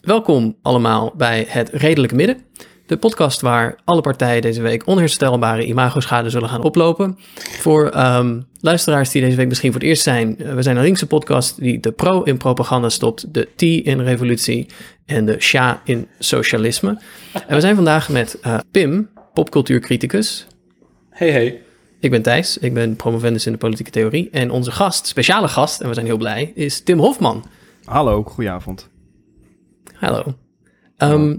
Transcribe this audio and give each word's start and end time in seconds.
Welkom 0.00 0.58
allemaal 0.62 1.12
bij 1.16 1.46
Het 1.48 1.68
Redelijke 1.72 2.14
Midden. 2.14 2.44
De 2.94 3.00
podcast 3.00 3.40
waar 3.40 3.76
alle 3.84 4.00
partijen 4.00 4.42
deze 4.42 4.62
week 4.62 4.86
onherstelbare 4.86 5.66
imagoschade 5.66 6.30
zullen 6.30 6.48
gaan 6.48 6.62
oplopen. 6.62 7.18
Voor 7.34 7.88
ehm, 7.88 8.40
luisteraars 8.60 9.10
die 9.10 9.22
deze 9.22 9.36
week 9.36 9.48
misschien 9.48 9.72
voor 9.72 9.80
het 9.80 9.88
eerst 9.88 10.02
zijn. 10.02 10.38
eh, 10.38 10.54
we 10.54 10.62
zijn 10.62 10.76
een 10.76 10.82
linkse 10.82 11.06
podcast 11.06 11.60
die 11.60 11.80
de 11.80 11.92
pro 11.92 12.22
in 12.22 12.36
propaganda 12.36 12.88
stopt, 12.88 13.34
de 13.34 13.48
T 13.56 13.62
in 13.62 14.00
revolutie 14.00 14.66
en 15.06 15.24
de 15.26 15.40
SHA 15.40 15.80
in 15.84 16.08
socialisme. 16.18 17.00
En 17.46 17.54
we 17.54 17.60
zijn 17.60 17.74
vandaag 17.74 18.08
met 18.08 18.40
eh, 18.40 18.58
Pim, 18.70 19.08
popcultuurcriticus. 19.32 20.46
Hey, 21.10 21.30
hey. 21.30 21.62
Ik 22.00 22.10
ben 22.10 22.22
Thijs, 22.22 22.58
ik 22.58 22.74
ben 22.74 22.96
promovendus 22.96 23.46
in 23.46 23.52
de 23.52 23.58
politieke 23.58 23.90
theorie. 23.90 24.30
En 24.30 24.50
onze 24.50 24.70
gast, 24.70 25.06
speciale 25.06 25.48
gast, 25.48 25.80
en 25.80 25.88
we 25.88 25.94
zijn 25.94 26.06
heel 26.06 26.16
blij, 26.16 26.52
is 26.54 26.80
Tim 26.82 26.98
Hofman. 26.98 27.44
Hallo, 27.84 28.22
goedenavond. 28.22 28.88
Hallo. 29.94 30.34
Ehm, 30.96 31.36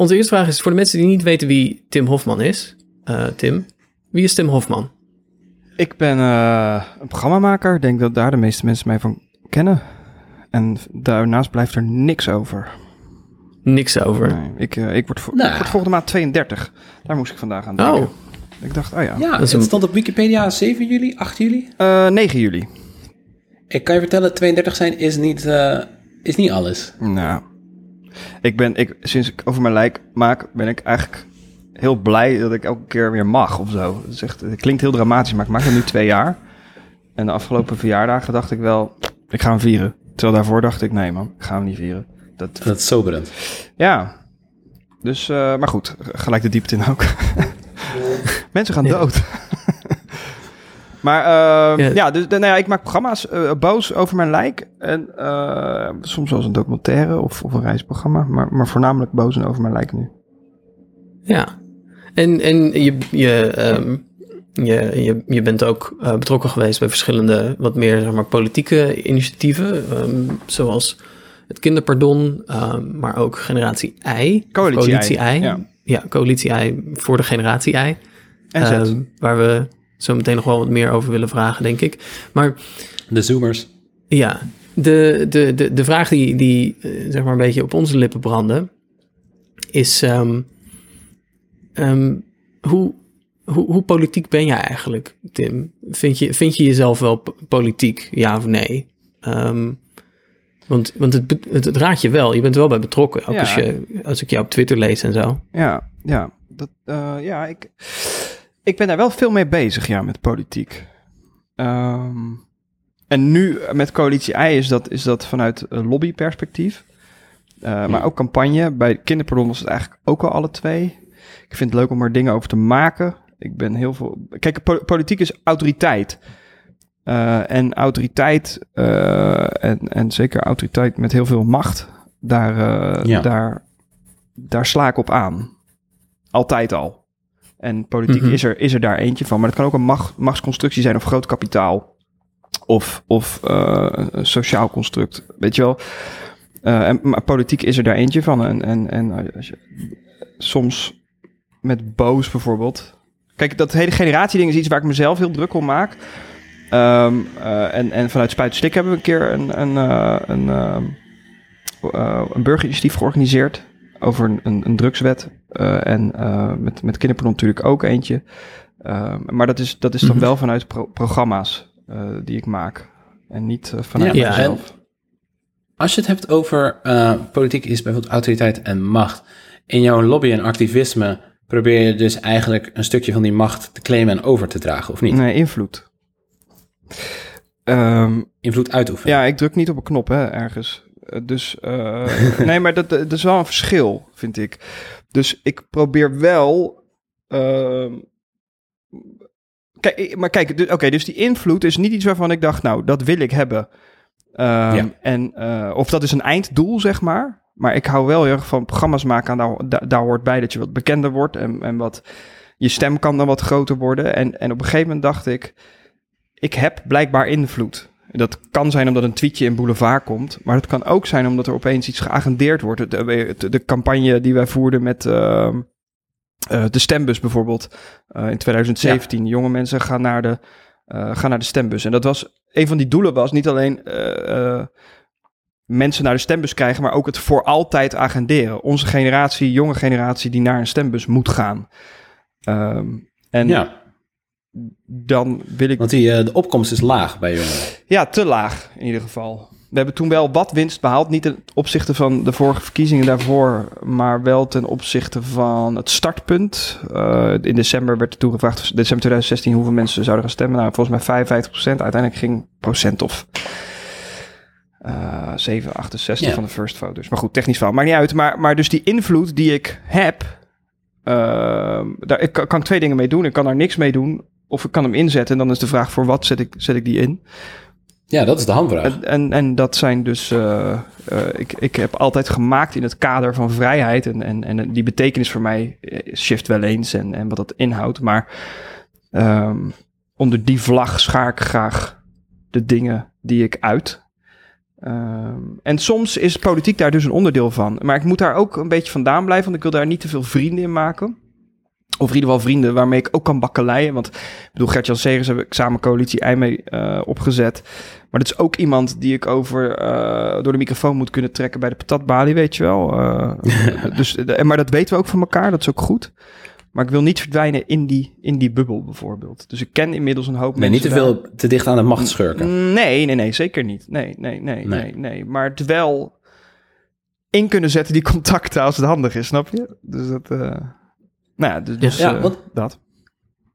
onze 0.00 0.16
eerste 0.16 0.34
vraag 0.34 0.48
is 0.48 0.60
voor 0.60 0.70
de 0.70 0.76
mensen 0.76 0.98
die 0.98 1.06
niet 1.06 1.22
weten 1.22 1.48
wie 1.48 1.84
Tim 1.88 2.06
Hofman 2.06 2.40
is. 2.40 2.76
Eh, 3.04 3.26
Tim, 3.36 3.66
wie 4.10 4.24
is 4.24 4.34
Tim 4.34 4.48
Hofman? 4.48 4.90
Ik 5.76 5.96
ben 5.96 6.18
eh, 6.18 6.82
een 7.00 7.08
programmamaker. 7.08 7.74
Ik 7.74 7.82
denk 7.82 8.00
dat 8.00 8.14
daar 8.14 8.30
de 8.30 8.36
meeste 8.36 8.64
mensen 8.64 8.88
mij 8.88 8.98
van 8.98 9.22
kennen. 9.48 9.82
En 10.50 10.76
daarnaast 10.92 11.50
blijft 11.50 11.74
er 11.74 11.82
niks 11.82 12.28
over. 12.28 12.68
Niks 13.62 14.00
over. 14.02 14.26
Nee, 14.26 14.50
ik, 14.56 14.76
eh, 14.76 14.96
ik, 14.96 15.06
word 15.06 15.20
vo- 15.20 15.32
Nou. 15.34 15.50
ik 15.50 15.56
word 15.56 15.68
volgende 15.68 15.94
maand 15.96 16.06
32. 16.06 16.72
Daar 17.02 17.16
moest 17.16 17.32
ik 17.32 17.38
vandaag 17.38 17.66
aan 17.66 17.76
denken. 17.76 17.94
Oh, 17.94 18.08
Ik 18.62 18.74
dacht, 18.74 18.92
oh 18.92 19.02
ja. 19.02 19.16
Ja, 19.18 19.30
Dat 19.30 19.40
is 19.40 19.52
het 19.52 19.60
een- 19.60 19.66
stond 19.66 19.82
op 19.82 19.92
Wikipedia 19.92 20.50
7 20.50 20.86
juli, 20.88 21.14
8 21.16 21.38
juli. 21.38 21.68
Eh, 21.76 22.08
9 22.08 22.40
juli. 22.40 22.68
Ik 23.68 23.84
kan 23.84 23.94
je 23.94 24.00
vertellen, 24.00 24.34
32 24.34 24.76
zijn 24.76 24.98
is 24.98 25.16
niet, 25.16 25.44
eh, 25.46 25.78
is 26.22 26.36
niet 26.36 26.50
alles. 26.50 26.94
Nou, 26.98 27.42
ik 28.40 28.56
ben, 28.56 28.74
ik, 28.74 28.96
sinds 29.00 29.28
ik 29.32 29.40
over 29.44 29.62
mijn 29.62 29.74
lijk 29.74 30.00
maak, 30.14 30.46
ben 30.52 30.68
ik 30.68 30.80
eigenlijk 30.80 31.26
heel 31.72 31.94
blij 31.94 32.38
dat 32.38 32.52
ik 32.52 32.64
elke 32.64 32.86
keer 32.86 33.10
weer 33.12 33.26
mag 33.26 33.58
of 33.58 33.70
zo. 33.70 34.00
Het, 34.04 34.14
is 34.14 34.22
echt, 34.22 34.40
het 34.40 34.60
klinkt 34.60 34.80
heel 34.80 34.92
dramatisch, 34.92 35.34
maar 35.34 35.44
ik 35.44 35.50
maak 35.50 35.62
het 35.62 35.72
nu 35.74 35.82
twee 35.82 36.06
jaar. 36.06 36.36
En 37.14 37.26
de 37.26 37.32
afgelopen 37.32 37.76
verjaardagen 37.76 38.32
dacht 38.32 38.50
ik 38.50 38.58
wel, 38.58 38.96
ik 39.28 39.42
ga 39.42 39.50
hem 39.50 39.60
vieren. 39.60 39.94
Terwijl 40.14 40.38
daarvoor 40.38 40.60
dacht 40.60 40.82
ik, 40.82 40.92
nee 40.92 41.12
man, 41.12 41.32
ik 41.38 41.44
ga 41.44 41.54
hem 41.54 41.64
niet 41.64 41.76
vieren. 41.76 42.06
Dat, 42.36 42.60
Dat 42.64 42.78
is 42.78 42.86
soberend. 42.86 43.30
ja. 43.76 44.18
Dus, 45.02 45.28
eh, 45.28 45.56
maar 45.56 45.68
goed, 45.68 45.96
gelijk 46.00 46.42
de 46.42 46.48
diepte 46.48 46.74
in 46.76 46.86
ook. 46.86 47.04
Mensen 48.52 48.74
gaan 48.74 48.84
Ja. 48.84 49.06
Maar 51.00 51.20
eh, 51.24 51.84
Ja. 51.86 51.94
ja, 51.94 52.10
dus 52.10 52.26
nou 52.26 52.44
ja, 52.44 52.56
ik 52.56 52.66
maak 52.66 52.82
programma's 52.82 53.28
eh, 53.28 53.50
boos 53.58 53.94
over 53.94 54.16
mijn 54.16 54.30
lijk. 54.30 54.68
En 54.78 55.16
eh, 55.16 55.90
soms 56.00 56.30
wel 56.30 56.38
eens 56.38 56.48
een 56.48 56.54
documentaire 56.54 57.20
of, 57.20 57.42
of 57.42 57.52
een 57.52 57.62
reisprogramma. 57.62 58.22
Maar, 58.28 58.48
maar 58.50 58.68
voornamelijk 58.68 59.12
boos 59.12 59.36
en 59.36 59.44
over 59.44 59.62
mijn 59.62 59.74
lijk 59.74 59.92
nu. 59.92 60.08
ja. 61.22 61.58
En, 62.14 62.40
en 62.40 62.82
je, 62.82 62.98
je, 63.10 63.46
ehm, 63.46 63.96
je, 64.52 65.02
je, 65.02 65.22
je 65.26 65.42
bent 65.42 65.64
ook 65.64 65.96
eh, 66.00 66.12
betrokken 66.12 66.50
geweest 66.50 66.78
bij 66.78 66.88
verschillende 66.88 67.54
wat 67.58 67.74
meer 67.74 68.00
zeg 68.00 68.12
maar, 68.12 68.24
politieke 68.24 69.02
initiatieven. 69.02 69.84
ehm, 69.90 70.34
zoals 70.46 70.96
het 71.48 71.58
kinderpardon, 71.58 72.42
ehm, 72.46 72.98
maar 72.98 73.16
ook 73.16 73.38
generatie 73.38 73.94
I. 74.20 74.46
Coalitie 74.52 75.14
I, 75.14 75.36
I. 75.36 75.40
ja. 75.40 75.58
ja, 75.82 76.04
coalitie 76.08 76.50
I 76.50 76.90
voor 76.92 77.16
de 77.16 77.22
generatie 77.22 77.74
I. 77.74 77.96
En. 78.50 78.62
Ehm, 78.62 78.98
waar 79.18 79.36
we 79.38 79.66
zo 80.02 80.14
meteen 80.14 80.36
nog 80.36 80.44
wel 80.44 80.58
wat 80.58 80.68
meer 80.68 80.90
over 80.90 81.10
willen 81.10 81.28
vragen, 81.28 81.62
denk 81.62 81.80
ik. 81.80 81.98
Maar 82.32 82.54
De 83.08 83.22
Zoomers. 83.22 83.66
ja, 84.08 84.40
de, 84.74 85.26
de, 85.28 85.54
de, 85.54 85.72
de 85.72 85.84
vraag 85.84 86.08
die, 86.08 86.34
die 86.36 86.76
eh, 86.80 86.90
zeg 87.10 87.22
maar 87.22 87.32
een 87.32 87.38
beetje 87.38 87.62
op 87.62 87.74
onze 87.74 87.96
lippen 87.98 88.20
brandde, 88.20 88.68
is 89.70 90.02
ehm, 90.02 90.40
ehm, 91.72 92.14
hoe, 92.60 92.92
hoe, 93.44 93.64
hoe 93.66 93.82
politiek 93.82 94.28
ben 94.28 94.46
jij 94.46 94.60
eigenlijk, 94.60 95.16
Tim? 95.32 95.72
Vind 95.90 96.18
je, 96.18 96.34
vind 96.34 96.56
je 96.56 96.64
jezelf 96.64 96.98
wel 96.98 97.22
politiek, 97.48 98.08
ja 98.10 98.36
of 98.36 98.46
nee? 98.46 98.86
Ehm, 99.20 99.70
want 100.66 100.92
want 100.96 101.12
het, 101.12 101.36
het, 101.50 101.64
het 101.64 101.76
raadt 101.76 102.00
je 102.00 102.10
wel, 102.10 102.34
je 102.34 102.40
bent 102.40 102.54
er 102.54 102.60
wel 102.60 102.68
bij 102.68 102.78
betrokken, 102.78 103.26
ook 103.26 103.34
Ja. 103.34 103.40
als, 103.40 103.54
je, 103.54 103.82
als 104.02 104.22
ik 104.22 104.30
jou 104.30 104.44
op 104.44 104.50
Twitter 104.50 104.78
lees 104.78 105.02
en 105.02 105.12
zo. 105.12 105.40
Ja, 105.52 105.88
ja. 106.04 106.30
Dat, 106.48 106.68
eh, 106.84 107.16
ja 107.20 107.46
ik, 107.46 107.70
ik 108.70 108.76
ben 108.76 108.86
daar 108.86 108.96
wel 108.96 109.10
veel 109.10 109.30
mee 109.30 109.46
bezig, 109.46 109.86
ja, 109.86 110.02
met 110.02 110.20
politiek. 110.20 110.86
Ehm, 111.54 112.16
en 113.08 113.30
nu 113.30 113.58
eh, 113.58 113.74
met 113.74 113.92
Coalitie 113.92 114.34
I 114.38 114.56
is 114.56 114.68
dat, 114.68 114.90
is 114.90 115.02
dat 115.02 115.26
vanuit 115.26 115.66
lobbyperspectief. 115.68 116.84
Eh, 117.60 117.86
Maar 117.86 118.04
ook 118.04 118.16
campagne. 118.16 118.70
Bij 118.70 118.96
Kinderpardon 118.96 119.46
was 119.46 119.58
het 119.58 119.68
eigenlijk 119.68 120.00
ook 120.04 120.22
al 120.22 120.30
alle 120.30 120.50
twee. 120.50 120.98
Ik 121.48 121.56
vind 121.56 121.70
het 121.70 121.80
leuk 121.80 121.90
om 121.90 122.02
er 122.02 122.12
dingen 122.12 122.32
over 122.32 122.48
te 122.48 122.56
maken. 122.56 123.14
Ik 123.38 123.56
ben 123.56 123.74
heel 123.74 123.94
veel... 123.94 124.26
Kijk, 124.38 124.62
po- 124.62 124.84
politiek 124.84 125.20
is 125.20 125.32
autoriteit. 125.44 126.18
Eh, 127.04 127.50
en 127.50 127.74
autoriteit, 127.74 128.58
en, 128.74 129.78
en 129.88 130.10
zeker 130.10 130.40
autoriteit 130.42 130.96
met 130.96 131.12
heel 131.12 131.26
veel 131.26 131.44
macht, 131.44 131.88
daar, 132.20 133.06
Ja. 133.06 133.20
daar, 133.20 133.62
daar 134.34 134.66
sla 134.66 134.88
ik 134.88 134.96
op 134.96 135.10
aan. 135.10 135.56
Altijd 136.30 136.72
al. 136.72 136.99
En 137.60 137.88
politiek 137.88 138.22
Mhm. 138.22 138.32
is, 138.32 138.42
er, 138.44 138.60
is 138.60 138.74
er 138.74 138.80
daar 138.80 138.98
eentje 138.98 139.24
van. 139.24 139.38
Maar 139.40 139.48
het 139.48 139.58
kan 139.58 139.66
ook 139.66 139.72
een 139.72 139.82
macht, 139.82 140.16
machtsconstructie 140.16 140.82
zijn 140.82 140.96
of 140.96 141.04
groot 141.04 141.26
kapitaal. 141.26 141.96
Of, 142.66 143.02
of 143.06 143.40
eh, 143.44 143.88
een 144.10 144.26
sociaal 144.26 144.70
construct. 144.70 145.26
Weet 145.38 145.56
je 145.56 145.62
wel? 145.62 145.78
Eh, 146.62 146.88
en, 146.88 147.00
maar 147.02 147.22
politiek 147.22 147.62
is 147.62 147.76
er 147.76 147.82
daar 147.82 147.94
eentje 147.94 148.22
van. 148.22 148.44
En, 148.44 148.64
en, 148.64 148.90
en 148.90 149.32
als 149.34 149.48
je, 149.48 149.58
soms 150.38 151.02
met 151.60 151.96
boos 151.96 152.30
bijvoorbeeld. 152.30 152.98
Kijk, 153.36 153.58
dat 153.58 153.72
hele 153.72 153.90
generatieding 153.90 154.50
is 154.50 154.56
iets 154.56 154.68
waar 154.68 154.78
ik 154.78 154.84
mezelf 154.84 155.18
heel 155.18 155.30
druk 155.30 155.54
om 155.54 155.64
maak. 155.64 155.96
Ehm, 156.70 157.14
eh, 157.38 157.74
en, 157.74 157.92
en 157.92 158.10
vanuit 158.10 158.30
Spuit 158.30 158.60
hebben 158.60 158.84
we 158.92 158.96
een 158.98 159.00
keer 159.00 159.32
een, 159.32 159.60
een, 159.60 159.76
een, 160.30 160.48
een 162.34 162.42
burgerinitiatief 162.42 162.94
georganiseerd 162.94 163.68
over 164.00 164.38
een, 164.42 164.60
een, 164.64 164.76
drugswet. 164.76 165.30
Eh, 165.48 165.86
en 165.86 166.12
eh, 166.14 166.54
met, 166.54 166.82
met 166.82 166.96
kinderpardon 166.96 167.32
natuurlijk 167.32 167.64
ook 167.64 167.82
eentje. 167.82 168.22
Ehm, 168.82 169.20
maar 169.26 169.46
dat 169.46 169.58
is, 169.58 169.78
dat 169.78 169.94
is 169.94 170.00
dan 170.00 170.10
Mhm. 170.10 170.20
wel 170.20 170.36
vanuit 170.36 170.66
pro- 170.66 170.86
programma's 170.86 171.72
eh, 171.86 172.10
die 172.24 172.36
ik 172.36 172.46
maak. 172.46 172.88
En 173.28 173.46
niet 173.46 173.72
eh, 173.76 173.82
vanuit 173.82 174.14
Ja, 174.14 174.28
mezelf. 174.28 174.78
Als 175.76 175.94
je 175.94 176.00
het 176.00 176.08
hebt 176.10 176.28
over 176.30 176.80
eh, 176.82 177.12
politiek 177.32 177.64
is 177.64 177.82
bijvoorbeeld 177.82 178.12
autoriteit 178.12 178.62
en 178.62 178.82
macht. 178.82 179.22
In 179.66 179.80
jouw 179.82 180.02
lobby 180.02 180.32
en 180.32 180.40
activisme 180.40 181.20
probeer 181.46 181.86
je 181.86 181.94
dus 181.94 182.20
eigenlijk 182.20 182.70
een 182.74 182.84
stukje 182.84 183.12
van 183.12 183.22
die 183.22 183.32
macht 183.32 183.74
te 183.74 183.80
claimen 183.80 184.16
en 184.18 184.22
over 184.24 184.48
te 184.48 184.58
dragen, 184.58 184.92
of 184.94 185.00
niet? 185.00 185.14
Nee, 185.14 185.34
invloed. 185.34 185.90
Ehm, 187.64 188.22
Invloed 188.40 188.72
uitoefenen. 188.72 189.16
ja, 189.16 189.22
ik 189.24 189.36
druk 189.36 189.54
niet 189.54 189.70
op 189.70 189.76
een 189.76 189.82
knop, 189.82 190.08
hè, 190.08 190.24
ergens. 190.26 190.84
Eh, 191.10 191.20
Dus, 191.22 191.58
eh, 191.60 192.38
nee, 192.46 192.60
maar 192.60 192.74
dat, 192.74 192.88
dat 192.88 193.12
is 193.12 193.22
wel 193.22 193.38
een 193.38 193.44
verschil, 193.44 194.08
vind 194.14 194.36
ik. 194.38 194.58
Dus 195.10 195.40
ik 195.42 195.66
probeer 195.70 196.18
wel... 196.18 196.82
ehm, 197.28 197.92
kijk, 199.80 200.16
maar 200.16 200.30
kijk, 200.30 200.56
dus- 200.56 200.68
oké, 200.70 200.90
dus 200.90 201.04
die 201.04 201.14
invloed 201.14 201.64
is 201.64 201.76
niet 201.76 201.92
iets 201.92 202.04
waarvan 202.04 202.30
ik 202.30 202.40
dacht, 202.40 202.62
nou, 202.62 202.84
dat 202.84 203.02
wil 203.02 203.18
ik 203.18 203.30
hebben. 203.30 203.68
Ehm, 204.32 204.74
Ja. 204.76 204.88
en, 205.00 205.32
eh, 205.34 205.72
of 205.76 205.90
dat 205.90 206.02
is 206.02 206.12
een 206.12 206.20
einddoel, 206.20 206.80
zeg 206.80 207.00
maar. 207.00 207.38
Maar 207.54 207.74
ik 207.74 207.86
hou 207.86 208.06
wel 208.06 208.24
heel 208.24 208.32
erg 208.32 208.46
van 208.46 208.64
programma's 208.64 209.04
maken. 209.04 209.32
En 209.32 209.38
daar, 209.38 209.68
daar, 209.68 209.88
daar 209.88 210.00
hoort 210.00 210.22
bij 210.22 210.40
dat 210.40 210.52
je 210.52 210.58
wat 210.58 210.72
bekender 210.72 211.10
wordt. 211.10 211.36
En, 211.36 211.62
en 211.62 211.76
wat, 211.76 212.02
je 212.56 212.68
stem 212.68 212.98
kan 212.98 213.16
dan 213.16 213.26
wat 213.26 213.40
groter 213.40 213.76
worden. 213.76 214.14
En, 214.14 214.40
en 214.40 214.52
op 214.52 214.58
een 214.58 214.64
gegeven 214.64 214.86
moment 214.86 215.02
dacht 215.02 215.26
ik, 215.26 215.54
ik 216.34 216.54
heb 216.54 216.82
blijkbaar 216.88 217.26
invloed. 217.28 217.89
Dat 218.12 218.40
kan 218.50 218.70
zijn 218.70 218.88
omdat 218.88 219.02
een 219.02 219.12
tweetje 219.12 219.44
in 219.44 219.54
Boulevard 219.54 220.04
komt. 220.04 220.38
Maar 220.44 220.56
het 220.56 220.66
kan 220.66 220.84
ook 220.84 221.06
zijn 221.06 221.26
omdat 221.26 221.46
er 221.46 221.52
opeens 221.52 221.88
iets 221.88 222.00
geagendeerd 222.00 222.60
wordt. 222.60 222.90
De, 222.90 223.34
de, 223.38 223.48
de 223.48 223.64
campagne 223.64 224.20
die 224.20 224.34
wij 224.34 224.46
voerden 224.46 224.82
met 224.82 225.06
ehm, 225.06 225.60
eh, 226.48 226.64
de 226.70 226.78
stembus 226.78 227.20
bijvoorbeeld. 227.20 227.76
eh, 228.08 228.30
in 228.30 228.38
2017. 228.38 229.26
Jonge 229.26 229.48
mensen 229.48 229.80
gaan 229.80 230.00
naar, 230.00 230.22
de, 230.22 230.38
eh, 230.84 231.16
gaan 231.16 231.30
naar 231.30 231.38
de 231.38 231.44
stembus. 231.44 231.84
En 231.84 231.90
dat 231.90 232.04
was, 232.04 232.40
een 232.52 232.66
van 232.68 232.76
die 232.76 232.88
doelen 232.88 233.14
was 233.14 233.32
niet 233.32 233.48
alleen... 233.48 233.84
eh, 233.84 234.56
eh, 234.58 234.66
mensen 235.64 236.04
naar 236.04 236.12
de 236.14 236.20
stembus 236.20 236.54
krijgen, 236.54 236.82
maar 236.82 236.92
ook 236.92 237.06
het 237.06 237.18
voor 237.18 237.42
altijd 237.44 237.94
agenderen. 237.94 238.62
Onze 238.62 238.86
generatie, 238.86 239.52
jonge 239.52 239.74
generatie, 239.74 240.30
die 240.30 240.40
naar 240.40 240.58
een 240.58 240.66
stembus 240.66 241.06
moet 241.06 241.28
gaan. 241.28 241.68
Ehm, 242.40 242.86
en 243.30 243.48
Ja, 243.48 243.82
dan 244.86 245.42
wil 245.56 245.68
ik... 245.68 245.78
want 245.78 245.90
die, 245.90 246.12
eh, 246.12 246.24
de 246.24 246.32
opkomst 246.32 246.72
is 246.72 246.80
laag 246.80 247.18
bij 247.18 247.34
jongeren. 247.34 247.58
Ja, 247.86 248.06
te 248.06 248.24
laag 248.24 248.70
in 248.78 248.86
ieder 248.86 249.00
geval. 249.00 249.48
we 249.70 249.76
hebben 249.76 249.94
toen 249.94 250.08
wel 250.08 250.30
wat 250.32 250.52
winst 250.52 250.80
behaald. 250.80 251.08
Niet 251.08 251.22
ten 251.22 251.44
opzichte 251.54 251.94
van 251.94 252.24
de 252.24 252.32
vorige 252.32 252.60
verkiezingen 252.60 253.06
daarvoor, 253.06 253.68
maar 253.82 254.22
wel 254.22 254.48
ten 254.48 254.64
opzichte 254.64 255.22
van 255.22 255.76
het 255.76 255.90
startpunt. 255.90 256.80
Eh, 256.92 257.34
in 257.40 257.54
december 257.54 257.96
werd 257.98 258.12
er 258.12 258.18
toegevraagd, 258.18 258.58
december 258.58 258.98
2016, 259.00 259.52
hoeveel 259.52 259.72
mensen 259.72 260.04
zouden 260.04 260.24
gaan 260.24 260.34
stemmen. 260.34 260.58
Nou, 260.58 260.72
volgens 260.74 260.96
mij 260.96 261.04
55 261.04 261.50
procent. 261.52 261.82
Uiteindelijk 261.82 262.20
ging 262.20 262.46
procent 262.60 263.02
of 263.02 263.26
eh 264.78 265.32
7, 265.36 265.72
68 265.72 266.26
Ja. 266.28 266.34
van 266.34 266.42
de 266.44 266.48
first 266.50 266.76
voters. 266.76 267.08
Maar 267.08 267.18
goed, 267.18 267.32
technisch 267.32 267.56
verhaal, 267.56 267.74
maakt 267.74 267.86
niet 267.88 267.96
uit. 267.96 268.14
Maar, 268.14 268.40
maar 268.40 268.56
dus 268.56 268.68
die 268.68 268.82
invloed 268.82 269.36
die 269.36 269.54
ik 269.54 269.80
heb, 269.84 270.38
eh, 271.02 271.14
daar 271.98 272.20
ik 272.20 272.32
kan, 272.32 272.46
kan 272.46 272.62
twee 272.62 272.80
dingen 272.80 272.96
mee 272.96 273.08
doen. 273.08 273.24
Ik 273.24 273.32
kan 273.32 273.44
daar 273.44 273.56
niks 273.56 273.76
mee 273.76 273.92
doen. 273.92 274.24
Of 274.50 274.64
ik 274.64 274.72
kan 274.72 274.84
hem 274.84 274.94
inzetten. 274.94 275.38
En 275.38 275.46
dan 275.46 275.50
is 275.50 275.58
de 275.58 275.66
vraag 275.66 275.92
voor 275.92 276.06
wat 276.06 276.26
zet 276.26 276.40
ik, 276.40 276.54
zet 276.56 276.76
ik 276.76 276.84
die 276.84 276.98
in. 277.00 277.20
Ja, 278.06 278.24
dat 278.24 278.38
is 278.38 278.46
de 278.46 278.52
hamvraag. 278.52 278.84
En, 278.84 279.04
en, 279.04 279.32
en 279.32 279.54
dat 279.54 279.76
zijn 279.76 280.02
dus. 280.02 280.30
eh, 280.30 280.72
eh, 280.72 281.26
ik, 281.36 281.52
ik 281.52 281.76
heb 281.76 281.94
altijd 281.96 282.28
gemaakt 282.28 282.74
in 282.74 282.82
het 282.82 282.98
kader 282.98 283.34
van 283.34 283.50
vrijheid. 283.50 284.06
En, 284.06 284.22
en, 284.22 284.44
en 284.44 284.72
die 284.72 284.82
betekenis 284.82 285.30
voor 285.30 285.40
mij 285.40 285.76
eh, 285.80 286.14
shift 286.14 286.48
wel 286.48 286.62
eens. 286.62 286.94
En, 286.94 287.14
en 287.14 287.28
wat 287.28 287.36
dat 287.36 287.52
inhoudt. 287.56 288.00
Maar 288.00 288.28
ehm, 289.10 289.58
onder 290.16 290.44
die 290.44 290.60
vlag 290.60 291.00
schaar 291.00 291.28
ik 291.28 291.40
graag 291.40 292.02
de 292.50 292.64
dingen 292.64 293.08
die 293.20 293.42
ik 293.42 293.56
uit. 293.60 294.02
Ehm, 294.80 295.42
en 295.62 295.78
soms 295.78 296.16
is 296.16 296.36
politiek 296.36 296.78
daar 296.78 296.90
dus 296.90 297.04
een 297.04 297.10
onderdeel 297.10 297.50
van. 297.50 297.78
Maar 297.82 297.96
ik 297.96 298.04
moet 298.04 298.18
daar 298.18 298.34
ook 298.34 298.56
een 298.56 298.68
beetje 298.68 298.92
vandaan 298.92 299.24
blijven. 299.24 299.44
Want 299.44 299.56
ik 299.56 299.62
wil 299.62 299.80
daar 299.80 299.86
niet 299.86 300.00
te 300.00 300.08
veel 300.08 300.22
vrienden 300.22 300.64
in 300.64 300.72
maken. 300.72 301.16
Of 302.00 302.08
in 302.08 302.14
ieder 302.14 302.30
geval 302.30 302.44
vrienden 302.44 302.74
waarmee 302.74 302.98
ik 302.98 303.08
ook 303.10 303.24
kan 303.24 303.40
bakkeleien. 303.40 303.94
Want 303.94 304.06
ik 304.06 304.48
bedoel, 304.52 304.68
Gert-Jan 304.68 304.96
Segers 304.96 305.26
heb 305.26 305.38
ik 305.38 305.54
samen 305.54 305.80
coalitie 305.80 306.20
ei 306.20 306.36
mee 306.36 306.62
eh, 306.64 307.02
opgezet. 307.04 307.62
Maar 308.10 308.20
dat 308.20 308.30
is 308.30 308.38
ook 308.38 308.56
iemand 308.56 309.00
die 309.00 309.14
ik 309.14 309.26
over 309.26 309.74
eh, 309.74 310.42
door 310.42 310.52
de 310.52 310.58
microfoon 310.58 310.96
moet 310.96 311.10
kunnen 311.10 311.32
trekken 311.32 311.60
bij 311.60 311.68
de 311.68 311.74
patatbalie, 311.74 312.34
weet 312.34 312.56
je 312.56 312.62
wel. 312.62 312.92
Eh, 312.92 313.32
dus, 313.96 314.16
maar 314.42 314.56
dat 314.56 314.70
weten 314.70 314.94
we 314.94 315.00
ook 315.00 315.08
van 315.08 315.20
elkaar, 315.20 315.50
dat 315.50 315.60
is 315.60 315.68
ook 315.68 315.80
goed. 315.80 316.12
Maar 316.72 316.84
ik 316.84 316.90
wil 316.90 317.02
niet 317.02 317.20
verdwijnen 317.20 317.66
in 317.66 317.86
die, 317.86 318.14
in 318.20 318.38
die 318.38 318.50
bubbel 318.50 318.84
bijvoorbeeld. 318.84 319.48
Dus 319.48 319.60
ik 319.60 319.68
ken 319.72 319.94
inmiddels 319.94 320.26
een 320.26 320.34
hoop 320.34 320.56
Nee, 320.56 320.70
niet 320.70 320.82
te 320.82 320.88
mensen 320.88 321.06
daar. 321.06 321.14
veel 321.22 321.30
te 321.36 321.46
dicht 321.46 321.66
aan 321.66 321.76
de 321.76 321.82
macht 321.82 322.08
schurken. 322.08 322.72
Nee, 322.72 323.04
nee, 323.06 323.14
nee, 323.14 323.32
zeker 323.32 323.64
niet. 323.64 323.86
Nee, 323.88 324.14
nee, 324.18 324.40
nee, 324.40 324.66
nee, 324.66 324.82
Nee. 324.82 324.96
nee. 324.96 325.24
Maar 325.24 325.44
het 325.44 325.64
wel 325.64 326.18
in 327.30 327.48
kunnen 327.48 327.70
zetten 327.70 327.92
die 327.92 328.02
contacten 328.02 328.62
als 328.62 328.76
het 328.76 328.86
handig 328.86 329.14
is, 329.14 329.26
snap 329.26 329.48
je? 329.48 329.76
Dus 329.80 330.08
dat, 330.08 330.28
nou 331.40 331.52
ja, 331.52 331.60
dus, 331.60 331.78
dus, 331.78 331.96
Ja, 331.98 332.14
eh, 332.16 332.22
want- 332.22 332.38
dat. 332.54 332.78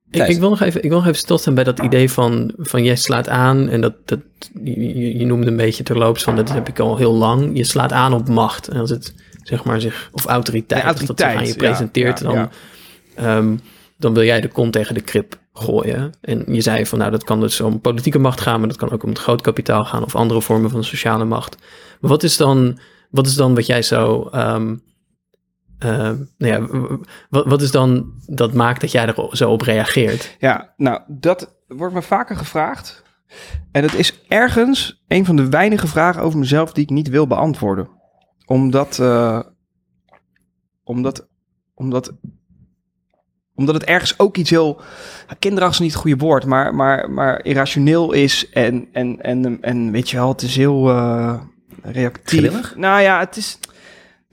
Ik, 0.10 0.28
ik, 0.28 0.40
wil 0.40 0.50
nog 0.50 0.62
even, 0.62 0.84
ik 0.84 0.90
wil 0.90 0.98
nog 0.98 1.08
even 1.08 1.20
stilstaan 1.20 1.54
bij 1.54 1.64
dat 1.64 1.80
idee 1.80 2.10
van, 2.12 2.54
van 2.58 2.84
jij 2.84 2.96
slaat 2.96 3.30
aan 3.30 3.70
en 3.70 3.82
dat, 3.82 3.94
dat 4.06 4.20
je, 4.64 5.18
je- 5.18 5.26
noemde 5.26 5.48
een 5.48 5.56
beetje 5.58 5.84
terloops 5.84 6.24
van 6.24 6.36
dat 6.36 6.50
heb 6.52 6.68
ik 6.68 6.80
al 6.80 6.98
heel 6.98 7.14
lang. 7.14 7.58
Je 7.58 7.64
slaat 7.64 7.92
aan 7.92 8.14
op 8.14 8.28
macht 8.30 8.68
en 8.68 8.80
als 8.80 8.90
het 8.90 9.14
zeg 9.44 9.64
maar 9.64 9.82
zich 9.82 10.10
of 10.12 10.26
autoriteit, 10.26 10.82
Ja, 10.82 10.88
als 10.90 11.00
dat 11.06 11.20
zich 11.20 11.28
aan 11.28 11.44
je 11.46 11.50
ja, 11.50 11.56
presenteert, 11.56 12.20
ja, 12.20 12.26
dan, 12.26 12.36
ja. 12.36 12.50
ehm, 13.16 13.56
dan 13.98 14.14
wil 14.14 14.24
jij 14.24 14.42
de 14.42 14.48
kont 14.48 14.74
tegen 14.74 14.94
de 14.94 15.02
krip 15.02 15.40
gooien. 15.54 16.12
En 16.22 16.44
je 16.48 16.62
zei 16.62 16.86
van 16.86 17.00
nou 17.00 17.12
dat 17.12 17.24
kan 17.24 17.40
dus 17.40 17.62
om 17.62 17.82
politieke 17.82 18.20
macht 18.20 18.42
gaan, 18.42 18.60
maar 18.60 18.68
dat 18.70 18.78
kan 18.78 18.92
ook 18.92 19.04
om 19.04 19.10
het 19.10 19.20
groot 19.20 19.42
kapitaal 19.42 19.86
gaan 19.86 20.04
of 20.04 20.16
andere 20.16 20.42
vormen 20.42 20.70
van 20.70 20.84
sociale 20.84 21.26
macht. 21.26 21.58
Maar 22.00 22.10
wat 22.10 22.24
is 22.24 22.38
dan, 22.38 22.80
wat 23.10 23.28
is 23.28 23.36
dan 23.36 23.56
wat 23.56 23.66
jij 23.66 23.82
zo 23.82 24.28
ehm, 24.32 24.76
ehm, 25.80 26.18
nou 26.38 26.54
ja, 26.54 26.88
wat, 27.30 27.46
wat 27.46 27.62
is 27.62 27.72
dan 27.72 28.14
dat 28.26 28.54
maakt 28.54 28.82
dat 28.82 28.92
jij 28.92 29.06
er 29.06 29.38
zo 29.38 29.52
op 29.52 29.62
reageert? 29.62 30.36
Ja, 30.40 30.74
nou, 30.78 31.02
dat 31.08 31.56
wordt 31.68 31.94
me 31.94 32.02
vaker 32.02 32.36
gevraagd. 32.36 33.04
En 33.72 33.84
het 33.84 33.94
is 33.94 34.22
ergens 34.28 35.04
een 35.08 35.26
van 35.26 35.36
de 35.36 35.50
weinige 35.50 35.88
vragen 35.88 36.22
over 36.22 36.40
mezelf 36.40 36.74
die 36.74 36.84
ik 36.84 36.90
niet 36.90 37.10
wil 37.10 37.28
beantwoorden. 37.28 37.90
Omdat, 38.46 39.00
eh, 39.00 39.40
omdat, 40.84 41.28
omdat, 41.74 42.14
omdat 43.56 43.76
het 43.76 43.84
ergens 43.84 44.20
ook 44.20 44.38
iets 44.38 44.50
heel, 44.50 44.82
ja, 45.28 45.36
kinderachtig 45.40 45.80
is 45.80 45.86
niet 45.86 45.94
het 45.94 46.02
goede 46.02 46.26
woord, 46.26 46.46
maar, 46.46 46.76
maar, 46.76 47.12
maar 47.12 47.44
irrationeel 47.44 48.12
is. 48.12 48.50
En, 48.50 48.88
en, 48.92 49.22
en, 49.22 49.62
en 49.62 49.92
weet 49.92 50.10
je 50.10 50.18
wel, 50.18 50.30
het 50.30 50.42
is 50.42 50.56
heel 50.56 50.90
eh, 50.90 51.42
reactief. 51.82 52.40
Grillig? 52.40 52.76
Nou 52.76 53.02
ja, 53.02 53.20
het 53.20 53.38
is... 53.38 53.60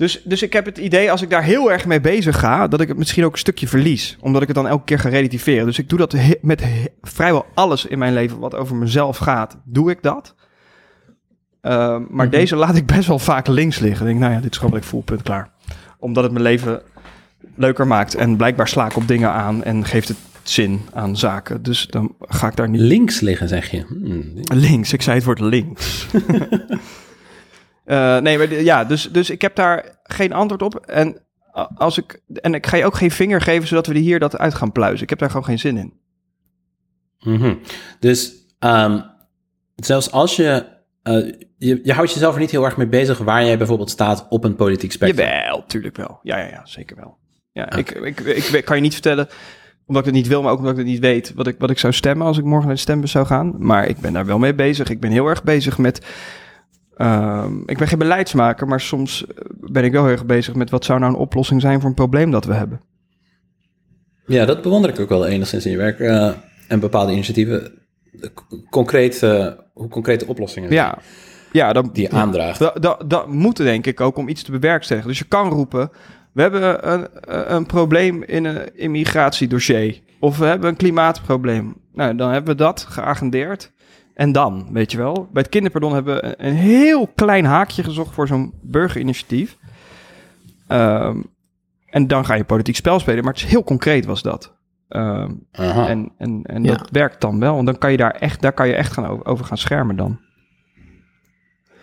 Dus, 0.03 0.23
dus 0.25 0.43
ik 0.43 0.53
heb 0.53 0.65
het 0.65 0.79
idee, 0.79 1.11
als 1.11 1.23
ik 1.23 1.31
daar 1.31 1.43
heel 1.43 1.73
erg 1.73 1.87
mee 1.87 2.01
bezig 2.01 2.39
ga, 2.39 2.69
dat 2.69 2.81
ik 2.81 2.89
het 2.89 2.97
misschien 2.97 3.25
ook 3.25 3.33
een 3.33 3.39
stukje 3.39 3.69
verlies. 3.69 4.17
Omdat 4.21 4.41
ik 4.43 4.47
het 4.49 4.57
dan 4.57 4.69
elke 4.69 4.85
keer 4.85 4.99
ga 4.99 5.09
relativeren. 5.09 5.67
Dus 5.67 5.79
ik 5.79 5.89
doe 5.89 5.99
dat 5.99 6.13
he- 6.13 6.35
met 6.41 6.61
he- 6.61 6.85
vrijwel 7.03 7.47
alles 7.55 7.87
in 7.87 7.99
mijn 7.99 8.13
leven 8.13 8.39
wat 8.39 8.55
over 8.55 8.77
mezelf 8.77 9.17
gaat, 9.17 9.57
doe 9.65 9.91
ik 9.91 10.03
dat. 10.03 10.35
Ehm, 11.61 12.03
maar 12.11 12.27
Mhm. 12.27 12.31
deze 12.37 12.57
laat 12.57 12.77
ik 12.77 12.87
best 12.87 13.09
wel 13.09 13.19
vaak 13.19 13.47
links 13.47 13.79
liggen. 13.79 14.01
Ik 14.01 14.07
denk, 14.07 14.21
nou 14.21 14.33
ja, 14.33 14.41
dit 14.41 14.51
is 14.51 14.57
gewoon 14.57 14.73
wat 14.73 14.83
ik 14.83 14.89
voel, 14.89 15.03
punt, 15.03 15.23
klaar. 15.23 15.51
Omdat 15.99 16.23
het 16.25 16.33
mijn 16.33 16.45
leven 16.45 16.83
leuker 17.55 17.87
maakt. 17.87 18.15
En 18.15 18.37
blijkbaar 18.37 18.69
sla 18.69 18.87
ik 18.87 18.97
op 18.97 19.09
dingen 19.09 19.31
aan 19.31 19.65
en 19.65 19.85
geeft 19.85 20.09
het 20.09 20.17
zin 20.43 20.81
aan 20.93 21.17
zaken. 21.17 21.63
Dus 21.63 21.87
dan 21.87 22.15
ga 22.21 22.47
ik 22.49 22.57
daar 22.57 22.69
niet 22.69 22.81
Links 22.81 23.21
liggen, 23.21 23.49
zeg 23.49 23.71
je. 23.71 23.85
Hmm, 23.89 24.33
Links, 24.55 24.93
ik 24.93 25.03
zei 25.03 25.17
het 25.17 25.25
woord 25.25 25.41
links. 25.41 26.07
Eh, 27.85 28.19
nee, 28.19 28.39
maar 28.39 28.53
ja, 28.53 28.85
dus, 28.85 29.11
dus 29.11 29.31
ik 29.31 29.43
heb 29.43 29.55
daar 29.55 29.99
geen 30.03 30.33
antwoord 30.33 30.63
op. 30.63 30.77
En, 30.77 31.23
als 31.75 31.99
ik, 31.99 32.21
en 32.35 32.55
ik 32.55 32.67
ga 32.67 32.77
je 32.77 32.85
ook 32.85 32.95
geen 32.95 33.11
vinger 33.11 33.41
geven 33.41 33.69
zodat 33.69 33.87
we 33.87 33.95
er 33.95 34.01
hier 34.01 34.19
dat 34.19 34.39
uit 34.39 34.55
gaan 34.55 34.73
pluizen. 34.73 35.03
Ik 35.03 35.11
heb 35.11 35.19
daar 35.19 35.31
gewoon 35.31 35.45
geen 35.45 35.59
zin 35.59 35.77
in. 35.77 35.93
Mhm. 37.23 37.55
Dus 37.99 38.33
ehm, 38.59 39.01
zelfs 39.77 40.11
als 40.11 40.37
je, 40.37 40.67
eh, 41.03 41.33
je... 41.59 41.81
Je 41.83 41.93
houdt 41.93 42.13
jezelf 42.13 42.35
er 42.35 42.41
niet 42.41 42.51
heel 42.51 42.65
erg 42.65 42.77
mee 42.77 42.87
bezig 42.87 43.19
waar 43.19 43.45
jij 43.45 43.59
bijvoorbeeld 43.59 43.91
staat 43.91 44.27
op 44.29 44.45
een 44.45 44.57
politiek 44.57 44.93
spectrum. 44.93 45.29
Jawel, 45.29 45.65
tuurlijk 45.67 45.97
wel. 45.97 46.19
Ja, 46.23 46.39
ja, 46.39 46.47
ja 46.47 46.67
zeker 46.67 46.97
wel. 46.97 47.17
Ja, 47.53 47.65
Oké. 47.65 47.79
ik, 47.79 47.91
ik, 47.91 48.21
ik, 48.21 48.45
ik 48.45 48.65
kan 48.65 48.77
je 48.77 48.83
niet 48.83 48.93
vertellen, 48.93 49.29
omdat 49.87 50.07
ik 50.07 50.13
het 50.13 50.23
niet 50.23 50.29
wil, 50.29 50.43
maar 50.43 50.53
ook 50.53 50.59
omdat 50.59 50.73
ik 50.73 50.79
het 50.79 50.87
niet 50.87 51.01
weet, 51.01 51.33
wat 51.35 51.47
ik, 51.47 51.57
wat 51.59 51.71
ik 51.71 51.79
zou 51.79 51.93
stemmen 51.93 52.27
als 52.27 52.39
ik 52.39 52.45
morgen 52.45 52.67
naar 52.67 52.75
de 52.75 52.81
stembus 52.81 53.11
zou 53.11 53.27
gaan. 53.27 53.55
Maar 53.59 53.87
ik 53.87 53.99
ben 53.99 54.13
daar 54.13 54.27
wel 54.27 54.39
mee 54.39 54.55
bezig. 54.55 54.89
Ik 54.89 55.01
ben 55.01 55.11
heel 55.11 55.27
erg 55.27 55.43
bezig 55.43 55.79
met... 55.79 56.07
ehm, 56.97 57.59
ik 57.67 57.79
ben 57.79 57.89
geen 57.89 57.99
beleidsmaker, 57.99 58.67
maar 58.67 58.81
soms 58.81 59.27
eh, 59.27 59.35
ben 59.61 59.85
ik 59.85 59.93
wel 59.93 60.03
heel 60.03 60.13
erg 60.13 60.27
bezig 60.27 60.55
met 60.55 60.71
wat 60.71 60.85
zou 60.85 60.99
nou 60.99 61.13
een 61.13 61.19
oplossing 61.19 61.61
zijn 61.61 61.81
voor 61.81 61.89
een 61.89 61.95
probleem 61.95 62.31
dat 62.31 62.45
we 62.45 62.53
hebben. 62.55 62.81
Ja, 64.27 64.45
dat 64.45 64.63
bewonder 64.63 64.91
ik 64.91 65.01
ook 65.01 65.09
wel 65.09 65.27
enigszins 65.27 65.65
in 65.65 65.71
je 65.71 65.77
werk. 65.77 66.01
eh, 66.01 66.31
en 66.69 66.81
bepaalde 66.81 67.13
initiatieven. 67.13 67.73
eh, 68.21 68.29
Concreet, 68.71 69.21
hoe 69.73 69.89
concrete 69.89 70.27
oplossingen 70.27 70.73
Ja, 70.73 70.99
ja 71.53 71.73
dan, 71.73 71.91
die 71.93 72.03
je 72.03 72.11
aandraagt. 72.11 72.59
Dat, 72.59 72.83
dat, 72.83 73.05
dat 73.11 73.29
moet 73.29 73.57
denk 73.57 73.87
ik 73.87 74.01
ook 74.01 74.17
om 74.17 74.29
iets 74.29 74.43
te 74.43 74.51
bewerkstelligen. 74.51 75.11
Dus 75.11 75.19
je 75.19 75.25
kan 75.25 75.49
roepen, 75.49 75.91
we 76.33 76.43
hebben 76.43 76.93
een, 76.93 77.09
een 77.55 77.67
probleem 77.67 78.23
in 78.23 78.45
een 78.45 78.77
immigratiedossier. 78.77 80.01
Of 80.21 80.39
we 80.39 80.45
hebben 80.45 80.69
een 80.69 80.77
klimaatprobleem. 80.77 81.75
Nou, 81.93 82.17
dan 82.17 82.31
hebben 82.31 82.57
we 82.57 82.63
dat 82.63 82.87
geagendeerd. 82.89 83.73
En 84.15 84.33
dan, 84.33 84.67
weet 84.73 84.93
je 84.93 84.99
wel. 84.99 85.29
Bij 85.33 85.43
het 85.43 85.51
kinderpardon 85.51 85.95
hebben 85.95 86.15
we 86.15 86.23
een, 86.25 86.47
een 86.47 86.55
heel 86.55 87.07
klein 87.15 87.45
haakje 87.45 87.83
gezocht 87.83 88.15
voor 88.15 88.27
zo'n 88.27 88.53
burgerinitiatief. 88.63 89.57
Ehm, 90.69 91.21
en 91.87 92.07
dan 92.07 92.25
ga 92.25 92.35
je 92.35 92.45
politiek 92.45 92.77
spel 92.77 92.99
spelen. 92.99 93.25
Maar 93.25 93.33
het 93.33 93.43
is 93.43 93.49
heel 93.51 93.65
concreet 93.65 94.05
was 94.05 94.23
dat. 94.23 94.55
Ehm, 94.89 95.31
en 95.87 96.13
en, 96.19 96.41
en 96.43 96.65
Ja. 96.65 96.77
dat 96.77 96.89
werkt 96.91 97.21
dan 97.21 97.39
wel. 97.41 97.59
En 97.59 97.65
dan 97.65 97.79
kan 97.79 97.91
je 97.91 97.97
daar 97.97 98.11
echt, 98.15 98.43
daar 98.43 98.53
kan 98.53 98.69
je 98.69 98.75
echt 98.75 98.93
gaan 98.93 99.07
over, 99.07 99.27
over 99.27 99.45
gaan 99.45 99.59
schermen 99.59 99.97
dan. 99.97 100.21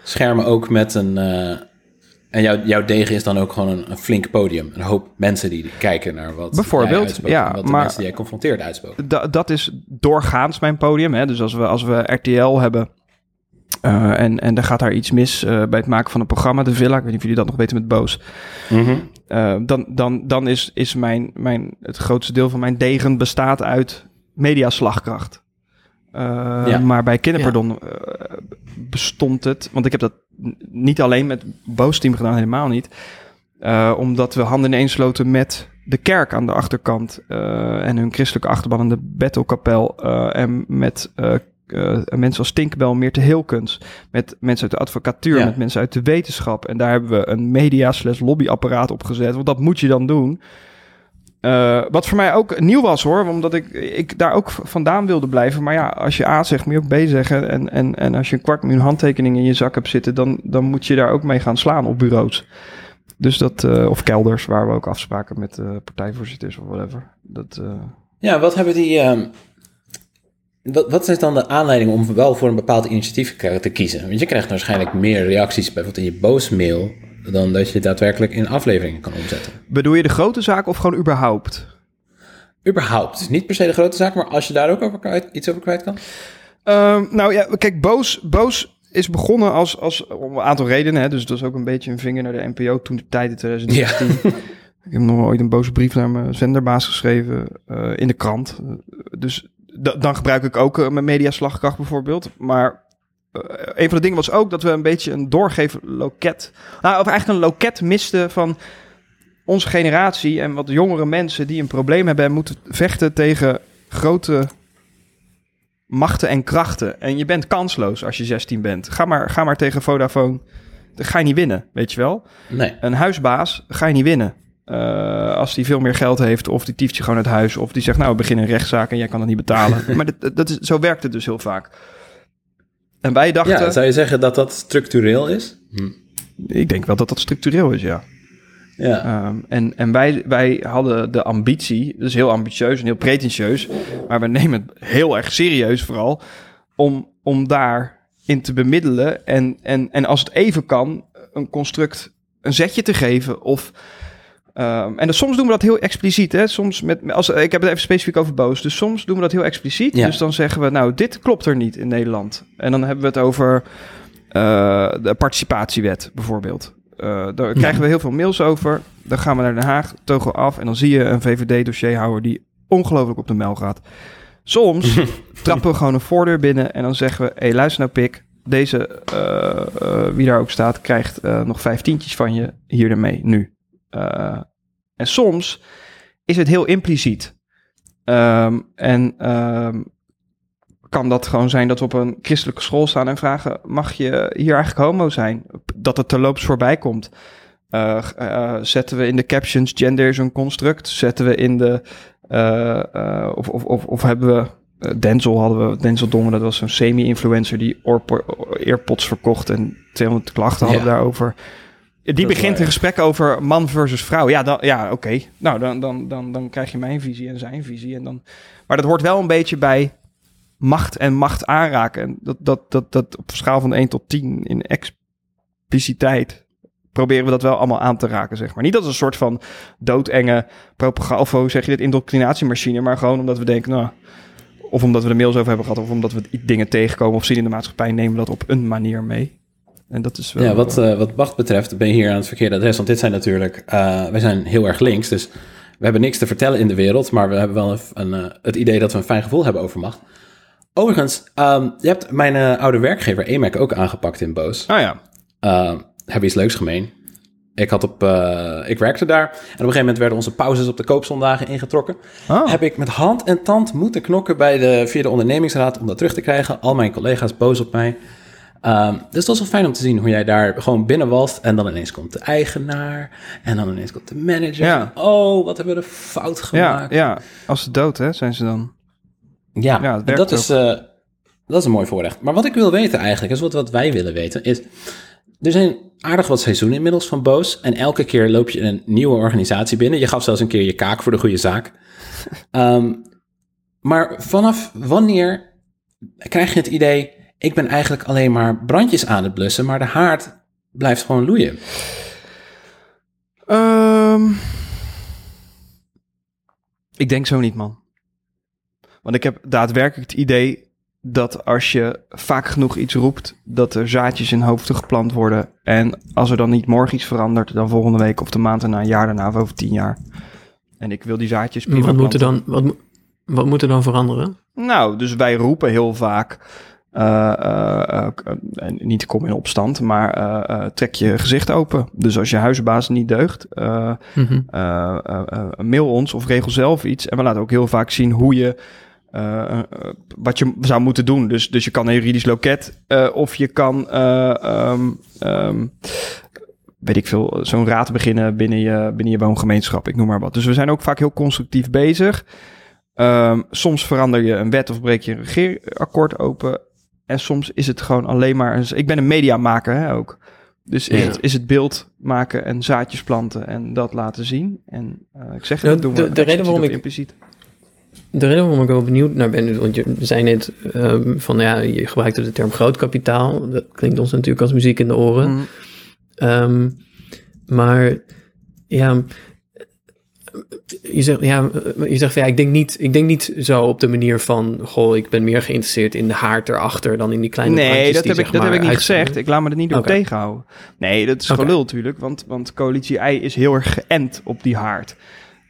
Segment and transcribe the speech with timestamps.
[0.03, 1.17] Schermen ook met een...
[1.17, 1.57] eh,
[2.29, 4.71] en jouw, jouw degen is dan ook gewoon een, een flink podium.
[4.73, 8.15] Een hoop mensen die kijken naar wat Bijvoorbeeld, ja, wat de maar- mensen die jij
[8.15, 9.07] confronteert uitspoken.
[9.07, 11.13] Da- dat is doorgaans mijn podium.
[11.13, 11.25] Hè?
[11.25, 12.89] Dus als we, als we RTL hebben
[13.81, 16.63] eh, en, en er gaat daar iets mis eh, bij het maken van een programma,
[16.63, 18.19] De Villa, ik weet niet of jullie dat nog weten met Boos,
[18.69, 18.95] Mhm.
[19.27, 23.63] eh, dan, dan, dan is, is mijn, mijn, het grootste deel van mijn degen bestaat
[23.63, 25.43] uit mediaslagkracht.
[26.11, 26.79] Eh, Ja.
[26.79, 28.37] Maar bij Kinderpardon eh,
[28.75, 30.13] bestond het, want ik heb dat
[30.69, 32.89] niet alleen met Boos team gedaan, helemaal niet.
[33.59, 38.47] Eh, omdat we handen ineens sloten met de kerk aan de achterkant en hun christelijke
[38.47, 39.97] achterban in de Bethelkapel
[40.31, 41.11] en met
[42.15, 45.45] mensen als Tinkerbell, Meerte Hilkens, met mensen uit de advocatuur, Ja.
[45.45, 46.65] met mensen uit de wetenschap.
[46.65, 50.05] En daar hebben we een media slash lobbyapparaat op gezet, want dat moet je dan
[50.05, 50.41] doen.
[51.39, 55.27] Eh, wat voor mij ook nieuw was hoor, omdat ik, ik daar ook vandaan wilde
[55.27, 55.63] blijven.
[55.63, 57.49] Maar ja, als je A zegt, moet je ook B zeggen.
[57.49, 60.39] En, en, en als je een kwart miljoen handtekeningen in je zak hebt zitten, dan,
[60.43, 62.45] dan moet je daar ook mee gaan slaan op bureaus.
[63.17, 67.07] Dus dat, eh, of kelders, waar we ook afspraken met eh, partijvoorzitters of whatever.
[67.21, 67.61] Dat,
[68.19, 68.99] Ja, wat hebben die.
[68.99, 69.25] ehm,
[70.63, 74.07] wat, wat is dan de aanleiding om wel voor een bepaald initiatief te kiezen?
[74.07, 76.91] Want je krijgt waarschijnlijk meer reacties bijvoorbeeld in je boosmail.
[77.31, 79.51] Dan dat je daadwerkelijk in afleveringen kan omzetten.
[79.67, 81.77] bedoel je de grote zaak of gewoon überhaupt?
[82.67, 83.29] Überhaupt.
[83.29, 85.61] Niet per se de grote zaak, maar als je daar ook over kwijt, iets over
[85.61, 85.97] kwijt kan.
[86.63, 91.01] Ehm, nou ja, kijk, Boos, Boos is begonnen als, als, om een aantal redenen.
[91.01, 93.29] Hè, dus dat is ook een beetje een vinger naar de NPO toen de tijd
[93.31, 94.31] in 2019.
[94.85, 98.59] Ik heb nog ooit een boze brief naar mijn zenderbaas geschreven eh, in de krant.
[99.17, 102.29] Dus da- dan gebruik ik ook eh, mijn mediaslagkracht bijvoorbeeld.
[102.37, 102.83] Maar
[103.31, 103.41] eh,
[103.75, 106.51] een van de dingen was ook dat we een beetje een doorgeefloket...
[106.81, 108.57] Nou, of eigenlijk een loket misten van
[109.45, 110.41] onze generatie...
[110.41, 112.25] en wat jongere mensen die een probleem hebben...
[112.25, 113.59] en moeten vechten tegen
[113.89, 114.47] grote
[115.85, 117.01] machten en krachten.
[117.01, 118.89] En je bent kansloos als je 16 bent.
[118.89, 120.39] Ga maar, ga maar tegen Vodafone.
[120.95, 122.23] Ga je niet winnen, weet je wel.
[122.47, 122.75] Nee.
[122.81, 124.33] Een huisbaas ga je niet winnen.
[124.65, 127.71] Eh, als die veel meer geld heeft, of die tieft je gewoon uit huis, of
[127.71, 129.83] die zegt, nou, we beginnen een rechtszaak en jij kan het niet betalen.
[129.97, 131.69] maar dat, dat is, zo werkt het dus heel vaak.
[133.01, 135.57] En wij dachten, Ja, zou je zeggen dat dat structureel is?
[136.47, 138.03] ik denk wel dat dat structureel is, ja.
[138.77, 139.03] Ja.
[139.03, 143.67] Ehm, en en wij, wij hadden de ambitie, dus heel ambitieus en heel pretentieus,
[144.07, 146.21] maar we nemen het heel erg serieus vooral,
[146.75, 152.53] om, om daarin te bemiddelen en, en, en als het even kan, een construct een
[152.53, 153.71] zetje te geven of...
[154.59, 156.31] ehm, en soms doen we dat heel expliciet.
[156.31, 156.47] Hè?
[156.47, 158.61] Soms met, als, ik heb het even specifiek over boos.
[158.61, 159.95] Dus soms doen we dat heel expliciet.
[159.95, 160.05] Ja.
[160.05, 162.43] Dus dan zeggen we, nou, dit klopt er niet in Nederland.
[162.57, 163.63] En dan hebben we het over
[164.29, 166.73] eh, de participatiewet bijvoorbeeld.
[166.97, 168.81] Eh, daar krijgen we heel veel mails over.
[169.03, 170.57] Dan gaan we naar Den Haag, togel af.
[170.57, 173.81] En dan zie je een VVD-dossierhouder die ongelooflijk op de mel gaat.
[174.43, 174.99] Soms
[175.43, 177.31] trappen we gewoon een voordeur binnen en dan zeggen we...
[177.35, 180.81] hé, hey, luister nou pik, deze, eh, wie daar ook staat...
[180.81, 183.53] krijgt nog vijf tientjes van je hier ermee, nu.
[183.89, 184.41] Eh,
[184.95, 185.61] en soms
[186.25, 187.35] is het heel impliciet.
[188.03, 189.81] Ehm, en ehm,
[190.89, 194.33] kan dat gewoon zijn dat we op een christelijke school staan en vragen: mag je
[194.37, 195.43] hier eigenlijk homo zijn?
[195.75, 197.09] Dat het terloops voorbij komt.
[197.69, 200.87] Eh, eh, zetten we in de captions gender is een construct?
[200.87, 201.81] Zetten we in de.
[203.35, 204.47] of, of, of, of hebben we.
[204.99, 205.77] Denzel hadden we.
[205.77, 207.81] Denzel Dongen, dat was zo'n semi-influencer die
[208.63, 210.91] earpods verkocht en 200 klachten hadden Ja.
[210.91, 211.35] daarover.
[212.03, 214.29] Die begint een gesprek over man versus vrouw.
[214.29, 215.19] Ja, dan, ja oké.
[215.37, 217.95] Nou, dan, dan, dan, dan krijg je mijn visie en zijn visie.
[217.95, 218.23] En dan...
[218.67, 219.93] Maar dat hoort wel een beetje bij
[220.57, 222.01] macht en macht aanraken.
[222.01, 226.47] En dat, dat, dat, dat op schaal van 1 tot 10 in expliciteit
[226.91, 228.63] proberen we dat wel allemaal aan te raken, zeg maar.
[228.63, 229.41] Niet als een soort van
[229.77, 233.87] doodenge propaganda, zeg je dit, indoctrinatiemachine, maar gewoon omdat we denken, nou,
[234.69, 237.37] of omdat we er mails over hebben gehad, of omdat we dingen tegenkomen of zien
[237.37, 239.39] in de maatschappij, nemen we dat op een manier mee.
[239.89, 240.43] En dat is wel...
[240.43, 242.75] Ja, wat, eh, wat macht betreft ben je hier aan het verkeerde adres.
[242.75, 245.29] Want dit zijn natuurlijk, eh, wij zijn heel erg links, dus
[245.77, 248.55] we hebben niks te vertellen in de wereld, maar we hebben wel een, een, het
[248.55, 249.99] idee dat we een fijn gevoel hebben over macht.
[250.73, 254.67] Overigens, ehm, je hebt mijn oude werkgever EMAC ook aangepakt in Boos.
[254.67, 255.01] Ah ja.
[255.41, 256.89] Uh, hebben iets leuks gemeen.
[257.55, 258.03] Ik, had op,
[258.67, 261.95] ik werkte daar en op een gegeven moment werden onze pauzes op de koopzondagen ingetrokken.
[262.29, 262.51] Oh.
[262.51, 265.97] Heb ik met hand en tand moeten knokken bij de, via de ondernemingsraad om dat
[265.97, 266.61] terug te krijgen.
[266.61, 267.97] Al mijn collega's boos op mij.
[268.61, 271.55] Ehm, dus het was wel fijn om te zien hoe jij daar gewoon binnenwalst en
[271.55, 273.11] dan ineens komt de eigenaar
[273.43, 274.65] en dan ineens komt de manager.
[274.65, 274.91] Ja.
[274.95, 276.93] Oh, wat hebben we er fout Ja, gemaakt.
[276.93, 278.71] ja, als ze dood hè, zijn ze dan.
[279.53, 280.73] Ja, Ja, dat, is, eh,
[281.47, 282.21] dat is een mooi voorrecht.
[282.21, 284.61] Maar wat ik wil weten eigenlijk, is wat, wat wij willen weten, is...
[285.41, 287.59] Er zijn aardig wat seizoenen inmiddels van Boos.
[287.61, 289.99] En elke keer loop je een nieuwe organisatie binnen.
[289.99, 291.71] Je gaf zelfs een keer je kaak voor de goede zaak.
[292.51, 292.93] Ehm,
[293.81, 295.53] maar vanaf wanneer
[296.17, 297.17] krijg je het idee...
[297.39, 299.65] ik ben eigenlijk alleen maar brandjes aan het blussen...
[299.65, 300.35] maar de haard
[300.71, 301.59] blijft gewoon loeien?
[303.45, 304.31] Ehm,
[306.95, 307.79] ik denk zo niet, man.
[309.01, 310.67] Want ik heb daadwerkelijk het idee
[311.01, 315.49] dat als je vaak genoeg iets roept, dat er zaadjes in hoofden geplant worden.
[315.63, 318.79] En als er dan niet morgen iets verandert, dan volgende week of de maand erna,
[318.79, 319.97] een jaar daarna of over tien jaar.
[320.77, 321.95] En ik wil die zaadjes Wat planten.
[321.95, 322.75] moet, er dan, wat,
[323.25, 324.37] wat moet er dan veranderen?
[324.53, 326.39] Nou, dus wij roepen heel vaak.
[326.99, 328.07] Eh, eh,
[328.55, 331.87] eh, niet kom in opstand, maar trek je gezicht open.
[331.91, 333.47] Dus als je huisbaas niet deugt,
[334.15, 334.41] Mhm.
[335.69, 337.07] mail ons of regel zelf iets.
[337.07, 338.55] En we laten ook heel vaak zien hoe je.
[340.21, 341.27] wat je zou moeten doen.
[341.27, 342.81] Dus, dus je kan een juridisch loket.
[343.13, 343.89] of je kan.
[343.89, 344.89] eh, ehm,
[345.19, 345.65] ehm,
[346.79, 349.87] weet ik veel, zo'n raad beginnen binnen je, binnen je woongemeenschap.
[349.87, 350.33] Ik noem maar wat.
[350.33, 352.25] Dus we zijn ook vaak heel constructief bezig.
[352.93, 356.59] Ehm, soms verander je een wet of breek je een regeerakkoord open.
[357.09, 358.57] En soms is het gewoon alleen maar...
[358.57, 360.17] Een, ik ben een mediamaker hè, ook.
[360.63, 360.95] Dus Ja.
[360.97, 364.61] het, is het beeld maken en zaadjes planten en dat laten zien.
[364.67, 367.13] En eh, ik zeg, Nou, dat doen de- we de reden waarom ik- impliciet.
[368.11, 371.57] De reden waarom ik wel benieuwd naar ben, want je zei net ehm, van ja,
[371.59, 373.49] je gebruikte de term groot kapitaal.
[373.49, 375.29] Dat klinkt ons natuurlijk als muziek in de oren.
[375.31, 375.45] Mm.
[376.15, 376.69] Ehm,
[377.45, 377.97] maar
[378.67, 379.03] ja,
[380.81, 381.49] je zegt, ja,
[381.87, 384.59] je zegt van, ja, ik denk, niet, ik denk niet zo op de manier van,
[384.63, 388.03] goh, ik ben meer geïnteresseerd in de haard erachter dan in die kleine Nee, dat
[388.03, 389.15] die, heb, ik, dat heb ik niet gezegd.
[389.15, 390.45] Ik laat me er niet door tegenhouden.
[390.77, 391.99] Nee, dat is gelul natuurlijk.
[391.99, 394.95] Want, want coalitie I is heel erg geënt op die haard.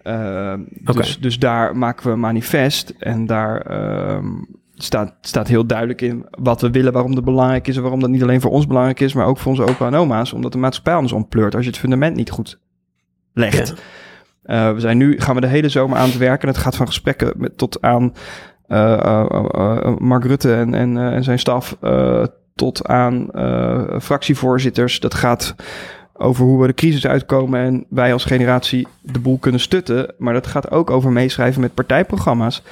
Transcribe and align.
Uh, 0.03 0.53
dus, 0.81 1.19
dus 1.19 1.39
daar 1.39 1.77
maken 1.77 2.05
we 2.05 2.11
een 2.11 2.19
manifest. 2.19 2.93
En 2.99 3.25
daar 3.25 3.61
ehm, 3.61 4.27
staat, 4.75 5.13
staat 5.21 5.47
heel 5.47 5.65
duidelijk 5.65 6.01
in 6.01 6.25
wat 6.29 6.61
we 6.61 6.69
willen, 6.69 6.93
waarom 6.93 7.15
dat 7.15 7.23
belangrijk 7.23 7.67
is. 7.67 7.75
En 7.75 7.81
waarom 7.81 7.99
dat 7.99 8.09
niet 8.09 8.23
alleen 8.23 8.41
voor 8.41 8.51
ons 8.51 8.67
belangrijk 8.67 8.99
is, 8.99 9.13
maar 9.13 9.25
ook 9.25 9.37
voor 9.37 9.51
onze 9.51 9.63
opa 9.63 9.87
en 9.87 9.95
oma's. 9.95 10.33
Omdat 10.33 10.51
de 10.51 10.57
maatschappij 10.57 10.93
anders 10.93 11.13
ontpleurt 11.13 11.55
als 11.55 11.63
je 11.63 11.69
het 11.69 11.79
fundament 11.79 12.15
niet 12.15 12.29
goed 12.29 12.59
legt. 13.33 13.67
Ja. 13.67 13.75
Uh, 14.49 14.71
we 14.71 14.79
zijn 14.79 14.97
nu, 14.97 15.19
gaan 15.19 15.35
we 15.35 15.41
de 15.41 15.47
hele 15.47 15.69
zomer 15.69 15.97
aan 15.97 16.07
het 16.07 16.17
werken. 16.17 16.47
En 16.47 16.53
het 16.53 16.63
gaat 16.63 16.75
van 16.75 16.87
gesprekken 16.87 17.33
met, 17.35 17.57
tot 17.57 17.81
aan 17.81 18.13
uh, 18.67 19.25
uh, 19.55 19.97
Mark 19.97 20.25
Rutte 20.25 20.53
en, 20.53 20.73
en, 20.73 20.97
en 20.97 21.23
zijn 21.23 21.39
staf. 21.39 21.77
tot 22.55 22.87
aan 22.87 23.29
fractievoorzitters. 24.01 24.99
Dat 24.99 25.13
gaat 25.13 25.55
over 26.13 26.45
hoe 26.45 26.61
we 26.61 26.67
de 26.67 26.73
crisis 26.73 27.07
uitkomen 27.07 27.59
en 27.59 27.85
wij 27.89 28.13
als 28.13 28.25
generatie 28.25 28.87
de 29.01 29.19
boel 29.19 29.37
kunnen 29.37 29.61
stutten. 29.61 30.13
Maar 30.17 30.33
dat 30.33 30.47
gaat 30.47 30.71
ook 30.71 30.89
over 30.89 31.11
meeschrijven 31.11 31.61
met 31.61 31.73
partijprogramma's. 31.73 32.63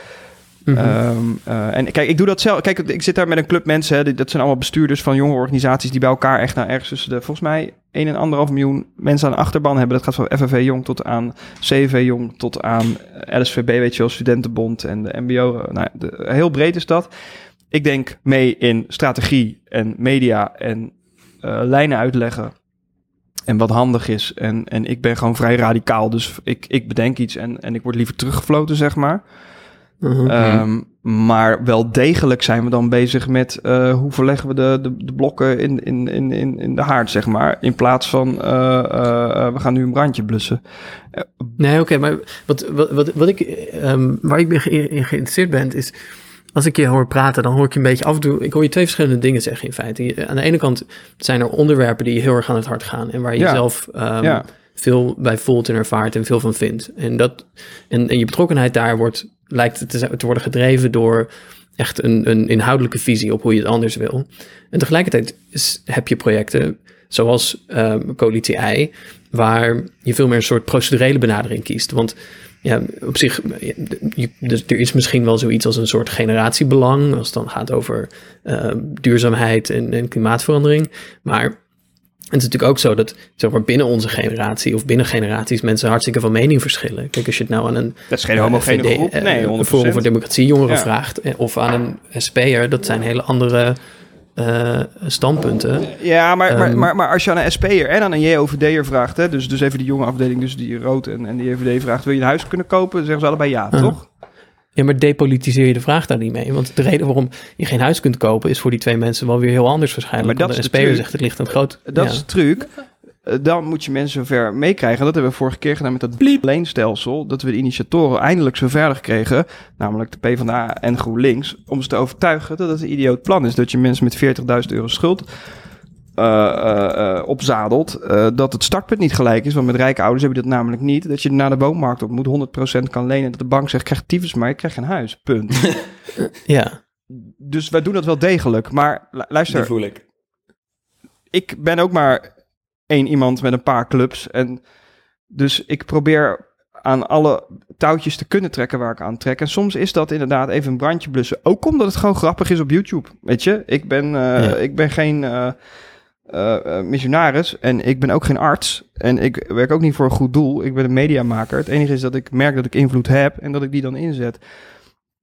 -hmm. 0.75 1.17
um, 1.17 1.39
uh, 1.47 1.77
en 1.77 1.91
kijk, 1.91 2.09
ik 2.09 2.17
doe 2.17 2.27
dat 2.27 2.41
zelf. 2.41 2.61
Kijk, 2.61 2.79
ik 2.79 3.01
zit 3.01 3.15
daar 3.15 3.27
met 3.27 3.37
een 3.37 3.45
club 3.45 3.65
mensen. 3.65 3.97
Hè, 3.97 4.13
dat 4.13 4.29
zijn 4.29 4.41
allemaal 4.41 4.59
bestuurders 4.59 5.01
van 5.01 5.15
jonge 5.15 5.33
organisaties 5.33 5.91
die 5.91 5.99
bij 5.99 6.09
elkaar 6.09 6.39
echt 6.39 6.55
naar 6.55 6.67
ergens 6.67 6.89
tussen 6.89 7.09
de 7.09 7.15
volgens 7.15 7.39
mij 7.39 7.73
1 7.91 8.07
en 8.07 8.47
1,5 8.47 8.53
miljoen 8.53 8.85
mensen 8.95 9.27
aan 9.27 9.33
de 9.33 9.39
achterban 9.39 9.77
hebben. 9.77 9.97
Dat 9.97 10.05
gaat 10.05 10.15
van 10.15 10.37
FNV 10.37 10.61
Jong 10.63 10.85
tot 10.85 11.03
aan 11.03 11.33
CV 11.59 12.01
Jong 12.05 12.37
tot 12.37 12.61
aan 12.61 12.97
LSVB, 13.25 13.67
weet 13.67 13.95
je 13.95 14.09
Studentenbond 14.09 14.83
en 14.83 15.03
de 15.03 15.21
MBO. 15.21 15.65
Nou, 15.71 15.87
de, 15.93 16.25
heel 16.29 16.49
breed 16.49 16.75
is 16.75 16.85
dat. 16.85 17.15
Ik 17.69 17.83
denk 17.83 18.17
mee 18.23 18.57
in 18.57 18.85
strategie 18.87 19.61
en 19.65 19.93
media 19.97 20.55
en 20.55 20.91
uh, 21.41 21.59
lijnen 21.63 21.97
uitleggen. 21.97 22.51
En 23.45 23.57
wat 23.57 23.69
handig 23.69 24.07
is. 24.07 24.33
En, 24.33 24.65
en 24.65 24.85
ik 24.85 25.01
ben 25.01 25.17
gewoon 25.17 25.35
vrij 25.35 25.55
radicaal. 25.55 26.09
Dus 26.09 26.35
ik, 26.43 26.65
ik 26.67 26.87
bedenk 26.87 27.17
iets 27.17 27.35
en, 27.35 27.59
en 27.59 27.75
ik 27.75 27.81
word 27.81 27.95
liever 27.95 28.15
teruggefloten, 28.15 28.75
zeg 28.75 28.95
maar. 28.95 29.23
Mhm. 29.99 30.25
Uh 30.25 30.27
-huh. 30.27 30.61
um, 30.61 30.83
maar 31.01 31.63
wel 31.63 31.91
degelijk 31.91 32.41
zijn 32.41 32.63
we 32.63 32.69
dan 32.69 32.89
bezig 32.89 33.27
met 33.27 33.59
uh, 33.63 33.93
hoe 33.93 34.11
verleggen 34.11 34.47
we 34.47 34.53
de, 34.53 34.79
de, 34.81 35.05
de 35.05 35.13
blokken 35.13 35.59
in, 35.59 35.83
in, 35.83 36.07
in, 36.07 36.59
in, 36.59 36.75
de 36.75 36.81
haard, 36.81 37.09
zeg 37.09 37.25
maar. 37.25 37.57
In 37.61 37.75
plaats 37.75 38.09
van 38.09 38.27
uh, 38.27 38.33
uh, 38.41 39.53
we 39.53 39.59
gaan 39.59 39.73
nu 39.73 39.83
een 39.83 39.91
brandje 39.91 40.23
blussen. 40.23 40.61
Nee, 41.57 41.81
oké, 41.81 41.81
okay, 41.81 41.97
maar 41.97 42.19
wat, 42.45 42.67
wat, 42.71 42.91
wat, 42.91 43.13
wat 43.13 43.27
ik, 43.27 43.67
um, 43.83 44.17
waar 44.21 44.39
ik 44.39 44.65
in 44.65 45.03
geïnteresseerd 45.03 45.49
ben, 45.49 45.71
is 45.71 45.93
als 46.53 46.65
ik 46.65 46.75
je 46.75 46.87
hoor 46.87 47.07
praten, 47.07 47.43
dan 47.43 47.53
hoor 47.53 47.65
ik 47.65 47.73
je 47.73 47.79
een 47.79 47.85
beetje 47.85 48.05
af 48.05 48.15
en 48.15 48.21
toe. 48.21 48.43
Ik 48.43 48.53
hoor 48.53 48.63
je 48.63 48.69
twee 48.69 48.83
verschillende 48.83 49.19
dingen 49.19 49.41
zeggen 49.41 49.67
in 49.67 49.73
feite. 49.73 50.27
Aan 50.27 50.35
de 50.35 50.41
ene 50.41 50.57
kant 50.57 50.85
zijn 51.17 51.41
er 51.41 51.49
onderwerpen 51.49 52.05
die 52.05 52.13
je 52.13 52.19
heel 52.19 52.35
erg 52.35 52.49
aan 52.49 52.55
het 52.55 52.65
hart 52.65 52.83
gaan 52.83 53.11
en 53.11 53.21
waar 53.21 53.33
je 53.33 53.39
Ja. 53.39 53.53
zelf 53.53 53.87
um, 53.95 54.01
Ja. 54.01 54.45
veel 54.73 55.15
bij 55.17 55.37
voelt 55.37 55.69
en 55.69 55.75
ervaart 55.75 56.15
en 56.15 56.25
veel 56.25 56.39
van 56.39 56.53
vindt. 56.53 56.91
En, 56.95 57.17
dat, 57.17 57.45
en, 57.87 58.09
en 58.09 58.19
je 58.19 58.25
betrokkenheid 58.25 58.73
daar 58.73 58.97
wordt, 58.97 59.27
lijkt 59.47 59.79
het 59.79 59.89
te, 59.89 60.17
te 60.17 60.25
worden 60.25 60.43
gedreven 60.43 60.91
door 60.91 61.31
echt 61.75 62.03
een, 62.03 62.29
een 62.29 62.47
inhoudelijke 62.47 62.99
visie 62.99 63.33
op 63.33 63.41
hoe 63.41 63.53
je 63.53 63.59
het 63.59 63.69
anders 63.69 63.95
wil. 63.95 64.27
En 64.69 64.79
tegelijkertijd 64.79 65.35
heb 65.85 66.07
je 66.07 66.15
projecten 66.15 66.77
zoals 67.07 67.65
um, 67.67 68.15
Coalitie 68.15 68.57
I, 68.77 68.91
waar 69.31 69.83
je 70.01 70.13
veel 70.13 70.27
meer 70.27 70.35
een 70.35 70.43
soort 70.43 70.65
procedurele 70.65 71.19
benadering 71.19 71.63
kiest. 71.63 71.91
Want 71.91 72.15
ja, 72.61 72.81
op 73.01 73.17
zich, 73.17 73.41
dus 74.39 74.63
er 74.67 74.79
is 74.79 74.93
misschien 74.93 75.23
wel 75.23 75.37
zoiets 75.37 75.65
als 75.65 75.77
een 75.77 75.87
soort 75.87 76.09
generatiebelang, 76.09 77.15
als 77.15 77.25
het 77.25 77.33
dan 77.33 77.49
gaat 77.49 77.71
over 77.71 78.07
uh, 78.43 78.71
duurzaamheid 79.01 79.69
en, 79.69 79.93
en, 79.93 80.07
klimaatverandering. 80.07 80.91
Maar 81.21 81.59
het 82.29 82.35
is 82.35 82.43
natuurlijk 82.43 82.71
ook 82.71 82.79
zo 82.79 82.95
dat 82.95 83.15
zeg 83.35 83.51
maar, 83.51 83.61
binnen 83.61 83.85
onze 83.85 84.09
generatie 84.09 84.75
of 84.75 84.85
binnen 84.85 85.05
generaties 85.05 85.61
mensen 85.61 85.89
hartstikke 85.89 86.19
van 86.19 86.31
mening 86.31 86.61
verschillen. 86.61 87.09
Kijk, 87.09 87.25
als 87.25 87.37
je 87.37 87.43
het 87.43 87.51
nou 87.51 87.67
aan 87.67 87.75
een. 87.75 87.95
Dat 88.09 88.17
is 88.17 88.23
geen 88.25 88.37
homogene 88.37 88.83
VD, 88.83 88.95
groep. 88.95 89.21
Nee, 89.21 89.45
100%. 89.45 89.49
een 89.49 89.65
Forum 89.65 89.91
voor 89.91 90.01
Democratie 90.03 90.45
jongeren 90.45 90.75
Ja. 90.75 90.81
vraagt, 90.81 91.21
eh, 91.21 91.33
of 91.37 91.57
aan 91.57 91.73
een 91.73 92.21
SP'er, 92.21 92.69
dat 92.69 92.85
zijn 92.85 93.01
hele 93.01 93.21
andere 93.21 93.75
uh, 94.35 94.79
standpunten. 95.05 95.81
Ja, 96.01 96.35
maar, 96.35 96.49
Ehm, 96.49 96.57
maar, 96.59 96.77
maar, 96.77 96.95
maar 96.95 97.11
als 97.11 97.23
je 97.23 97.31
aan 97.31 97.37
een 97.37 97.51
SP'er 97.51 97.87
en 97.89 98.01
aan 98.01 98.11
een 98.13 98.19
JOVD'er 98.21 98.85
vraagt, 98.85 99.17
hè, 99.17 99.29
dus, 99.29 99.49
dus 99.49 99.61
even 99.61 99.77
die 99.77 99.87
jonge 99.87 100.05
afdeling, 100.05 100.39
dus 100.41 100.57
die 100.57 100.77
rood 100.79 101.07
en, 101.07 101.25
en 101.25 101.37
die 101.37 101.49
JVD 101.49 101.81
vraagt, 101.81 102.03
wil 102.03 102.13
je 102.13 102.19
een 102.19 102.25
huis 102.25 102.47
kunnen 102.47 102.67
kopen? 102.67 102.97
Dan 102.97 103.05
zeggen 103.05 103.19
ze 103.21 103.27
allebei 103.27 103.49
ja, 103.49 103.69
toch? 103.69 104.07
Ja, 104.77 104.83
maar 104.83 104.99
depolitiseer 104.99 105.65
je 105.67 105.73
de 105.73 105.81
vraag 105.81 106.05
daar 106.05 106.17
niet 106.17 106.31
mee. 106.31 106.53
Want 106.53 106.75
de 106.75 106.81
reden 106.81 107.05
waarom 107.05 107.29
je 107.55 107.65
geen 107.65 107.79
huis 107.79 107.99
kunt 107.99 108.17
kopen 108.17 108.49
is 108.49 108.59
voor 108.59 108.71
die 108.71 108.79
twee 108.79 108.97
mensen 108.97 109.27
wel 109.27 109.39
weer 109.39 109.49
heel 109.49 109.67
anders 109.67 109.95
waarschijnlijk. 109.95 110.39
Maar 110.39 110.47
dat 110.47 110.55
de 110.55 110.61
de 110.61 110.77
SP'er 110.77 110.95
zegt 110.95 111.11
het 111.11 111.21
ligt 111.21 111.39
een 111.39 111.47
groot... 111.47 111.79
Dat 111.85 112.05
ja. 112.05 112.11
is 112.11 112.17
de 112.17 112.25
truc. 112.25 112.67
Eh, 113.23 113.35
Dan 113.41 113.63
moet 113.63 113.85
je 113.85 113.91
mensen 113.91 114.25
zover 114.25 114.53
meekrijgen. 114.53 115.05
Dat 115.05 115.13
hebben 115.13 115.31
we 115.31 115.37
vorige 115.37 115.57
keer 115.57 115.75
gedaan 115.75 115.91
met 115.91 116.01
dat 116.01 116.15
leenstelsel. 116.41 117.25
Dat 117.25 117.41
we 117.41 117.51
de 117.51 117.57
initiatoren 117.57 118.19
eindelijk 118.19 118.55
zo 118.55 118.67
verder 118.67 118.99
kregen. 118.99 119.45
Namelijk 119.77 120.11
de 120.11 120.17
PvdA 120.17 120.75
en 120.75 120.97
GroenLinks. 120.97 121.55
Om 121.65 121.81
ze 121.81 121.87
te 121.87 121.95
overtuigen 121.95 122.57
dat 122.57 122.69
het 122.69 122.81
een 122.81 122.91
idioot 122.91 123.21
plan 123.21 123.45
is. 123.45 123.55
Dat 123.55 123.71
je 123.71 123.77
mensen 123.77 124.03
met 124.03 124.39
40.000 124.69 124.73
euro 124.73 124.87
schuld 124.87 125.23
opzadelt. 127.25 127.97
Uh, 128.03 128.27
dat 128.33 128.53
het 128.53 128.63
startpunt 128.63 128.99
niet 128.99 129.13
gelijk 129.13 129.45
is. 129.45 129.53
Want 129.53 129.65
met 129.65 129.75
rijke 129.75 130.01
ouders 130.01 130.23
heb 130.23 130.33
je 130.35 130.41
dat 130.41 130.49
namelijk 130.51 130.81
niet. 130.81 131.07
Dat 131.09 131.21
je 131.21 131.31
naar 131.31 131.49
de 131.49 131.57
woonmarkt 131.57 132.03
op 132.03 132.09
moet 132.11 132.49
100% 132.79 132.89
kan 132.89 133.05
lenen. 133.05 133.29
Dat 133.31 133.39
de 133.39 133.45
bank 133.45 133.69
zegt, 133.69 133.83
krijg 133.83 134.03
tyfus 134.05 134.33
maar, 134.33 134.49
ik 134.49 134.57
krijg 134.57 134.73
geen 134.73 134.83
huis. 134.83 135.21
Punt. 135.21 135.77
ja. 136.45 136.85
Dus 137.37 137.69
wij 137.69 137.81
doen 137.81 137.93
dat 137.93 138.05
wel 138.05 138.19
degelijk. 138.19 138.71
Maar 138.71 139.07
lu- 139.11 139.23
luister, 139.27 139.57
Die 139.59 139.67
voel 139.67 139.81
ik. 139.81 140.05
ik 141.29 141.55
ben 141.63 141.79
ook 141.79 141.91
maar 141.91 142.35
één 142.85 143.07
iemand 143.07 143.41
met 143.41 143.53
een 143.53 143.63
paar 143.63 143.87
clubs. 143.87 144.29
En 144.29 144.61
dus 145.27 145.65
ik 145.65 145.85
probeer 145.85 146.45
aan 146.81 147.07
alle 147.07 147.47
touwtjes 147.77 148.15
te 148.17 148.25
kunnen 148.25 148.51
trekken 148.51 148.79
waar 148.79 148.91
ik 148.91 149.01
aan 149.01 149.17
trek. 149.17 149.41
En 149.41 149.47
soms 149.47 149.75
is 149.75 149.93
dat 149.93 150.11
inderdaad 150.11 150.49
even 150.49 150.71
een 150.71 150.77
brandje 150.77 151.09
blussen. 151.09 151.37
Ook 151.43 151.65
omdat 151.65 151.87
het 151.87 151.95
gewoon 151.95 152.15
grappig 152.15 152.49
is 152.49 152.59
op 152.59 152.69
YouTube. 152.71 153.09
Weet 153.21 153.43
je, 153.43 153.63
ik 153.65 153.87
ben, 153.87 154.05
uh, 154.05 154.11
Ja. 154.49 154.55
ik 154.55 154.75
ben 154.75 154.89
geen 154.89 155.23
uh, 155.23 155.51
uh, 156.31 156.81
missionaris 156.81 157.59
en 157.59 157.87
ik 157.87 157.99
ben 157.99 158.09
ook 158.09 158.25
geen 158.25 158.37
arts. 158.37 158.89
En 158.93 159.17
ik 159.17 159.45
werk 159.47 159.71
ook 159.71 159.81
niet 159.81 159.95
voor 159.95 160.05
een 160.05 160.11
goed 160.11 160.33
doel. 160.33 160.63
Ik 160.63 160.73
ben 160.73 160.85
een 160.85 160.93
mediamaker. 160.93 161.57
Het 161.57 161.67
enige 161.67 161.93
is 161.93 162.01
dat 162.01 162.15
ik 162.15 162.31
merk 162.31 162.55
dat 162.55 162.65
ik 162.65 162.75
invloed 162.75 163.07
heb 163.07 163.37
en 163.37 163.51
dat 163.51 163.63
ik 163.63 163.71
die 163.71 163.81
dan 163.81 163.95
inzet. 163.95 164.39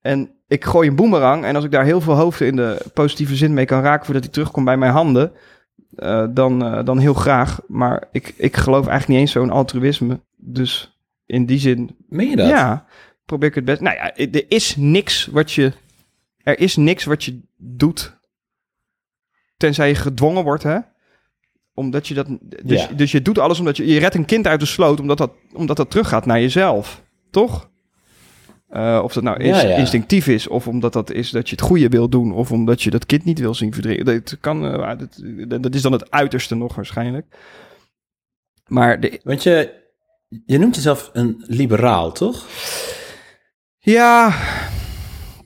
En 0.00 0.30
ik 0.46 0.64
gooi 0.64 0.88
een 0.88 0.96
boemerang. 0.96 1.44
En 1.44 1.54
als 1.54 1.64
ik 1.64 1.70
daar 1.70 1.84
heel 1.84 2.00
veel 2.00 2.14
hoofden 2.14 2.46
in 2.46 2.56
de 2.56 2.84
positieve 2.94 3.36
zin 3.36 3.54
mee 3.54 3.64
kan 3.64 3.82
raken 3.82 4.04
voordat 4.04 4.24
hij 4.24 4.32
terugkomt 4.32 4.64
bij 4.64 4.76
mijn 4.76 4.92
handen. 4.92 5.32
Uh, 5.96 6.26
dan, 6.30 6.64
uh, 6.64 6.84
dan 6.84 6.98
heel 6.98 7.14
graag. 7.14 7.60
Maar 7.66 8.08
ik, 8.12 8.34
ik 8.36 8.56
geloof 8.56 8.86
eigenlijk 8.86 9.08
niet 9.08 9.18
eens 9.18 9.32
zo'n 9.32 9.50
altruïsme. 9.50 10.20
Dus 10.36 10.98
in 11.26 11.46
die 11.46 11.58
zin. 11.58 11.96
Meen 12.08 12.30
je 12.30 12.36
dat? 12.36 12.48
Ja, 12.48 12.86
probeer 13.24 13.48
ik 13.48 13.54
het 13.54 13.64
best. 13.64 13.80
Nou 13.80 13.96
ja, 13.96 14.16
er 14.16 14.44
is 14.48 14.76
niks 14.76 15.26
wat 15.26 15.52
je. 15.52 15.72
Er 16.42 16.58
is 16.58 16.76
niks 16.76 17.04
wat 17.04 17.24
je 17.24 17.40
doet. 17.56 18.16
Tenzij 19.56 19.88
je 19.88 19.94
gedwongen 19.94 20.44
wordt, 20.44 20.62
hè? 20.62 20.78
Omdat 21.74 22.08
je 22.08 22.14
dat. 22.14 22.26
Dus, 22.64 22.82
Ja. 22.82 22.88
dus 22.92 23.12
je 23.12 23.22
doet 23.22 23.38
alles 23.38 23.58
omdat 23.58 23.76
je. 23.76 23.86
Je 23.86 23.98
redt 23.98 24.14
een 24.14 24.24
kind 24.24 24.46
uit 24.46 24.60
de 24.60 24.66
sloot, 24.66 25.00
omdat 25.00 25.18
dat, 25.18 25.32
omdat 25.52 25.76
dat 25.76 25.90
teruggaat 25.90 26.26
naar 26.26 26.40
jezelf. 26.40 27.02
Toch? 27.30 27.70
Uh, 28.70 29.00
of 29.02 29.12
dat 29.12 29.22
nou 29.22 29.42
is, 29.42 29.62
Ja, 29.62 29.68
ja. 29.68 29.76
instinctief 29.76 30.26
is, 30.26 30.48
of 30.48 30.68
omdat 30.68 30.92
dat 30.92 31.10
is 31.10 31.30
dat 31.30 31.48
je 31.48 31.54
het 31.56 31.64
goede 31.64 31.88
wil 31.88 32.08
doen, 32.08 32.32
of 32.32 32.52
omdat 32.52 32.82
je 32.82 32.90
dat 32.90 33.06
kind 33.06 33.24
niet 33.24 33.38
wil 33.38 33.54
zien 33.54 33.72
verdringen. 33.72 34.04
Dat, 34.04 34.36
kan, 34.40 34.64
uh, 34.64 34.92
dat, 35.48 35.62
dat 35.62 35.74
is 35.74 35.82
dan 35.82 35.92
het 35.92 36.10
uiterste 36.10 36.54
nog 36.54 36.74
waarschijnlijk. 36.74 37.26
Maar 38.66 39.00
de, 39.00 39.20
Want 39.22 39.42
je, 39.42 39.82
je 40.46 40.58
noemt 40.58 40.74
jezelf 40.74 41.10
een 41.12 41.44
liberaal, 41.46 42.12
toch? 42.12 42.46
ja, 43.78 44.34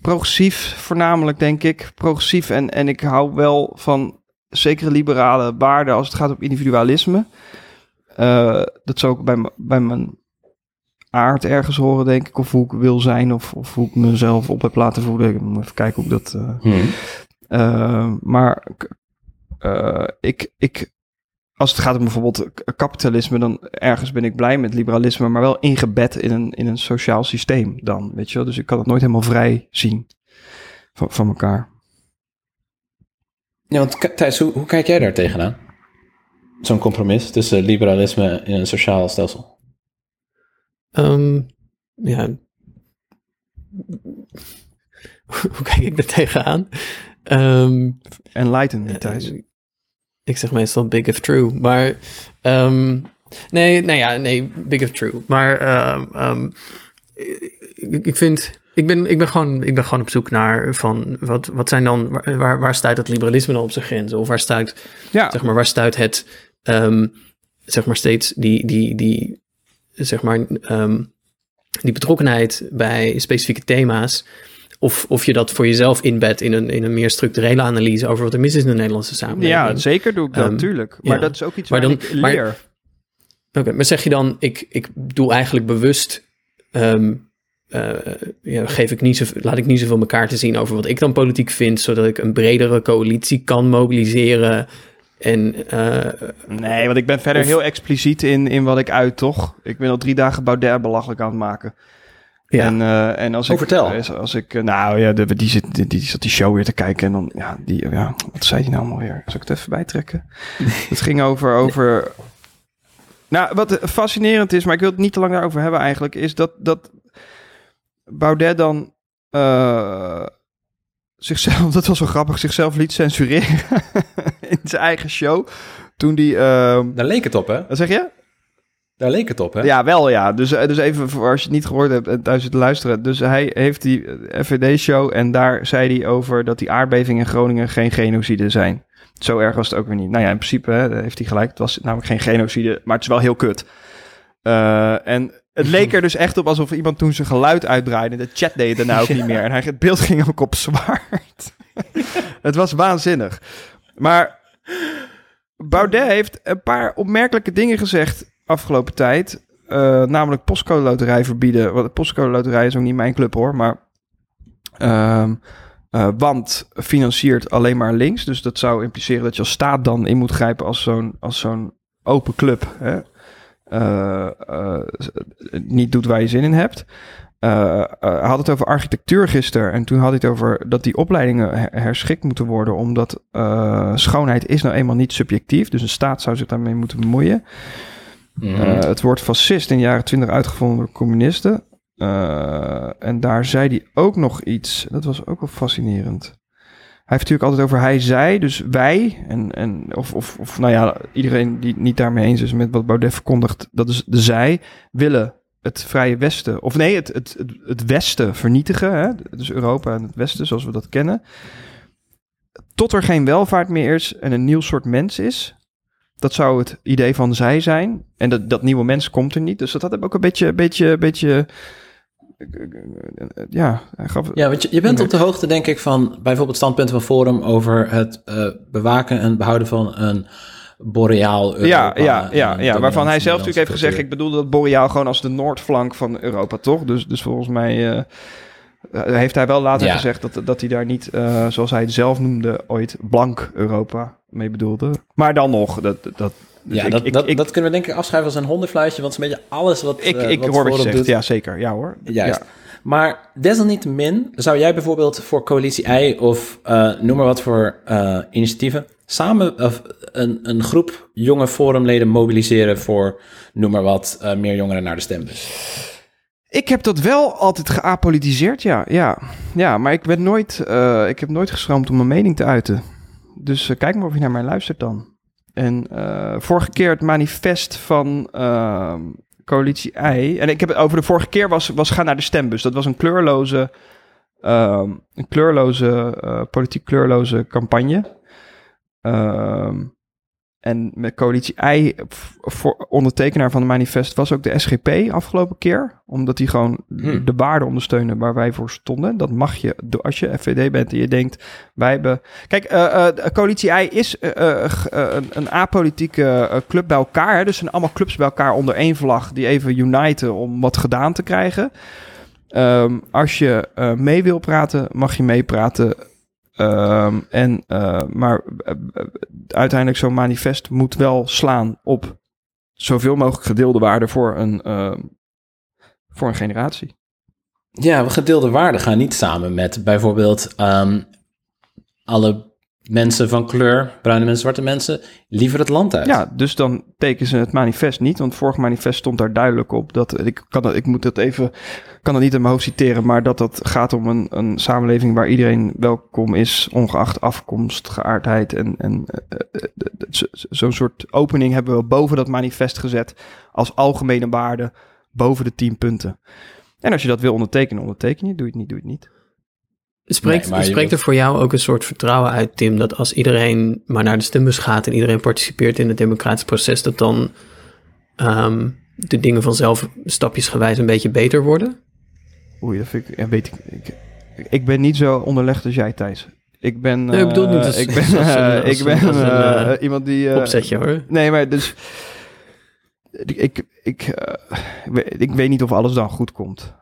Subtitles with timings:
[0.00, 1.90] progressief voornamelijk, denk ik.
[1.94, 4.17] Progressief en, en ik hou wel van
[4.48, 7.26] zekere liberale waarden als het gaat om individualisme.
[8.16, 10.18] eh, dat zou ook bij, bij mijn
[11.10, 12.38] aard ergens horen, denk ik.
[12.38, 15.34] Of hoe ik wil zijn, of, of hoe ik mezelf op heb laten voeden.
[15.34, 16.34] Ik moet even kijken hoe ik dat...
[16.34, 16.86] eh, Hm.
[17.48, 18.66] eh, maar
[20.20, 20.92] ik, ik,
[21.54, 25.58] als het gaat om bijvoorbeeld kapitalisme, dan ergens ben ik blij met liberalisme, maar wel
[25.58, 28.46] ingebed in een, in een sociaal systeem dan, weet je wel.
[28.46, 30.06] Dus ik kan het nooit helemaal vrij zien
[30.92, 31.68] van, van elkaar.
[33.68, 35.56] Ja, want Thijs, hoe, hoe kijk jij daar tegenaan?
[36.60, 39.58] Zo'n compromis tussen liberalisme en een sociaal stelsel.
[40.90, 41.40] Ehm,
[41.94, 42.28] ja.
[45.26, 46.68] Hoe kijk ik er tegenaan?
[47.22, 47.90] Ehm,
[48.32, 49.30] Enlighten me, Thijs.
[49.30, 49.38] Eh,
[50.24, 51.96] Ik zeg meestal big if true, maar
[52.40, 53.00] ehm,
[53.50, 55.22] nee, nou ja, nee, big if true.
[55.26, 56.50] Maar ehm, ehm,
[57.74, 61.16] ik, ik vind, ik ben, ik ben gewoon, ik ben gewoon op zoek naar van
[61.20, 64.18] wat, wat zijn dan, waar, waar, stuit het liberalisme dan op zijn grenzen?
[64.18, 64.74] Of waar stuit,
[65.10, 66.26] Ja, zeg maar, waar stuit het,
[66.62, 67.06] ehm,
[67.64, 69.40] zeg maar steeds die, die, die,
[69.94, 71.02] zeg maar, ehm,
[71.80, 74.24] die betrokkenheid bij specifieke thema's.
[74.78, 78.24] Of, of je dat voor jezelf inbedt in een, in een meer structurele analyse over
[78.24, 79.52] wat er mis is in de Nederlandse samenleving.
[79.52, 80.98] ja, zeker doe ik dat, Ehm, natuurlijk.
[81.02, 81.20] Maar ja.
[81.20, 82.56] dat is ook iets Maar waar dan- ik maar- leer.
[83.52, 86.24] Oké, maar zeg je dan, ik, ik doe eigenlijk bewust,
[86.70, 87.14] ehm,
[87.68, 87.90] eh,
[88.42, 90.98] ja, geef ik niet zo, laat ik niet zoveel elkaar te zien over wat ik
[90.98, 94.66] dan politiek vind, zodat ik een bredere coalitie kan mobiliseren.
[95.18, 96.12] En eh,
[96.46, 99.54] Nee, want ik ben verder Of- heel expliciet in, in wat ik uit, toch?
[99.62, 101.74] Ik ben al drie dagen Baudet belachelijk aan het maken.
[102.46, 104.16] ja, En, eh, en als Oh, ik, vertel.
[104.16, 107.06] Als, ik, nou ja, de, die, zit, die, die zat die show weer te kijken
[107.06, 109.22] en dan, ja, die, ja, wat zei die nou allemaal weer?
[109.26, 110.24] Zal ik het even bijtrekken?
[110.88, 112.10] het ging over, over,
[113.28, 116.34] nou, wat fascinerend is, maar ik wil het niet te lang daarover hebben eigenlijk, is
[116.34, 116.90] dat, dat
[118.10, 118.94] Baudet dan
[119.30, 120.26] eh,
[121.16, 123.58] zichzelf, dat was wel grappig, zichzelf liet censureren
[124.48, 125.46] in zijn eigen show.
[125.96, 127.66] Toen die, ehm, Daar leek het op, hè?
[127.66, 128.08] wat zeg je?
[128.96, 129.62] Daar leek het op, hè?
[129.62, 130.32] Ja, wel ja.
[130.32, 132.58] Dus, eh, dus even voor als je het niet gehoord hebt en thuis zit te
[132.58, 133.02] luisteren.
[133.02, 137.30] Dus hij heeft die eh, FVD-show en daar zei hij over dat die aardbevingen in
[137.30, 138.84] Groningen geen genocide zijn.
[139.18, 140.10] Zo erg was het ook weer niet.
[140.10, 141.50] Nou ja, in principe hè, heeft hij gelijk.
[141.50, 143.64] Het was namelijk geen genocide, maar het is wel heel kut.
[144.42, 148.16] Eh, en het leek er dus echt op alsof iemand toen zijn geluid uitdraaide.
[148.16, 149.42] De chat deed het daarna ook niet meer.
[149.42, 151.54] En hij, het beeld ging ook op zwart.
[152.48, 153.42] het was waanzinnig.
[153.94, 154.38] Maar
[155.56, 159.46] Baudet heeft een paar opmerkelijke dingen gezegd afgelopen tijd.
[159.66, 161.72] Eh, namelijk postcode loterij verbieden.
[161.72, 163.76] Want de postcode loterij is ook niet mijn club hoor, maar...
[164.76, 165.34] ehm,
[165.90, 168.24] eh, want financiert alleen maar links.
[168.24, 171.38] Dus dat zou impliceren dat je als staat dan in moet grijpen als zo'n, als
[171.38, 172.74] zo'n open club.
[172.78, 173.00] Hè?
[173.70, 174.82] Eh, eh,
[175.62, 176.84] niet doet waar je zin in hebt.
[177.38, 179.72] Hij had het over architectuur gisteren.
[179.72, 182.76] En toen had hij het over dat die opleidingen her- herschikt moeten worden.
[182.76, 183.22] Omdat
[183.94, 185.68] schoonheid is nou eenmaal niet subjectief.
[185.68, 187.44] Dus een staat zou zich daarmee moeten bemoeien.
[188.34, 188.86] Mhm.
[188.86, 191.62] Het woord fascist in de jaren twintig uitgevonden door communisten.
[192.98, 194.86] En daar zei hij ook nog iets.
[194.90, 196.37] Dat was ook wel fascinerend.
[197.08, 199.24] Hij heeft natuurlijk altijd over hij, zij, dus wij.
[199.28, 202.86] En, en, of, of, of nou ja, iedereen die niet daarmee eens is met wat
[202.86, 207.84] Baudet verkondigt, dat is de zij, willen het vrije Westen, of nee, het, het, het,
[207.84, 208.92] Westen vernietigen.
[208.92, 209.10] Hè?
[209.30, 211.22] Dus Europa en het Westen, zoals we dat kennen.
[212.74, 215.56] Tot er geen welvaart meer is en een nieuw soort mens is.
[216.16, 218.04] Dat zou het idee van zij zijn.
[218.16, 219.58] En dat, dat nieuwe mens komt er niet.
[219.58, 221.46] Dus dat had ook een beetje, beetje, beetje...
[223.50, 224.30] Ja, hij gaf...
[224.34, 227.42] Ja, want je, je bent op de hoogte, denk ik, van bijvoorbeeld standpunten van Forum
[227.42, 230.26] over het eh, bewaken en behouden van een
[230.78, 231.66] boreaal Europa.
[231.66, 233.98] Ja, ja, ja, ja, waarvan hij zelf natuurlijk heeft gezegd...
[233.98, 236.84] ik bedoelde dat Boreaal gewoon als de noordflank van Europa, toch?
[236.84, 237.92] Dus, dus volgens mij
[238.90, 239.94] eh, heeft hij wel later Ja.
[239.94, 240.22] gezegd...
[240.22, 244.50] Dat, dat hij daar niet, eh, zoals hij het zelf noemde, ooit blank Europa mee
[244.50, 244.90] bedoelde.
[245.14, 245.96] Maar dan nog, dat...
[246.16, 248.44] dat Ja, ik, dat, ik, dat, ik, dat kunnen we denk ik afschrijven als een
[248.48, 250.82] hondenfluitje, want het is een beetje alles wat ik, eh, ik wat hoor wat je
[250.82, 250.96] zegt.
[250.96, 251.06] doet.
[251.06, 251.58] Ja, zeker.
[251.58, 251.96] Ja hoor.
[252.04, 252.38] Juist.
[252.38, 252.46] Ja.
[252.82, 258.18] Maar desalniettemin zou jij bijvoorbeeld voor coalitie I of eh, noem maar wat voor eh,
[258.30, 263.20] initiatieven samen of een, een groep jonge forumleden mobiliseren voor
[263.52, 265.50] noem maar wat eh, meer jongeren naar de stembus.
[266.48, 268.84] Ik heb dat wel altijd geapolitiseerd, ja.
[268.88, 269.18] Ja,
[269.54, 272.82] ja maar ik, ben nooit, eh, ik heb nooit geschroomd om mijn mening te uiten.
[273.34, 275.16] Dus kijk maar of je naar mij luistert dan.
[275.58, 279.02] En eh, vorige keer het manifest van ehm,
[279.44, 280.38] coalitie I.
[280.38, 282.62] En ik heb het over de vorige keer was, was ga naar de stembus.
[282.62, 283.70] Dat was een kleurloze,
[284.40, 288.16] ehm, een kleurloze, eh, politiek kleurloze campagne.
[289.00, 289.84] Ehm,
[290.60, 291.94] En met coalitie I,
[292.40, 296.02] voor ondertekenaar van het manifest, was ook de SGP afgelopen keer.
[296.06, 297.24] Omdat die gewoon Hmm.
[297.24, 299.16] de waarden ondersteunen waar wij voor stonden.
[299.16, 301.44] Dat mag je, als je FVD bent en je denkt,
[301.74, 302.20] wij hebben...
[302.46, 307.36] Kijk, de coalitie I is eh, een, een apolitieke club bij elkaar.
[307.36, 307.44] Hè?
[307.44, 311.12] Dus zijn allemaal clubs bij elkaar onder één vlag die even uniten om wat gedaan
[311.12, 311.72] te krijgen.
[312.48, 315.94] Ehm, als je mee wil praten, mag je meepraten.
[316.58, 319.06] Ehm, en, eh, maar eh, eh,
[319.48, 322.18] uiteindelijk zo'n manifest moet wel slaan op
[322.72, 325.00] zoveel mogelijk gedeelde waarden voor een, ehm,
[326.08, 326.96] voor een generatie.
[327.70, 331.02] Ja, gedeelde waarden gaan niet samen met bijvoorbeeld ehm,
[332.04, 332.47] alle
[332.88, 336.06] mensen van kleur, bruine mensen, zwarte mensen, liever het land uit.
[336.06, 338.18] Ja, dus dan tekenen ze het manifest niet.
[338.18, 341.50] Want vorig manifest stond daar duidelijk op dat ik kan dat, ik moet dat even,
[342.02, 345.14] kan dat niet in mijn hoofd citeren, maar dat dat gaat om een, een samenleving
[345.14, 351.12] waar iedereen welkom is, ongeacht afkomst, geaardheid en, en eh, eh, eh, zo- zo'n soort
[351.12, 353.14] opening hebben we boven dat manifest gezet
[353.52, 354.72] als algemene waarde
[355.10, 356.18] boven de tien punten.
[356.80, 358.34] En als je dat wil ondertekenen, onderteken je.
[358.34, 359.10] Doe je het niet, doe je het niet.
[360.10, 363.82] Spreekt, Nee, spreekt er voor jou ook een soort vertrouwen uit, Tim, dat als iedereen
[363.86, 367.30] maar naar de stembus gaat en iedereen participeert in het democratisch proces, dat dan
[368.16, 371.76] ehm, de dingen vanzelf stapjesgewijs een beetje beter worden?
[372.62, 373.52] Oei, dat vind ik, ja, weet ik,
[373.86, 373.94] ik.
[374.50, 376.28] Ik ben niet zo onderlegd als jij, Thijs.
[376.60, 377.04] Ik ben.
[377.04, 379.16] Nee, ik bedoel niet eh, als- ik ben, als een- eh, als ik ben als
[379.16, 380.30] een, eh, iemand die.
[380.30, 381.02] eh, Opzetje hoor.
[381.08, 381.74] Nee, maar dus.
[383.10, 384.14] Ik, ik, ik, ik
[384.92, 386.74] weet- ik weet niet of alles dan goed komt.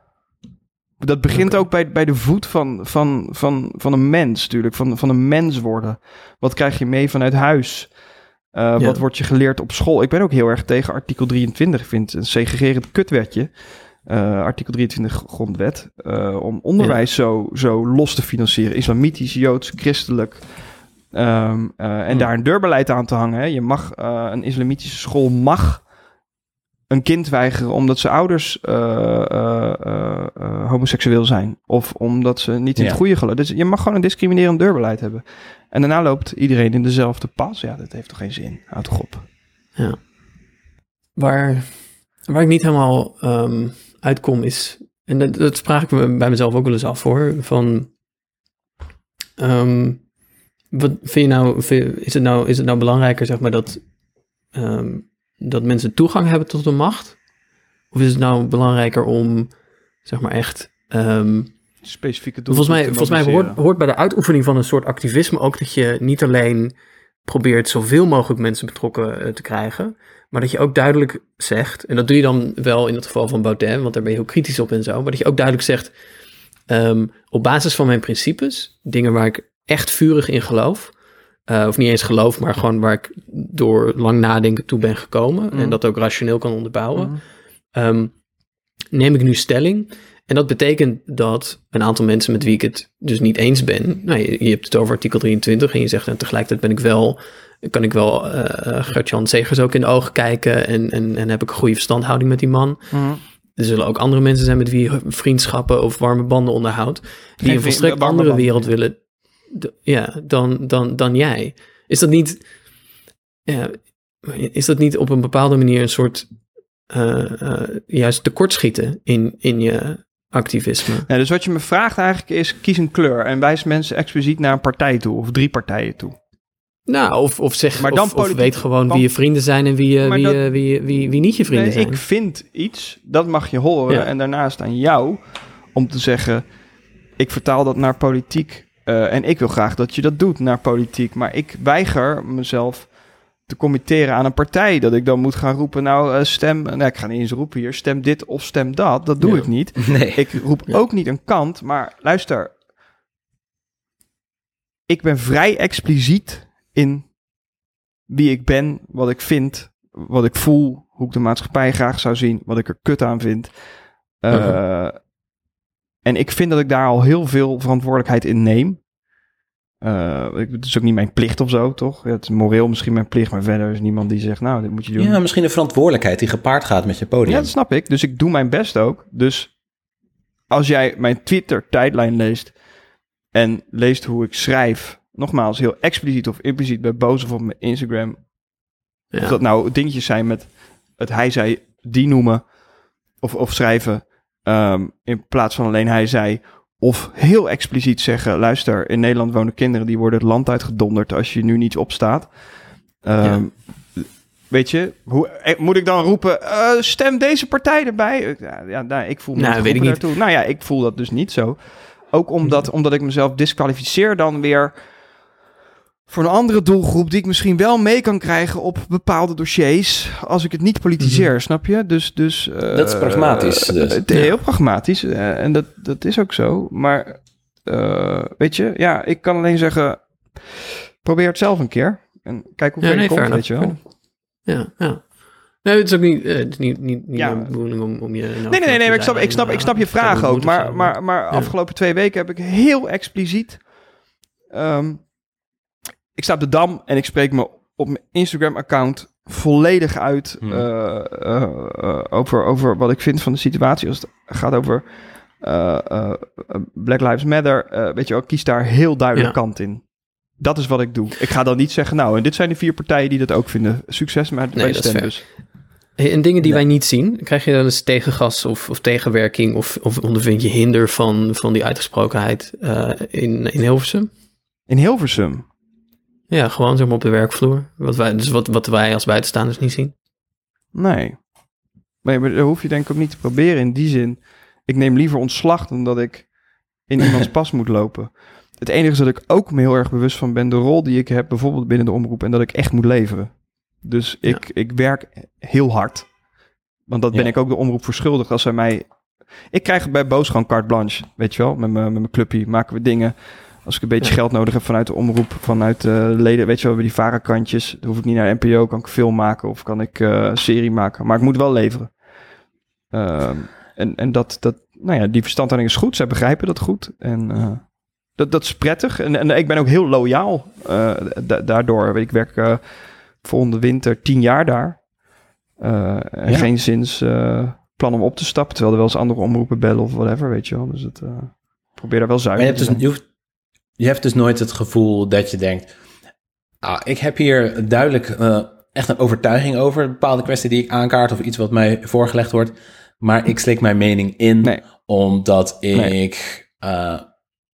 [0.98, 4.74] Dat begint ook bij, bij de voet van, van, van, van een mens, natuurlijk.
[4.74, 5.98] Van, van een mens worden.
[6.38, 7.90] Wat krijg je mee vanuit huis?
[8.50, 8.78] Eh, Ja.
[8.78, 10.02] Wat wordt je geleerd op school?
[10.02, 11.80] Ik ben ook heel erg tegen artikel 23.
[11.80, 13.50] Ik vind het een segregerend kutwetje.
[14.04, 15.90] eh, artikel 23 grondwet.
[15.96, 18.76] eh, om onderwijs zo, zo los te financieren.
[18.76, 20.38] Islamitisch, joods, christelijk.
[21.10, 22.18] Ehm, eh, en Hmm.
[22.18, 23.38] daar een deurbeleid aan te hangen.
[23.38, 23.44] Hè.
[23.46, 25.82] Je mag, een islamitische school mag
[26.86, 29.74] een kind weigeren omdat zijn ouders eh, eh,
[30.34, 31.58] eh, homoseksueel zijn.
[31.66, 32.88] Of omdat ze niet in Ja.
[32.90, 33.36] het goede geloven.
[33.36, 35.24] Dus je mag gewoon een discriminerend deurbeleid hebben.
[35.70, 37.60] En daarna loopt iedereen in dezelfde pas.
[37.60, 38.60] Ja, dat heeft toch geen zin?
[38.66, 39.22] Houd toch op.
[41.12, 41.64] Waar,
[42.24, 43.68] waar ik niet helemaal ehm,
[44.00, 47.34] uitkom is, en dat, dat vraag ik me bij mezelf ook wel eens af hoor,
[47.40, 47.90] van
[49.34, 49.92] ehm,
[50.70, 53.80] wat vind je nou, vind- is het nou, is het nou belangrijker zeg maar dat,
[54.50, 54.98] ehm,
[55.36, 57.16] dat mensen toegang hebben tot de macht?
[57.90, 59.48] Of is het nou belangrijker om
[60.02, 61.42] zeg maar echt ehm,
[61.86, 62.54] Specifieke doel.
[62.54, 65.72] Volgens mij, volgens mij hoort, hoort bij de uitoefening van een soort activisme ook dat
[65.72, 66.76] je niet alleen
[67.24, 69.96] probeert zoveel mogelijk mensen betrokken eh, te krijgen,
[70.28, 73.28] maar dat je ook duidelijk zegt, en dat doe je dan wel in het geval
[73.28, 75.36] van Baudet, want daar ben je heel kritisch op en zo, maar dat je ook
[75.36, 75.92] duidelijk zegt,
[76.66, 80.92] ehm, op basis van mijn principes, dingen waar ik echt vurig in geloof,
[81.46, 85.44] eh, of niet eens geloof, maar gewoon waar ik door lang nadenken toe ben gekomen
[85.46, 85.58] Mhm.
[85.58, 87.16] en dat ook rationeel kan onderbouwen, Mhm.
[87.70, 88.06] Ehm,
[88.90, 89.92] neem ik nu stelling.
[90.26, 94.00] En dat betekent dat een aantal mensen met wie ik het dus niet eens ben.
[94.04, 96.80] Nou, je, je hebt het over artikel 23 en je zegt en tegelijkertijd ben ik
[96.80, 97.18] wel,
[97.70, 101.42] kan ik wel eh Gert-Jan Segers ook in de ogen kijken en, en, en heb
[101.42, 102.78] ik een goede verstandhouding met die man.
[102.90, 103.12] Mhm.
[103.54, 107.10] Er zullen ook andere mensen zijn met wie je vriendschappen of warme banden onderhoudt, die
[107.46, 108.98] Geen een volstrekt andere wereld willen
[109.80, 111.54] ja, dan, dan, dan jij.
[111.86, 112.46] Is dat niet,
[113.42, 113.70] ja,
[114.34, 116.28] is dat niet op een bepaalde manier een soort
[116.86, 120.94] eh, eh, juist tekortschieten in, in je activisme?
[121.08, 124.38] Ja, dus wat je me vraagt eigenlijk is, kies een kleur en wijs mensen expliciet
[124.38, 126.24] naar een partij toe of drie partijen toe.
[126.84, 130.00] Nou, of, of zeg, Maar dan of, weet gewoon wie je vrienden zijn en wie,
[130.04, 131.86] eh, wie, dat- eh, wie, wie, wie niet je vrienden Nee, zijn.
[131.92, 133.94] ik vind iets, dat mag je horen.
[133.94, 134.04] Ja.
[134.04, 135.16] En daarnaast aan jou
[135.72, 136.44] om te zeggen,
[137.16, 138.65] ik vertaal dat naar politiek.
[138.86, 141.14] Eh, en ik wil graag dat je dat doet naar politiek.
[141.14, 142.88] Maar ik weiger mezelf
[143.46, 144.78] te committeren aan een partij.
[144.78, 147.60] Dat ik dan moet gaan roepen, nou eh, stem, nou ik ga niet eens roepen
[147.60, 149.06] hier, stem dit of stem dat.
[149.06, 149.72] Dat doe ik niet.
[149.88, 150.08] Nee.
[150.14, 150.76] Ik roep Ja.
[150.76, 152.54] ook niet een kant, maar luister.
[154.86, 157.06] Ik ben vrij expliciet in
[158.04, 162.16] wie ik ben, wat ik vind, wat ik voel, hoe ik de maatschappij graag zou
[162.16, 163.50] zien, wat ik er kut aan vind.
[164.20, 164.90] Mhm.
[166.06, 168.82] En ik vind dat ik daar al heel veel verantwoordelijkheid in neem.
[169.78, 172.04] Eh, het is ook niet mijn plicht of zo, toch?
[172.04, 174.70] Ja, het is moreel misschien mijn plicht, maar verder is niemand die zegt, nou, dit
[174.70, 175.02] moet je doen.
[175.02, 177.30] Ja, misschien een verantwoordelijkheid die gepaard gaat met je podium.
[177.30, 177.88] Ja, dat snap ik.
[177.88, 179.06] Dus ik doe mijn best ook.
[179.10, 179.60] Dus
[180.46, 182.52] als jij mijn Twitter-tijdlijn leest
[183.30, 187.58] en leest hoe ik schrijf, nogmaals, heel expliciet of impliciet bij Boos of op mijn
[187.58, 188.16] Instagram,
[189.08, 189.22] Ja.
[189.22, 190.46] of dat nou dingetjes zijn met
[190.96, 192.44] het hij, zij, die noemen
[193.18, 194.05] of, of schrijven,
[194.46, 196.40] ehm, in plaats van alleen hij, zij,
[196.78, 201.32] of heel expliciet zeggen, luister, in Nederland wonen kinderen die worden het land uitgedonderd als
[201.32, 202.28] je nu niet opstaat.
[203.00, 203.42] Ehm,
[204.48, 208.36] Weet je, hoe, eh, moet ik dan roepen, eh, stem deze partij erbij?
[208.68, 210.16] Ja, nou, ik voel me Nou, niet weet ik daartoe.
[210.16, 211.56] Nou ja, ik voel dat dus niet zo.
[212.10, 214.72] Ook omdat, omdat ik mezelf disqualificeer dan weer
[216.06, 220.44] voor een andere doelgroep die ik misschien wel mee kan krijgen op bepaalde dossiers als
[220.44, 221.86] ik het niet politiseer, snap je?
[221.86, 223.94] Dus, dus eh, Dat is pragmatisch, dus.
[223.94, 226.68] het is heel pragmatisch eh, en dat, dat is ook zo.
[226.70, 227.20] Maar
[227.64, 230.00] eh, weet je, ja, ik kan alleen zeggen,
[231.02, 233.46] probeer het zelf een keer en kijk hoe Ja, ver je nee, komt, fair weet
[233.46, 233.76] je wel.
[234.42, 235.04] Ja, ja.
[235.62, 237.34] Nee, het is ook niet, eh, het is niet, niet, niet Ja.
[237.34, 238.22] mijn bedoeling om, om je...
[238.22, 240.44] in Nee, nee, nee, nee, maar ik snap, ik snap, ik snap je vraag ook.
[240.44, 243.58] Maar, maar, maar afgelopen twee weken heb ik heel expliciet...
[244.48, 244.94] ehm,
[246.16, 250.52] ik sta op de Dam en ik spreek me op mijn Instagram-account volledig uit Hmm.
[250.52, 253.88] eh, eh, over, over wat ik vind van de situatie.
[253.88, 254.82] Als het gaat over
[255.40, 256.12] eh,
[256.74, 259.40] Black Lives Matter, weet je wel, ik kies daar heel duidelijk Ja.
[259.40, 259.82] kant in.
[260.38, 261.08] Dat is wat ik doe.
[261.18, 263.48] Ik ga dan niet zeggen, nou, en dit zijn de vier partijen die dat ook
[263.48, 263.82] vinden.
[263.86, 265.22] Succes met bij de
[265.96, 266.62] en dingen die Nee.
[266.62, 270.48] wij niet zien, krijg je dan eens tegengas of, of tegenwerking of, of ondervind je
[270.48, 272.52] hinder van, van die uitgesprokenheid
[273.10, 274.10] in, in Hilversum?
[274.66, 275.46] In Hilversum.
[276.28, 277.70] Ja, gewoon zeg maar op de werkvloer.
[277.76, 279.94] Wat wij, dus wat, wat wij als buitenstaanders niet zien.
[280.70, 281.16] Nee.
[282.02, 284.22] Nee, maar dat hoef je denk ik ook niet te proberen in die zin.
[284.64, 286.28] Ik neem liever ontslag dan dat ik
[286.84, 288.12] in iemands pas moet lopen.
[288.58, 290.98] Het enige is dat ik ook me heel erg bewust van ben de rol die
[290.98, 293.32] ik heb bijvoorbeeld binnen de omroep en dat ik echt moet leveren.
[293.80, 296.06] Dus ik, ik werk heel hard.
[296.84, 297.28] Want dat ben Ja.
[297.28, 298.82] ik ook de omroep verschuldigd als zij mij...
[299.50, 301.54] Ik krijg bij Boos gewoon carte blanche, weet je wel.
[301.54, 303.14] Met mijn, met mijn clubje maken we dingen.
[303.66, 304.18] Als ik een beetje Ja.
[304.18, 307.76] geld nodig heb vanuit de omroep, vanuit de leden, weet je wel, die varenkantjes.
[307.80, 310.70] Dan hoef ik niet naar NPO, kan ik film maken of kan ik eh, serie
[310.70, 311.06] maken.
[311.06, 311.92] Maar ik moet wel leveren.
[312.90, 313.36] Ehm,
[313.74, 315.96] en en dat, dat, nou ja, die verstandhouding is goed.
[315.96, 316.92] Zij begrijpen dat goed.
[316.98, 317.50] En eh,
[318.14, 319.00] dat, dat is prettig.
[319.00, 321.98] En, en ik ben ook heel loyaal eh, da- daardoor.
[321.98, 322.56] Ik werk eh,
[323.22, 324.82] volgende winter tien jaar daar.
[325.58, 326.36] Eh, en Ja.
[326.38, 328.54] geen zins eh, plan om op te stappen.
[328.54, 330.70] Terwijl er wel eens andere omroepen bellen of whatever, weet je wel.
[330.70, 331.08] Dus het, eh,
[331.74, 332.78] probeer daar wel zuiver te dus, zijn.
[332.78, 333.14] je, hoeft,
[333.76, 335.76] je hebt dus nooit het gevoel dat je denkt...
[336.58, 338.38] Ah, ik heb hier duidelijk eh,
[338.72, 339.82] echt een overtuiging over...
[339.82, 341.12] een bepaalde kwestie die ik aankaart...
[341.12, 342.52] of iets wat mij voorgelegd wordt...
[342.98, 344.40] maar ik slik mijn mening in...
[344.40, 344.60] Nee.
[344.86, 345.76] omdat ik...
[345.76, 346.14] Nee.
[346.58, 347.00] eh,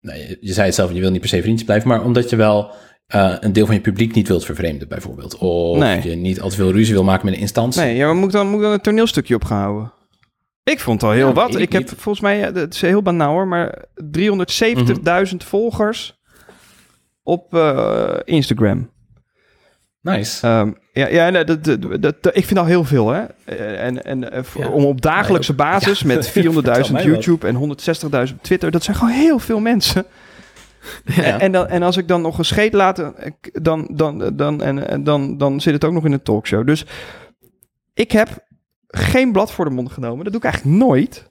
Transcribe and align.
nou, 0.01 0.17
je, 0.19 0.37
je 0.41 0.53
zei 0.53 0.65
het 0.65 0.75
zelf, 0.75 0.93
je 0.93 0.99
wil 0.99 1.11
niet 1.11 1.19
per 1.19 1.29
se 1.29 1.41
vriendjes 1.41 1.65
blijven... 1.65 1.87
maar 1.87 2.03
omdat 2.03 2.29
je 2.29 2.35
wel 2.35 2.71
eh, 3.07 3.35
een 3.39 3.53
deel 3.53 3.65
van 3.65 3.75
je 3.75 3.81
publiek 3.81 4.15
niet 4.15 4.27
wilt 4.27 4.45
vervreemden 4.45 4.87
bijvoorbeeld. 4.87 5.37
Of 5.37 5.77
Nee. 5.77 6.09
je 6.09 6.15
niet 6.15 6.41
al 6.41 6.49
te 6.49 6.55
veel 6.55 6.71
ruzie 6.71 6.93
wil 6.93 7.03
maken 7.03 7.25
met 7.25 7.33
een 7.33 7.39
instantie. 7.41 7.81
Nee, 7.81 7.95
ja, 7.95 8.05
maar 8.05 8.15
moet 8.15 8.25
ik 8.25 8.31
dan, 8.31 8.47
moet 8.47 8.55
ik 8.55 8.61
dan 8.63 8.71
een 8.71 8.81
toneelstukje 8.81 9.35
opgehouden? 9.35 9.93
Ik 10.63 10.79
vond 10.79 11.03
al 11.03 11.11
heel 11.11 11.27
Ja, 11.27 11.33
wat. 11.33 11.49
Ik, 11.55 11.59
ik 11.59 11.71
heb 11.71 11.81
niet. 11.81 11.93
volgens 11.97 12.19
mij, 12.23 12.47
eh, 12.47 12.53
het 12.53 12.73
is 12.73 12.81
heel 12.81 13.01
banaal 13.01 13.31
hoor, 13.31 13.47
maar 13.47 13.85
370.000 13.95 15.37
volgers 15.37 16.19
op 17.23 17.53
eh, 17.55 18.15
Instagram. 18.23 18.89
Nice. 20.01 20.47
Ehm, 20.47 20.71
ja, 20.93 21.07
ja 21.07 21.29
nee, 21.29 21.43
dat, 21.43 21.63
dat, 21.63 22.01
dat, 22.01 22.35
ik 22.35 22.45
vind 22.45 22.59
al 22.59 22.65
heel 22.65 22.83
veel, 22.83 23.09
hè. 23.09 23.23
Eh, 23.45 23.85
En, 23.85 24.03
en 24.03 24.45
voor- 24.45 24.61
Ja. 24.61 24.69
om 24.69 24.85
op 24.85 25.01
dagelijkse 25.01 25.53
basis 25.53 26.03
met 26.03 26.27
400.000 26.39 26.63
mij 26.63 26.83
wat. 26.91 27.03
YouTube 27.03 27.47
en 27.47 27.55
160.000 27.55 28.33
op 28.35 28.43
Twitter, 28.43 28.71
dat 28.71 28.83
zijn 28.83 28.97
gewoon 28.97 29.13
heel 29.13 29.39
veel 29.39 29.59
mensen. 29.59 30.05
Ja. 31.05 31.23
En, 31.23 31.39
en, 31.39 31.51
dan, 31.51 31.67
en 31.67 31.83
als 31.83 31.97
ik 31.97 32.07
dan 32.07 32.21
nog 32.21 32.37
een 32.37 32.45
scheet 32.45 32.73
laat, 32.73 33.03
dan, 33.53 33.87
dan, 33.91 34.31
dan, 34.35 34.61
en, 34.61 35.03
dan, 35.03 35.37
dan 35.37 35.61
zit 35.61 35.73
het 35.73 35.83
ook 35.85 35.93
nog 35.93 36.05
in 36.05 36.11
een 36.11 36.21
talkshow. 36.23 36.67
Dus 36.67 36.85
ik 37.93 38.11
heb 38.11 38.29
geen 38.91 39.31
blad 39.31 39.51
voor 39.51 39.65
de 39.65 39.71
mond 39.71 39.91
genomen. 39.91 40.23
Dat 40.23 40.33
doe 40.33 40.41
ik 40.41 40.47
eigenlijk 40.47 40.77
nooit. 40.77 41.29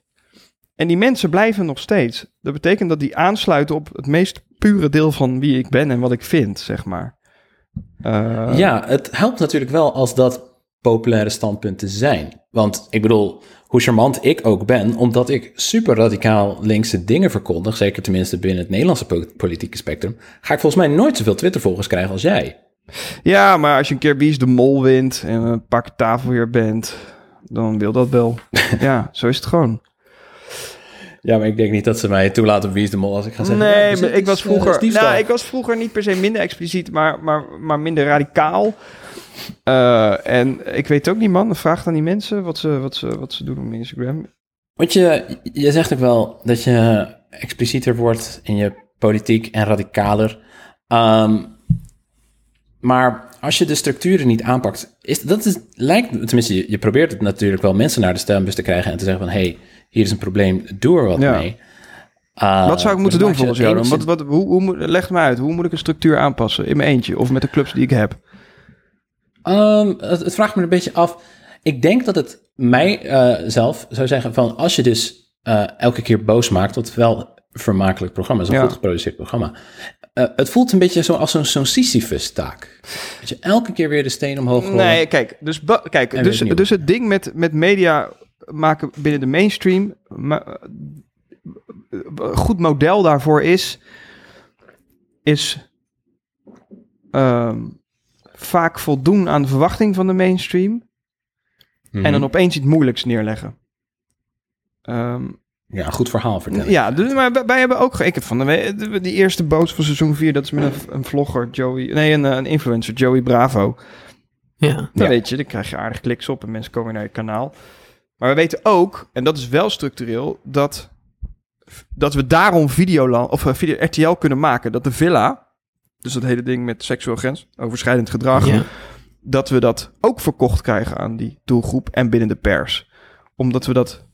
En 0.74 0.88
die 0.88 0.96
mensen 0.96 1.30
blijven 1.30 1.66
nog 1.66 1.78
steeds. 1.78 2.26
Dat 2.40 2.52
betekent 2.52 2.88
dat 2.88 3.00
die 3.00 3.16
aansluiten 3.16 3.74
op 3.74 3.88
het 3.92 4.06
meest 4.06 4.42
pure 4.58 4.88
deel 4.88 5.12
van 5.12 5.40
wie 5.40 5.58
ik 5.58 5.68
ben 5.68 5.90
en 5.90 6.00
wat 6.00 6.12
ik 6.12 6.22
vind, 6.22 6.58
zeg 6.60 6.84
maar. 6.84 7.18
Eh, 8.02 8.50
Ja, 8.54 8.82
het 8.86 9.08
helpt 9.12 9.38
natuurlijk 9.38 9.70
wel 9.70 9.94
als 9.94 10.14
dat 10.14 10.48
populaire 10.80 11.30
standpunten 11.30 11.88
zijn. 11.88 12.40
Want 12.50 12.86
ik 12.90 13.02
bedoel, 13.02 13.42
hoe 13.66 13.80
charmant 13.80 14.24
ik 14.24 14.46
ook 14.46 14.66
ben, 14.66 14.96
omdat 14.96 15.28
ik 15.28 15.52
super 15.54 15.96
radicaal 15.96 16.58
linkse 16.60 17.04
dingen 17.04 17.30
verkondig, 17.30 17.76
zeker 17.76 18.02
tenminste 18.02 18.38
binnen 18.38 18.58
het 18.60 18.70
Nederlandse 18.70 19.06
po- 19.06 19.24
politieke 19.36 19.76
spectrum, 19.76 20.16
ga 20.40 20.54
ik 20.54 20.60
volgens 20.60 20.86
mij 20.86 20.94
nooit 20.96 21.16
zoveel 21.16 21.34
Twitter-volgers 21.34 21.86
krijgen 21.86 22.10
als 22.12 22.22
jij. 22.22 22.56
Ja, 23.22 23.56
maar 23.56 23.76
als 23.78 23.88
je 23.88 23.94
een 23.94 24.00
keer 24.00 24.16
Wie 24.16 24.30
is 24.30 24.38
de 24.38 24.46
Mol 24.46 24.82
wint 24.82 25.22
en 25.26 25.42
een 25.42 25.66
pak 25.66 25.88
tafelheer 25.96 26.50
bent, 26.50 26.94
dan 27.44 27.78
wil 27.78 27.92
dat 27.92 28.08
wel. 28.08 28.38
ja, 28.80 29.08
zo 29.12 29.26
is 29.26 29.36
het 29.36 29.46
gewoon. 29.46 29.80
Ja, 31.20 31.38
maar 31.38 31.46
ik 31.46 31.56
denk 31.56 31.72
niet 31.72 31.84
dat 31.84 31.98
ze 31.98 32.08
mij 32.08 32.30
toelaten 32.30 32.68
op 32.68 32.74
Wie 32.74 32.84
is 32.84 32.90
de 32.90 32.96
Mol 32.96 33.16
als 33.16 33.26
ik 33.26 33.34
ga 33.34 33.44
zeggen. 33.44 33.66
Nee, 33.66 33.96
maar 33.96 34.10
ik 34.10 34.26
was 34.26 34.38
eh, 34.38 34.44
vroeger. 34.44 34.92
nou, 34.92 35.18
ik 35.18 35.26
was 35.26 35.42
vroeger 35.42 35.76
niet 35.76 35.92
per 35.92 36.02
se 36.02 36.14
minder 36.14 36.40
expliciet, 36.40 36.90
maar, 36.92 37.22
maar, 37.22 37.44
maar 37.60 37.80
minder 37.80 38.04
radicaal. 38.04 38.74
Eh, 39.64 40.26
en 40.26 40.76
ik 40.76 40.86
weet 40.86 41.08
ook 41.08 41.16
niet, 41.16 41.30
man. 41.30 41.56
Vraag 41.56 41.86
aan 41.86 41.92
die 41.92 42.02
mensen 42.02 42.42
wat 42.42 42.58
ze, 42.58 42.78
wat 42.78 42.96
ze, 42.96 43.18
wat 43.18 43.32
ze 43.32 43.44
doen 43.44 43.66
op 43.66 43.72
Instagram. 43.72 44.26
Want 44.74 44.92
je, 44.92 45.38
je 45.52 45.72
zegt 45.72 45.92
ook 45.92 45.98
wel 45.98 46.40
dat 46.44 46.62
je 46.62 47.08
explicieter 47.30 47.96
wordt 47.96 48.40
in 48.42 48.56
je 48.56 48.72
politiek 48.98 49.46
en 49.46 49.64
radicaler. 49.64 50.38
Ehm, 50.86 51.44
maar 52.80 53.29
als 53.40 53.58
je 53.58 53.64
de 53.64 53.74
structuren 53.74 54.26
niet 54.26 54.42
aanpakt, 54.42 54.96
is, 55.00 55.22
dat 55.22 55.44
is, 55.44 55.58
lijkt, 55.74 56.10
tenminste, 56.10 56.54
je, 56.54 56.64
je 56.68 56.78
probeert 56.78 57.12
het 57.12 57.20
natuurlijk 57.20 57.62
wel 57.62 57.74
mensen 57.74 58.00
naar 58.00 58.12
de 58.12 58.18
stembus 58.18 58.54
te 58.54 58.62
krijgen 58.62 58.92
en 58.92 58.98
te 58.98 59.04
zeggen 59.04 59.24
van, 59.24 59.32
hey, 59.32 59.58
hier 59.88 60.04
is 60.04 60.10
een 60.10 60.18
probleem, 60.18 60.64
doe 60.78 60.98
er 60.98 61.04
wat 61.06 61.20
Ja. 61.20 61.38
mee. 61.38 61.56
Uh, 62.42 62.68
wat 62.68 62.80
zou 62.80 62.94
ik 62.94 63.00
moeten 63.00 63.18
dus 63.18 63.28
doen 63.28 63.36
volgens 63.36 63.58
jou? 63.58 63.88
Wat, 63.88 64.04
wat, 64.04 64.20
hoe, 64.20 64.46
hoe, 64.46 64.88
leg 64.88 65.10
me 65.10 65.18
uit. 65.18 65.38
Hoe 65.38 65.52
moet 65.52 65.64
ik 65.64 65.72
een 65.72 65.78
structuur 65.78 66.18
aanpassen? 66.18 66.66
In 66.66 66.76
mijn 66.76 66.88
eentje 66.88 67.18
of 67.18 67.30
met 67.30 67.42
de 67.42 67.50
clubs 67.50 67.72
die 67.72 67.82
ik 67.82 67.90
heb? 67.90 68.18
Ehm, 69.42 69.94
het, 69.98 70.20
het 70.20 70.34
vraagt 70.34 70.54
me 70.54 70.62
een 70.62 70.68
beetje 70.68 70.92
af. 70.92 71.22
Ik 71.62 71.82
denk 71.82 72.04
dat 72.04 72.14
het 72.14 72.50
mij 72.54 73.02
eh, 73.02 73.48
zelf 73.48 73.86
zou 73.88 74.06
zeggen 74.06 74.34
van 74.34 74.56
als 74.56 74.76
je 74.76 74.82
dus 74.82 75.32
eh, 75.42 75.78
elke 75.78 76.02
keer 76.02 76.24
boos 76.24 76.48
maakt, 76.48 76.74
wat 76.74 76.94
wel 76.94 77.38
vermakelijk 77.52 78.12
programma 78.12 78.42
is, 78.42 78.48
een 78.48 78.54
Ja. 78.54 78.60
goed 78.62 78.72
geproduceerd 78.72 79.16
programma. 79.16 79.52
eh, 80.12 80.24
het 80.36 80.50
voelt 80.50 80.72
een 80.72 80.78
beetje 80.78 81.02
zo 81.02 81.14
als 81.14 81.30
zo'n 81.30 81.44
zo'n 81.44 81.66
Sisyphus-taak. 81.66 82.80
Dat 83.20 83.28
je 83.28 83.36
elke 83.40 83.72
keer 83.72 83.88
weer 83.88 84.02
de 84.02 84.08
steen 84.08 84.38
omhoog 84.38 84.62
gooit. 84.64 84.76
Nee, 84.76 85.06
kijk, 85.06 85.36
dus, 85.40 85.62
kijk, 85.90 86.10
dus, 86.24 86.38
dus 86.38 86.70
het 86.70 86.86
ding 86.86 87.06
met, 87.08 87.30
met 87.34 87.52
media 87.52 88.12
maken 88.46 88.90
binnen 88.96 89.20
de 89.20 89.26
mainstream, 89.26 89.94
maar, 90.08 90.58
een 91.90 92.36
goed 92.36 92.58
model 92.58 93.02
daarvoor 93.02 93.42
is, 93.42 93.78
is 95.22 95.70
ehm, 97.10 97.64
vaak 98.32 98.78
voldoen 98.78 99.28
aan 99.28 99.42
de 99.42 99.48
verwachting 99.48 99.94
van 99.94 100.06
de 100.06 100.12
mainstream 100.12 100.88
Mhm. 101.90 102.04
en 102.04 102.12
dan 102.12 102.24
opeens 102.24 102.56
iets 102.56 102.64
moeilijks 102.66 103.04
neerleggen. 103.04 103.58
Ehm, 104.82 105.28
ja, 105.70 105.86
een 105.86 105.92
goed 105.92 106.08
verhaal 106.10 106.40
vertellen. 106.40 106.70
Ja, 106.70 106.90
dus, 106.90 107.12
maar 107.12 107.32
wij, 107.32 107.44
wij 107.44 107.58
hebben 107.58 107.78
ook... 107.78 108.00
Ik 108.00 108.14
heb 108.14 108.24
van 108.24 108.38
de 108.38 108.98
die 109.02 109.12
eerste 109.12 109.44
boot 109.44 109.72
van 109.72 109.84
seizoen 109.84 110.14
4, 110.14 110.32
dat 110.32 110.44
is 110.44 110.50
met 110.50 110.64
een, 110.64 110.94
een 110.94 111.04
vlogger, 111.04 111.48
Joey... 111.50 111.92
Nee, 111.92 112.12
een, 112.12 112.24
een 112.24 112.46
influencer, 112.46 112.94
Joey 112.94 113.22
Bravo. 113.22 113.76
Ja. 114.56 114.74
Dan 114.74 114.88
Ja. 114.92 115.08
weet 115.08 115.28
je, 115.28 115.36
dan 115.36 115.44
krijg 115.44 115.70
je 115.70 115.76
aardig 115.76 116.00
kliks 116.00 116.28
op 116.28 116.42
en 116.44 116.50
mensen 116.50 116.72
komen 116.72 116.94
naar 116.94 117.02
je 117.02 117.08
kanaal. 117.08 117.54
Maar 118.16 118.28
we 118.28 118.34
weten 118.34 118.60
ook, 118.62 119.10
en 119.12 119.24
dat 119.24 119.36
is 119.38 119.48
wel 119.48 119.70
structureel, 119.70 120.40
dat, 120.44 120.90
dat 121.94 122.14
we 122.14 122.26
daarom 122.26 122.68
Videoland, 122.68 123.30
of 123.30 123.46
eh, 123.46 123.54
video, 123.54 123.76
RTL 123.78 124.10
kunnen 124.12 124.38
maken. 124.40 124.72
Dat 124.72 124.84
de 124.84 124.92
villa, 124.92 125.46
dus 125.98 126.12
dat 126.12 126.22
hele 126.22 126.42
ding 126.42 126.64
met 126.64 126.84
seksueel 126.84 127.16
grens, 127.16 127.48
overschrijdend 127.56 128.10
gedrag, 128.10 128.46
Ja. 128.46 128.62
dat 129.20 129.48
we 129.48 129.60
dat 129.60 129.92
ook 130.00 130.20
verkocht 130.20 130.60
krijgen 130.60 130.96
aan 130.96 131.16
die 131.16 131.38
doelgroep 131.44 131.88
en 131.88 132.10
binnen 132.10 132.28
de 132.28 132.36
pers. 132.36 132.90
Omdat 133.36 133.66
we 133.66 133.72
dat 133.72 134.08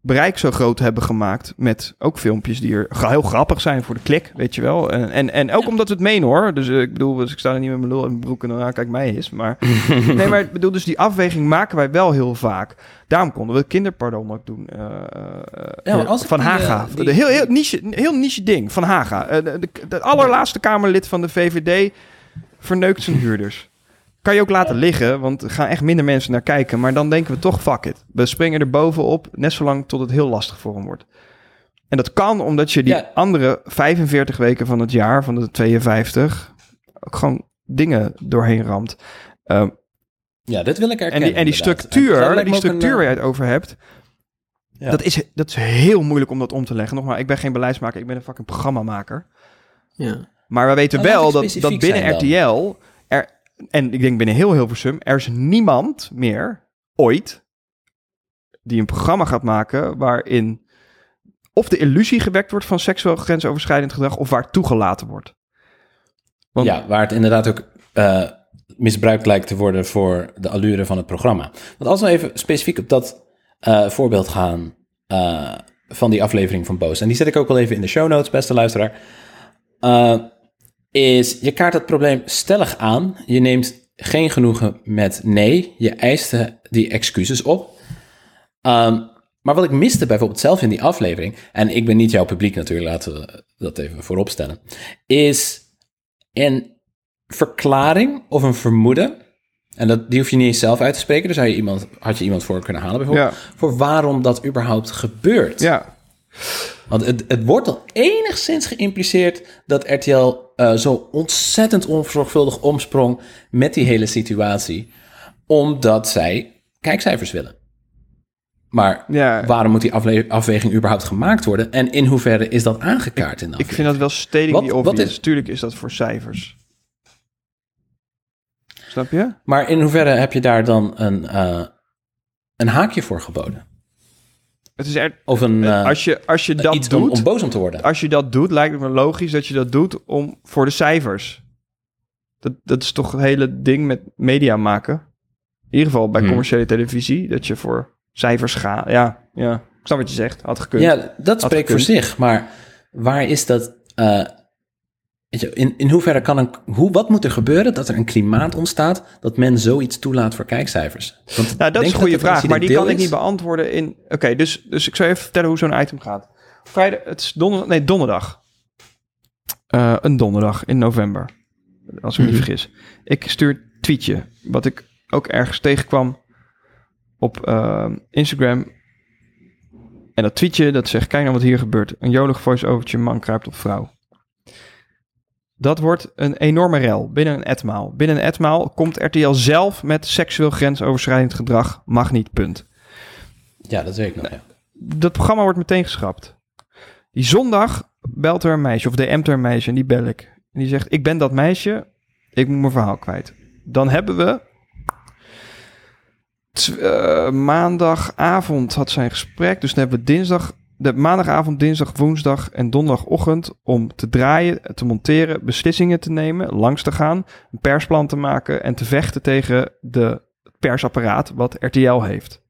bereik 0.00 0.38
zo 0.38 0.50
groot 0.50 0.78
hebben 0.78 1.02
gemaakt 1.02 1.52
met 1.56 1.94
ook 1.98 2.18
filmpjes 2.18 2.60
die 2.60 2.74
er 2.74 2.86
heel 3.08 3.22
grappig 3.22 3.60
zijn 3.60 3.82
voor 3.82 3.94
de 3.94 4.00
klik, 4.02 4.32
weet 4.36 4.54
je 4.54 4.62
wel. 4.62 4.90
En, 4.90 5.10
en, 5.10 5.32
en 5.32 5.52
ook 5.52 5.66
omdat 5.68 5.88
we 5.88 5.94
het 5.94 6.02
menen 6.02 6.28
hoor. 6.28 6.54
Dus 6.54 6.68
eh, 6.68 6.80
ik 6.80 6.92
bedoel, 6.92 7.14
dus 7.14 7.32
ik 7.32 7.38
sta 7.38 7.52
er 7.54 7.60
niet 7.60 7.70
met 7.70 7.78
mijn 7.78 7.90
lul 7.92 8.02
en 8.02 8.08
mijn 8.08 8.20
broek 8.20 8.42
en 8.42 8.48
dan 8.48 8.72
kijk 8.72 8.88
mij 8.88 9.14
eens. 9.16 9.30
Maar 9.30 9.58
nee, 10.14 10.28
maar 10.28 10.40
ik 10.40 10.52
bedoel, 10.52 10.70
dus 10.70 10.84
die 10.84 10.98
afweging 10.98 11.46
maken 11.48 11.76
wij 11.76 11.90
wel 11.90 12.12
heel 12.12 12.34
vaak. 12.34 12.74
Daarom 13.06 13.32
konden 13.32 13.56
we 13.56 13.62
kinderpardon 13.64 14.32
ook 14.32 14.46
doen. 14.46 14.66
eh, 14.68 14.80
eh, 14.84 15.70
Ja, 15.82 16.02
als 16.04 16.24
van 16.24 16.40
Haga. 16.40 16.86
die- 16.94 17.04
De 17.04 17.12
heel, 17.12 17.26
heel, 17.28 17.44
niche, 17.48 17.80
heel 17.90 18.12
niche 18.12 18.42
ding, 18.42 18.72
Van 18.72 18.82
Haga. 18.82 19.40
De 19.88 20.00
allerlaatste 20.00 20.58
Kamerlid 20.58 21.08
van 21.08 21.20
de 21.20 21.28
VVD 21.28 21.92
verneukt 22.58 23.02
zijn 23.02 23.16
huurders. 23.16 23.70
Kan 24.22 24.34
je 24.34 24.40
ook 24.40 24.50
laten 24.50 24.76
liggen, 24.76 25.20
want 25.20 25.42
er 25.42 25.50
gaan 25.50 25.66
echt 25.66 25.82
minder 25.82 26.04
mensen 26.04 26.32
naar 26.32 26.40
kijken. 26.42 26.80
Maar 26.80 26.92
dan 26.94 27.10
denken 27.10 27.34
we 27.34 27.38
toch, 27.40 27.62
fuck 27.62 27.84
it. 27.86 28.04
We 28.12 28.26
springen 28.26 28.60
er 28.60 28.70
bovenop, 28.70 29.28
net 29.32 29.52
zolang 29.52 29.88
tot 29.88 30.00
het 30.00 30.10
heel 30.10 30.28
lastig 30.28 30.58
voor 30.58 30.74
hem 30.74 30.84
wordt. 30.84 31.04
En 31.88 31.96
dat 31.96 32.12
kan 32.12 32.40
omdat 32.40 32.72
je 32.72 32.82
die 32.82 32.94
Ja. 32.94 33.10
andere 33.14 33.60
45 33.64 34.36
weken 34.36 34.66
van 34.66 34.78
het 34.78 34.92
jaar, 34.92 35.24
van 35.24 35.34
de 35.34 35.50
52, 35.50 36.54
ook 37.00 37.16
gewoon 37.16 37.44
dingen 37.64 38.12
doorheen 38.18 38.62
ramt. 38.62 38.96
Ehm, 39.44 39.68
Ja, 40.42 40.62
dit 40.62 40.78
wil 40.78 40.90
ik 40.90 40.98
en 40.98 41.04
erkennen. 41.04 41.28
die, 41.28 41.38
en 41.38 41.44
die 41.44 41.54
structuur, 41.54 42.14
En 42.14 42.20
dat 42.20 42.30
die 42.30 42.38
ook 42.38 42.46
een, 42.48 42.54
structuur 42.54 42.90
eh, 42.90 42.94
waar 42.96 43.02
je 43.04 43.08
het 43.10 43.20
over 43.20 43.44
hebt, 43.46 43.76
Ja. 44.70 44.90
dat, 44.90 45.02
is, 45.02 45.22
dat 45.34 45.48
is 45.48 45.54
heel 45.54 46.02
moeilijk 46.02 46.30
om 46.30 46.38
dat 46.38 46.52
om 46.52 46.64
te 46.64 46.74
leggen. 46.74 46.96
Nogmaals, 46.96 47.18
ik 47.20 47.26
ben 47.26 47.38
geen 47.38 47.52
beleidsmaker, 47.52 48.00
ik 48.00 48.06
ben 48.06 48.16
een 48.16 48.22
fucking 48.22 48.46
programmamaker. 48.46 49.26
Ja. 49.92 50.28
Maar 50.46 50.68
we 50.68 50.74
weten 50.74 50.98
Nou, 51.02 51.10
wel 51.10 51.32
dat, 51.32 51.56
dat 51.60 51.78
binnen. 51.78 52.14
RTL, 52.14 52.76
en 53.70 53.92
ik 53.92 54.00
denk 54.00 54.18
binnen 54.18 54.36
heel 54.36 54.52
Hilversum, 54.52 54.96
er 54.98 55.16
is 55.16 55.28
niemand 55.28 56.10
meer 56.14 56.68
ooit 56.94 57.46
die 58.62 58.80
een 58.80 58.86
programma 58.86 59.24
gaat 59.24 59.42
maken 59.42 59.98
waarin 59.98 60.66
of 61.52 61.68
de 61.68 61.76
illusie 61.76 62.20
gewekt 62.20 62.50
wordt 62.50 62.66
van 62.66 62.78
seksueel 62.78 63.16
grensoverschrijdend 63.16 63.92
gedrag 63.92 64.16
of 64.16 64.30
waar 64.30 64.50
toegelaten 64.50 65.06
wordt. 65.06 65.34
Want- 66.52 66.66
Ja, 66.66 66.86
waar 66.86 67.00
het 67.00 67.12
inderdaad 67.12 67.48
ook 67.48 67.68
eh, 67.92 68.30
misbruikt 68.76 69.26
lijkt 69.26 69.46
te 69.46 69.56
worden 69.56 69.86
voor 69.86 70.32
de 70.36 70.48
allure 70.48 70.84
van 70.86 70.96
het 70.96 71.06
programma. 71.06 71.50
Want 71.78 71.90
als 71.90 72.00
we 72.00 72.08
even 72.08 72.30
specifiek 72.34 72.78
op 72.78 72.88
dat 72.88 73.26
eh, 73.58 73.88
voorbeeld 73.88 74.28
gaan 74.28 74.74
eh, 75.06 75.54
van 75.88 76.10
die 76.10 76.22
aflevering 76.22 76.66
van 76.66 76.78
Boos, 76.78 77.00
en 77.00 77.06
die 77.08 77.16
zet 77.16 77.26
ik 77.26 77.36
ook 77.36 77.48
wel 77.48 77.58
even 77.58 77.74
in 77.74 77.80
de 77.80 77.86
show 77.86 78.08
notes, 78.08 78.30
beste 78.30 78.54
luisteraar, 78.54 79.00
is 80.90 81.38
je 81.40 81.52
kaart 81.52 81.72
het 81.72 81.86
probleem 81.86 82.22
stellig 82.24 82.76
aan. 82.76 83.16
Je 83.26 83.40
neemt 83.40 83.74
geen 83.96 84.30
genoegen 84.30 84.80
met 84.84 85.20
nee, 85.24 85.74
je 85.78 85.90
eist 85.90 86.32
eh, 86.32 86.46
die 86.70 86.90
excuses 86.90 87.42
op. 87.42 87.70
Ehm, 88.60 89.00
maar 89.42 89.54
wat 89.54 89.64
ik 89.64 89.70
miste 89.70 90.06
bijvoorbeeld 90.06 90.40
zelf 90.40 90.62
in 90.62 90.68
die 90.68 90.82
aflevering, 90.82 91.34
en 91.52 91.68
ik 91.68 91.84
ben 91.84 91.96
niet 91.96 92.10
jouw 92.10 92.24
publiek 92.24 92.54
natuurlijk, 92.54 92.88
laten 92.88 93.12
we 93.12 93.44
dat 93.56 93.78
even 93.78 94.02
voorop 94.02 94.28
stellen, 94.28 94.58
is 95.06 95.60
een 96.32 96.76
verklaring 97.26 98.22
of 98.28 98.42
een 98.42 98.54
vermoeden. 98.54 99.16
En 99.76 99.88
dat, 99.88 100.10
die 100.10 100.18
hoef 100.18 100.30
je 100.30 100.36
niet 100.36 100.46
eens 100.46 100.58
zelf 100.58 100.80
uit 100.80 100.94
te 100.94 101.00
spreken. 101.00 101.24
Daar 101.24 101.34
zou 101.34 101.46
je 101.46 101.54
iemand, 101.54 101.88
had 101.98 102.18
je 102.18 102.24
iemand 102.24 102.44
voor 102.44 102.64
kunnen 102.64 102.82
halen 102.82 102.98
bijvoorbeeld. 102.98 103.30
Ja. 103.30 103.38
Voor 103.56 103.76
waarom 103.76 104.22
dat 104.22 104.46
überhaupt 104.46 104.90
gebeurt. 104.90 105.60
Ja, 105.60 105.97
Want 106.88 107.06
het, 107.06 107.24
het 107.28 107.44
wordt 107.44 107.68
al 107.68 107.82
enigszins 107.92 108.66
geïmpliceerd 108.66 109.62
dat 109.66 109.90
RTL 109.90 110.34
eh, 110.56 110.72
zo 110.74 111.08
ontzettend 111.12 111.86
onzorgvuldig 111.86 112.60
omsprong 112.60 113.20
met 113.50 113.74
die 113.74 113.84
hele 113.84 114.06
situatie. 114.06 114.92
Omdat 115.46 116.08
zij 116.08 116.62
kijkcijfers 116.80 117.30
willen. 117.30 117.56
Maar 118.68 119.04
ja. 119.08 119.44
waarom 119.46 119.72
moet 119.72 119.80
die 119.80 119.92
afle- 119.92 120.24
afweging 120.28 120.74
überhaupt 120.74 121.04
gemaakt 121.04 121.44
worden? 121.44 121.72
En 121.72 121.90
in 121.92 122.04
hoeverre 122.06 122.48
is 122.48 122.62
dat 122.62 122.80
aangekaart 122.80 123.40
in 123.42 123.50
de 123.50 123.56
ik 123.58 123.72
vind 123.72 123.88
dat 123.88 123.96
wel 123.96 124.08
stating 124.08 124.52
Wat- 124.52 124.62
die 124.62 124.72
wat 124.72 124.86
obvious. 124.86 125.10
is- 125.10 125.18
Tuurlijk 125.18 125.48
is 125.48 125.60
dat 125.60 125.74
voor 125.74 125.90
cijfers. 125.90 126.56
Snap 128.88 129.10
je? 129.10 129.34
Maar 129.44 129.68
in 129.70 129.80
hoeverre 129.80 130.10
heb 130.10 130.32
je 130.32 130.40
daar 130.40 130.64
dan 130.64 130.92
een, 130.96 131.26
eh, 131.28 131.66
een 132.56 132.68
haakje 132.68 133.02
voor 133.02 133.20
geboden? 133.20 133.66
Het 134.78 134.86
is 134.86 134.94
er, 134.94 135.18
Of 135.24 135.40
een, 135.40 135.64
eh, 135.64 135.84
als, 135.84 136.04
je, 136.04 136.26
als 136.26 136.46
je 136.46 136.54
dat 136.54 136.74
iets 136.74 136.94
om, 136.94 137.02
doet, 137.02 137.12
om 137.12 137.22
boos 137.22 137.42
om 137.42 137.50
te 137.50 137.58
worden? 137.58 137.82
als 137.82 138.00
je 138.00 138.08
dat 138.08 138.32
doet, 138.32 138.50
lijkt 138.50 138.72
het 138.72 138.82
me 138.82 138.88
logisch 138.88 139.30
dat 139.30 139.46
je 139.46 139.54
dat 139.54 139.72
doet 139.72 140.04
om 140.04 140.38
voor 140.42 140.64
de 140.64 140.70
cijfers. 140.70 141.42
Dat, 142.38 142.52
dat 142.64 142.82
is 142.82 142.92
toch 142.92 143.12
het 143.12 143.20
hele 143.20 143.62
ding 143.62 143.86
met 143.86 144.00
media 144.16 144.56
maken. 144.56 144.94
In 145.70 145.78
ieder 145.78 145.92
geval 145.92 146.10
bij 146.10 146.20
Hmm. 146.20 146.28
commerciële 146.28 146.64
televisie, 146.64 147.28
dat 147.28 147.46
je 147.46 147.56
voor 147.56 147.94
cijfers 148.12 148.54
gaat. 148.54 148.90
Ja, 148.90 149.18
ja, 149.34 149.54
ik 149.54 149.60
snap 149.86 149.98
wat 149.98 150.08
je 150.08 150.14
zegt. 150.14 150.42
Had 150.42 150.58
gekund. 150.60 150.82
Ja, 150.82 151.14
dat 151.16 151.40
spreekt 151.42 151.70
voor 151.70 151.80
zich. 151.80 152.16
Maar 152.18 152.48
waar 152.90 153.24
is 153.24 153.46
dat... 153.46 153.74
eh, 153.94 154.24
in, 155.28 155.74
in 155.76 155.90
hoeverre 155.90 156.20
kan 156.20 156.38
een... 156.38 156.50
Hoe, 156.64 156.90
wat 156.90 157.08
moet 157.08 157.24
er 157.24 157.30
gebeuren 157.30 157.74
dat 157.74 157.88
er 157.88 157.96
een 157.96 158.04
klimaat 158.04 158.54
ontstaat... 158.54 159.04
dat 159.20 159.36
men 159.36 159.58
zoiets 159.58 159.98
toelaat 159.98 160.34
voor 160.34 160.44
kijkcijfers? 160.44 161.22
Want 161.36 161.58
Nou, 161.58 161.72
dat 161.72 161.82
is 161.82 161.92
een 161.92 161.98
goede 161.98 162.18
vraag, 162.18 162.46
maar 162.48 162.60
die 162.60 162.74
kan 162.74 162.88
ik 162.88 162.96
niet 162.96 163.10
beantwoorden 163.10 163.72
in... 163.72 163.96
Oké, 164.08 164.34
dus, 164.34 164.62
dus 164.62 164.88
ik 164.88 164.96
zal 164.96 165.06
even 165.06 165.22
vertellen 165.22 165.48
hoe 165.48 165.58
zo'n 165.58 165.80
item 165.80 166.00
gaat. 166.00 166.28
Vrijdag, 166.64 167.00
het 167.04 167.20
is 167.20 167.32
donderdag, 167.32 167.68
nee, 167.68 167.84
donderdag. 167.84 168.40
Eh, 169.66 169.96
een 170.00 170.16
donderdag 170.16 170.64
in 170.64 170.78
november, 170.78 171.30
als 172.00 172.18
ik 172.18 172.24
me 172.24 172.30
niet 172.30 172.34
Mhm. 172.34 172.44
vergis. 172.44 172.70
Ik 173.04 173.28
stuur 173.30 173.48
een 173.50 173.80
tweetje, 173.80 174.24
wat 174.42 174.64
ik 174.64 174.84
ook 175.10 175.26
ergens 175.26 175.60
tegenkwam 175.60 176.18
op 177.18 177.46
eh, 177.46 177.90
Instagram. 178.10 178.72
En 180.14 180.22
dat 180.22 180.34
tweetje, 180.34 180.72
dat 180.72 180.88
zegt, 180.88 181.06
kijk 181.06 181.22
nou 181.22 181.34
wat 181.34 181.44
hier 181.44 181.58
gebeurt. 181.58 181.94
Een 181.98 182.10
jolig 182.10 182.40
voice-overtje, 182.40 182.98
man 182.98 183.20
kruipt 183.20 183.46
op 183.46 183.54
vrouw. 183.54 183.90
Dat 185.60 185.78
wordt 185.78 186.12
een 186.14 186.36
enorme 186.36 186.78
rel 186.78 187.10
binnen 187.12 187.34
een 187.34 187.44
etmaal. 187.44 187.92
Binnen 187.96 188.16
een 188.16 188.22
etmaal 188.22 188.70
komt 188.70 189.02
RTL 189.02 189.32
zelf 189.32 189.82
met 189.82 190.06
seksueel 190.06 190.50
grensoverschrijdend 190.50 191.34
gedrag. 191.34 191.82
Mag 191.84 192.12
niet, 192.12 192.32
punt. 192.32 192.66
Ja, 193.58 193.82
dat 193.82 193.96
weet 193.96 194.08
ik 194.08 194.22
nog, 194.22 194.30
ja. 194.30 194.40
Dat 194.72 195.12
programma 195.12 195.42
wordt 195.42 195.58
meteen 195.58 195.84
geschrapt. 195.84 196.36
Die 197.10 197.24
zondag 197.24 197.90
belt 198.00 198.44
er 198.44 198.52
een 198.52 198.60
meisje 198.60 198.88
of 198.88 198.94
DM't 198.94 199.28
er 199.28 199.34
een 199.34 199.40
meisje 199.40 199.68
en 199.68 199.74
die 199.74 199.84
bel 199.84 200.04
ik. 200.04 200.32
En 200.52 200.60
die 200.60 200.68
zegt, 200.68 200.92
ik 200.92 201.02
ben 201.02 201.18
dat 201.18 201.32
meisje, 201.32 201.86
ik 202.30 202.48
moet 202.48 202.60
mijn 202.60 202.72
verhaal 202.72 202.96
kwijt. 202.96 203.34
Dan 203.64 203.88
hebben 203.88 204.16
we... 204.16 204.40
eh, 206.80 207.30
maandagavond 207.30 208.74
had 208.74 208.90
zijn 208.90 209.10
gesprek, 209.10 209.60
dus 209.60 209.74
dan 209.74 209.80
hebben 209.80 209.98
we 209.98 210.12
dinsdag... 210.12 210.52
De 210.80 210.92
maandagavond, 210.92 211.60
dinsdag, 211.60 211.92
woensdag 211.96 212.50
en 212.50 212.70
donderdagochtend 212.70 213.50
om 213.62 213.94
te 213.94 214.08
draaien, 214.08 214.60
te 214.74 214.84
monteren, 214.84 215.44
beslissingen 215.44 216.00
te 216.00 216.10
nemen, 216.10 216.56
langs 216.56 216.82
te 216.82 216.92
gaan, 216.92 217.16
een 217.52 217.58
persplan 217.60 218.06
te 218.06 218.16
maken 218.16 218.62
en 218.62 218.74
te 218.74 218.84
vechten 218.84 219.22
tegen 219.22 219.70
de 219.80 220.22
persapparaat 220.58 221.32
wat 221.34 221.56
RTL 221.60 222.00
heeft. 222.00 222.46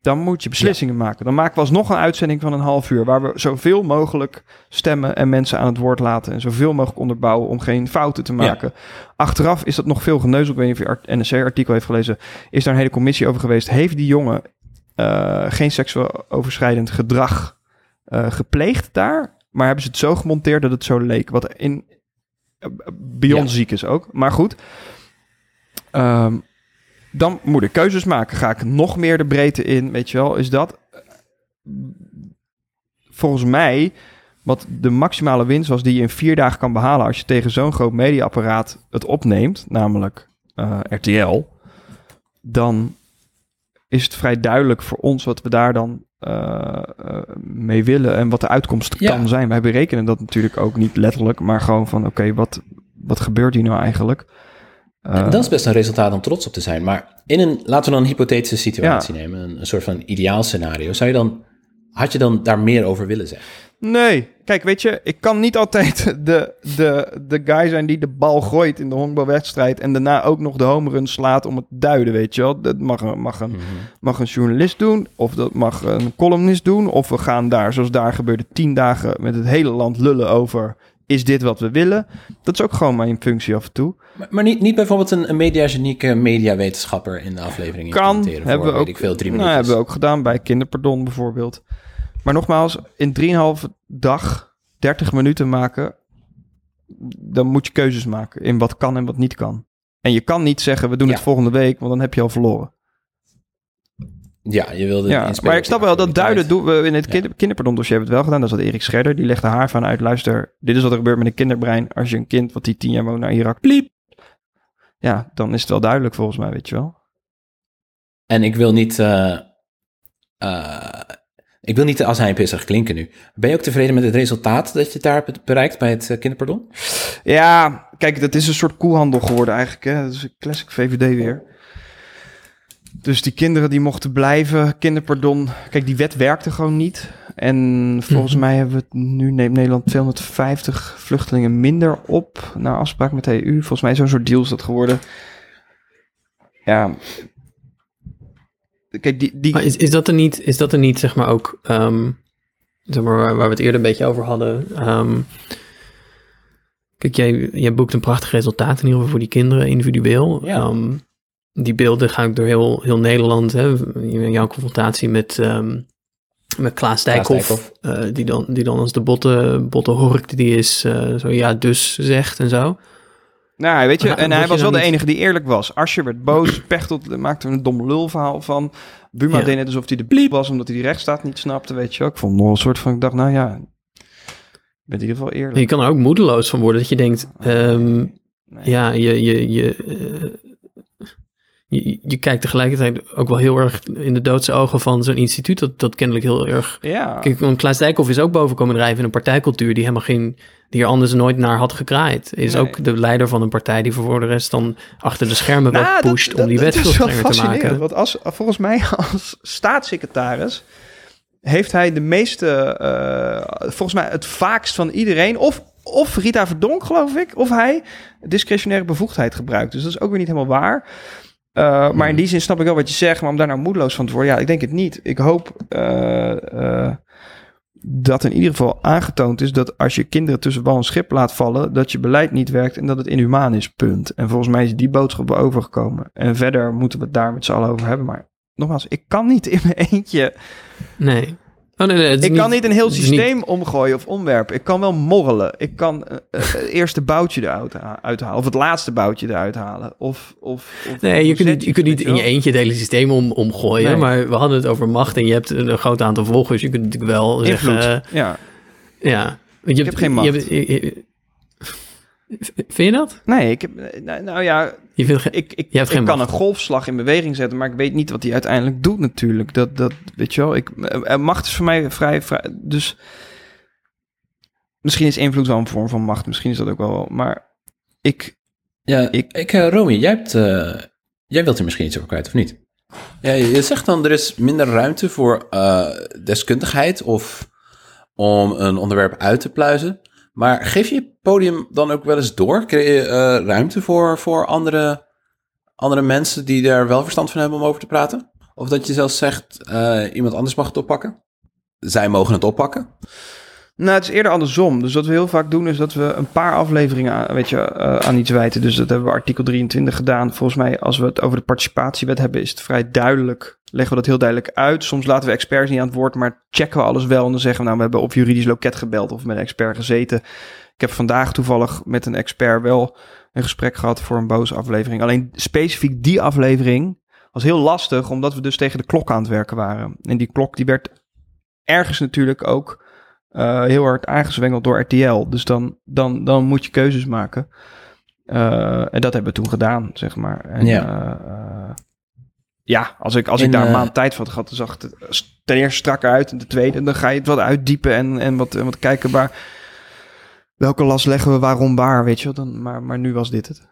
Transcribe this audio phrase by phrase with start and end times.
[0.00, 1.24] Dan moet je beslissingen maken.
[1.24, 3.04] Dan maken we alsnog een uitzending van een half uur...
[3.04, 6.32] waar we zoveel mogelijk stemmen en mensen aan het woord laten...
[6.32, 8.72] en zoveel mogelijk onderbouwen om geen fouten te maken.
[9.16, 10.52] Achteraf is dat nog veel geneuzel.
[10.52, 12.18] Ik weet niet of je art- NRC-artikel heeft gelezen.
[12.50, 13.70] Is daar een hele commissie over geweest.
[13.70, 14.42] Heeft die jongen
[14.94, 17.60] eh, geen seksueel overschrijdend gedrag
[18.12, 19.36] eh, gepleegd daar?
[19.50, 21.30] Maar hebben ze het zo gemonteerd dat het zo leek?
[21.30, 21.84] Wat in
[22.92, 23.54] beyond Ja.
[23.54, 24.12] ziek is ook.
[24.12, 24.54] Maar goed.
[25.90, 26.38] Ehm,
[27.10, 28.36] dan moet ik keuzes maken.
[28.36, 29.90] Ga ik nog meer de breedte in?
[29.90, 30.78] Weet je wel, is dat
[33.10, 33.92] volgens mij
[34.42, 37.50] wat de maximale winst was die je in vier dagen kan behalen als je tegen
[37.50, 41.42] zo'n groot mediaapparaat het opneemt, namelijk eh, RTL,
[42.40, 42.96] dan
[43.88, 46.04] is het vrij duidelijk voor ons wat we daar dan
[47.44, 49.10] mee willen en wat de uitkomst Ja.
[49.16, 49.48] kan zijn.
[49.48, 52.62] Wij berekenen dat natuurlijk ook niet letterlijk, maar gewoon van oké, wat,
[52.94, 54.24] wat gebeurt hier nou eigenlijk?
[55.02, 56.84] Eh, En dat is best een resultaat om trots op te zijn.
[56.84, 60.42] Maar in een, laten we dan een hypothetische situatie nemen, een, een soort van ideaal
[60.42, 60.92] scenario.
[60.92, 61.44] Zou je dan,
[61.92, 63.48] had je dan daar meer over willen zeggen?
[63.90, 68.08] Nee, kijk, weet je, ik kan niet altijd de, de, de guy zijn die de
[68.08, 71.64] bal gooit in de honkbalwedstrijd en daarna ook nog de home run slaat om het
[71.68, 72.60] te duiden, weet je wel.
[72.60, 73.54] Dat mag, een- mag, een,
[74.00, 77.90] mag een journalist doen, of dat mag een columnist doen, of we gaan daar, zoals
[77.90, 80.76] daar gebeurde, tien dagen met het hele land lullen over,
[81.06, 82.06] is dit wat we willen?
[82.42, 83.94] Dat is ook gewoon mijn functie af en toe.
[84.14, 88.70] Maar, maar niet, niet bijvoorbeeld een, een mediagenieke mediawetenschapper in de aflevering Kan, hebben we
[88.70, 91.62] voor, ook, ik veel, drie nou, hebben we ook gedaan bij Kinderpardon bijvoorbeeld.
[92.24, 95.94] Maar nogmaals, in 3,5 dag 30 minuten maken,
[97.18, 99.66] dan moet je keuzes maken in wat kan en wat niet kan.
[100.00, 101.14] En je kan niet zeggen, we doen Ja.
[101.14, 102.74] het volgende week, want dan heb je al verloren.
[104.42, 107.20] Ja, je wilde Ja, maar ik snap wel, dat duiden doen we in het Ja.
[107.36, 108.40] kinder, dossier hebben het wel gedaan.
[108.40, 110.96] Dat is wat Erik Scherder, die legde haar van uit, luister, dit is wat er
[110.96, 111.88] gebeurt met een kinderbrein.
[111.92, 113.90] Als je een kind wat die tien jaar woont naar Irak, pliep.
[114.98, 116.96] Ja, dan is het wel duidelijk volgens mij, weet je wel.
[118.26, 118.98] En ik wil niet...
[118.98, 119.38] eh,
[120.38, 121.00] eh,
[121.64, 123.10] ik wil niet te azijnpissig klinken nu.
[123.34, 126.18] Ben je ook tevreden met het resultaat dat je daar hebt bereikt bij het eh,
[126.18, 126.68] kinderpardon?
[127.22, 129.84] Ja, kijk, dat is een soort koehandel geworden eigenlijk.
[129.84, 130.02] Hè?
[130.02, 131.42] Dat is een classic VVD weer.
[132.92, 135.48] Dus die kinderen die mochten blijven, kinderpardon.
[135.70, 137.10] Kijk, die wet werkte gewoon niet.
[137.34, 138.40] En volgens Mhm.
[138.40, 143.46] mij hebben we het nu neemt Nederland 250 vluchtelingen minder op naar afspraak met de
[143.46, 143.52] EU.
[143.58, 144.98] Volgens mij is zo'n soort deal is dat geworden.
[146.64, 146.94] Ja.
[149.00, 151.28] Kijk, die, die, Maar is, is, dat er niet, is dat er niet, zeg maar,
[151.28, 152.10] ook, ehm,
[152.82, 154.66] zeg maar, waar, waar we het eerder een beetje over hadden.
[154.76, 155.20] ehm,
[156.98, 160.40] kijk, jij, jij boekt een prachtig resultaat in ieder geval voor die kinderen individueel.
[160.44, 160.56] Ja.
[160.56, 160.92] Ehm,
[161.52, 163.52] die beelden gaan ook door heel, heel Nederland.
[163.52, 163.74] Hè?
[164.28, 165.38] Jouw confrontatie met,
[166.58, 167.72] met Klaas Dijkhoff, Dijkhoff.
[167.80, 171.54] eh, die, dan, die dan als de botte, botte hork die is, eh, zo ja,
[171.54, 172.78] dus zegt en zo.
[173.62, 175.74] Nou, weet je, en hij was wel de enige die eerlijk was.
[175.74, 178.72] Asje werd boos, Pechtold maakte er een dom lulverhaal van.
[179.10, 181.92] Buma deed net alsof hij de bliep was, omdat hij die rechtsstaat niet snapte, weet
[181.92, 182.08] je wel.
[182.08, 183.60] Ik vond nog een soort van, ik dacht, nou ja,
[183.92, 184.02] je
[184.84, 185.58] bent in ieder geval eerlijk.
[185.58, 188.04] Je kan er ook moedeloos van worden dat je denkt, ehm,
[188.52, 188.70] Nee.
[188.70, 190.41] Ja, je, je, je, eh,
[191.80, 195.58] je, je kijkt tegelijkertijd ook wel heel erg in de doodse ogen van zo'n instituut.
[195.58, 196.78] Dat, dat kennelijk heel erg.
[196.80, 197.18] Ja.
[197.20, 200.36] Kijk, want Klaas Dijkhoff is ook boven komen drijven in een partijcultuur die helemaal geen.
[200.70, 202.32] die er anders nooit naar had gekraaid.
[202.34, 202.62] Is Nee.
[202.62, 206.00] ook de leider van een partij die voor de rest dan achter de schermen Nou,
[206.00, 207.78] pusht om die wet strenger te maken.
[207.78, 210.64] Want als, volgens mij als staatssecretaris
[211.40, 216.84] heeft hij de meeste, eh, volgens mij het vaakst van iedereen, of, of Rita Verdonk
[216.84, 217.82] geloof ik, of hij
[218.20, 219.72] discretionaire bevoegdheid gebruikt.
[219.72, 220.84] Dus dat is ook weer niet helemaal waar.
[221.54, 223.58] Uh, maar in die zin snap ik wel wat je zegt, maar om daar nou
[223.58, 225.00] moedeloos van te worden, ja, ik denk het niet.
[225.02, 226.90] Ik hoop uh, uh,
[227.84, 231.34] dat in ieder geval aangetoond is dat als je kinderen tussen wal en schip laat
[231.34, 234.10] vallen, dat je beleid niet werkt en dat het inhumaan is, punt.
[234.10, 236.10] En volgens mij is die boodschap overgekomen.
[236.12, 238.06] En verder moeten we het daar met z'n allen over hebben.
[238.06, 240.34] Maar nogmaals, ik kan niet in mijn eentje.
[240.96, 241.36] Nee.
[241.76, 243.44] Oh, nee, nee ik niet, kan niet een heel systeem niet...
[243.44, 244.54] omgooien of omwerpen.
[244.54, 245.54] Ik kan wel morrelen.
[245.58, 248.38] Ik kan uh, het eerste boutje eruit uithalen.
[248.38, 249.94] Of het laatste boutje eruit halen.
[249.98, 253.10] Of, of, of nee, je kunt, je kunt niet in je eentje het hele systeem
[253.10, 253.90] om, omgooien.
[253.90, 254.00] Nee.
[254.00, 256.60] Maar we hadden het over macht en je hebt een groot aantal volgers.
[256.60, 257.82] Je kunt natuurlijk wel Invloed.
[257.82, 258.02] zeggen...
[258.10, 258.38] Ja.
[259.00, 259.38] Ja.
[259.64, 260.26] Je ik hebt, heb geen macht.
[260.26, 261.04] Je hebt, je,
[262.40, 263.20] vind je dat?
[263.24, 264.00] Nee, ik heb...
[264.02, 264.74] Nou, nou ja...
[264.94, 266.30] Je, vindt ik, ik, je hebt ik geen kan macht.
[266.30, 269.54] een golfslag in beweging zetten, maar ik weet niet wat hij uiteindelijk doet natuurlijk.
[269.54, 270.54] Dat, dat weet je wel.
[270.54, 272.44] Ik, uh, macht is voor mij vrij, vrij...
[272.52, 272.96] Dus
[274.80, 276.26] misschien is invloed wel een vorm van macht.
[276.26, 277.06] Misschien is dat ook wel...
[277.10, 277.50] Maar
[278.00, 278.38] ik...
[278.82, 279.32] Ja, ik...
[279.32, 280.74] ik uh, Romy, jij, hebt, uh,
[281.26, 282.60] jij wilt er misschien iets over kwijt, of niet?
[283.20, 285.88] Ja, je zegt dan, er is minder ruimte voor uh,
[286.22, 287.50] deskundigheid of
[288.14, 290.00] om een onderwerp uit te pluizen.
[290.32, 292.64] Maar geef je podium dan ook wel eens door?
[292.64, 295.06] Krijg je uh, ruimte voor, voor andere,
[295.74, 298.30] andere mensen die daar wel verstand van hebben om over te praten?
[298.54, 301.22] Of dat je zelfs zegt, uh, iemand anders mag het oppakken?
[301.78, 302.88] Zij mogen het oppakken?
[303.76, 304.80] Nou, het is eerder andersom.
[304.80, 307.56] Dus wat we heel vaak doen is dat we een paar afleveringen aan, weet je,
[307.56, 308.60] uh, aan iets wijten.
[308.60, 310.34] Dus dat hebben we artikel 23 gedaan.
[310.34, 313.60] Volgens mij, als we het over de participatiewet hebben, is het vrij duidelijk.
[313.64, 314.84] Leggen we dat heel duidelijk uit.
[314.84, 317.24] Soms laten we experts niet aan het woord, maar checken we alles wel.
[317.24, 319.76] En dan zeggen we, nou, we hebben op juridisch loket gebeld of met een expert
[319.76, 320.18] gezeten.
[320.74, 322.96] Ik heb vandaag toevallig met een expert wel
[323.32, 325.02] een gesprek gehad voor een boze aflevering.
[325.02, 326.98] Alleen specifiek die aflevering
[327.30, 329.96] was heel lastig, omdat we dus tegen de klok aan het werken waren.
[330.02, 330.88] En die klok die werd
[331.64, 332.81] ergens natuurlijk ook
[333.32, 335.28] uh, heel hard aangezwengeld door RTL.
[335.28, 337.48] Dus dan, dan, dan moet je keuzes maken.
[338.26, 340.44] Uh, en dat hebben we toen gedaan, zeg maar.
[340.44, 341.18] En, ja.
[341.18, 341.74] Uh,
[342.64, 344.94] ja, als ik, als ik daar een eh, maand tijd voor had dan zag het
[345.44, 346.32] ten eerste strakker uit.
[346.32, 349.10] En ten tweede, dan ga je het wat uitdiepen en, en, wat, en wat kijken
[349.10, 349.30] waar...
[350.56, 352.34] Welke last leggen we waarom waar, weet je wel.
[352.34, 353.68] Dan, maar, maar nu was dit het.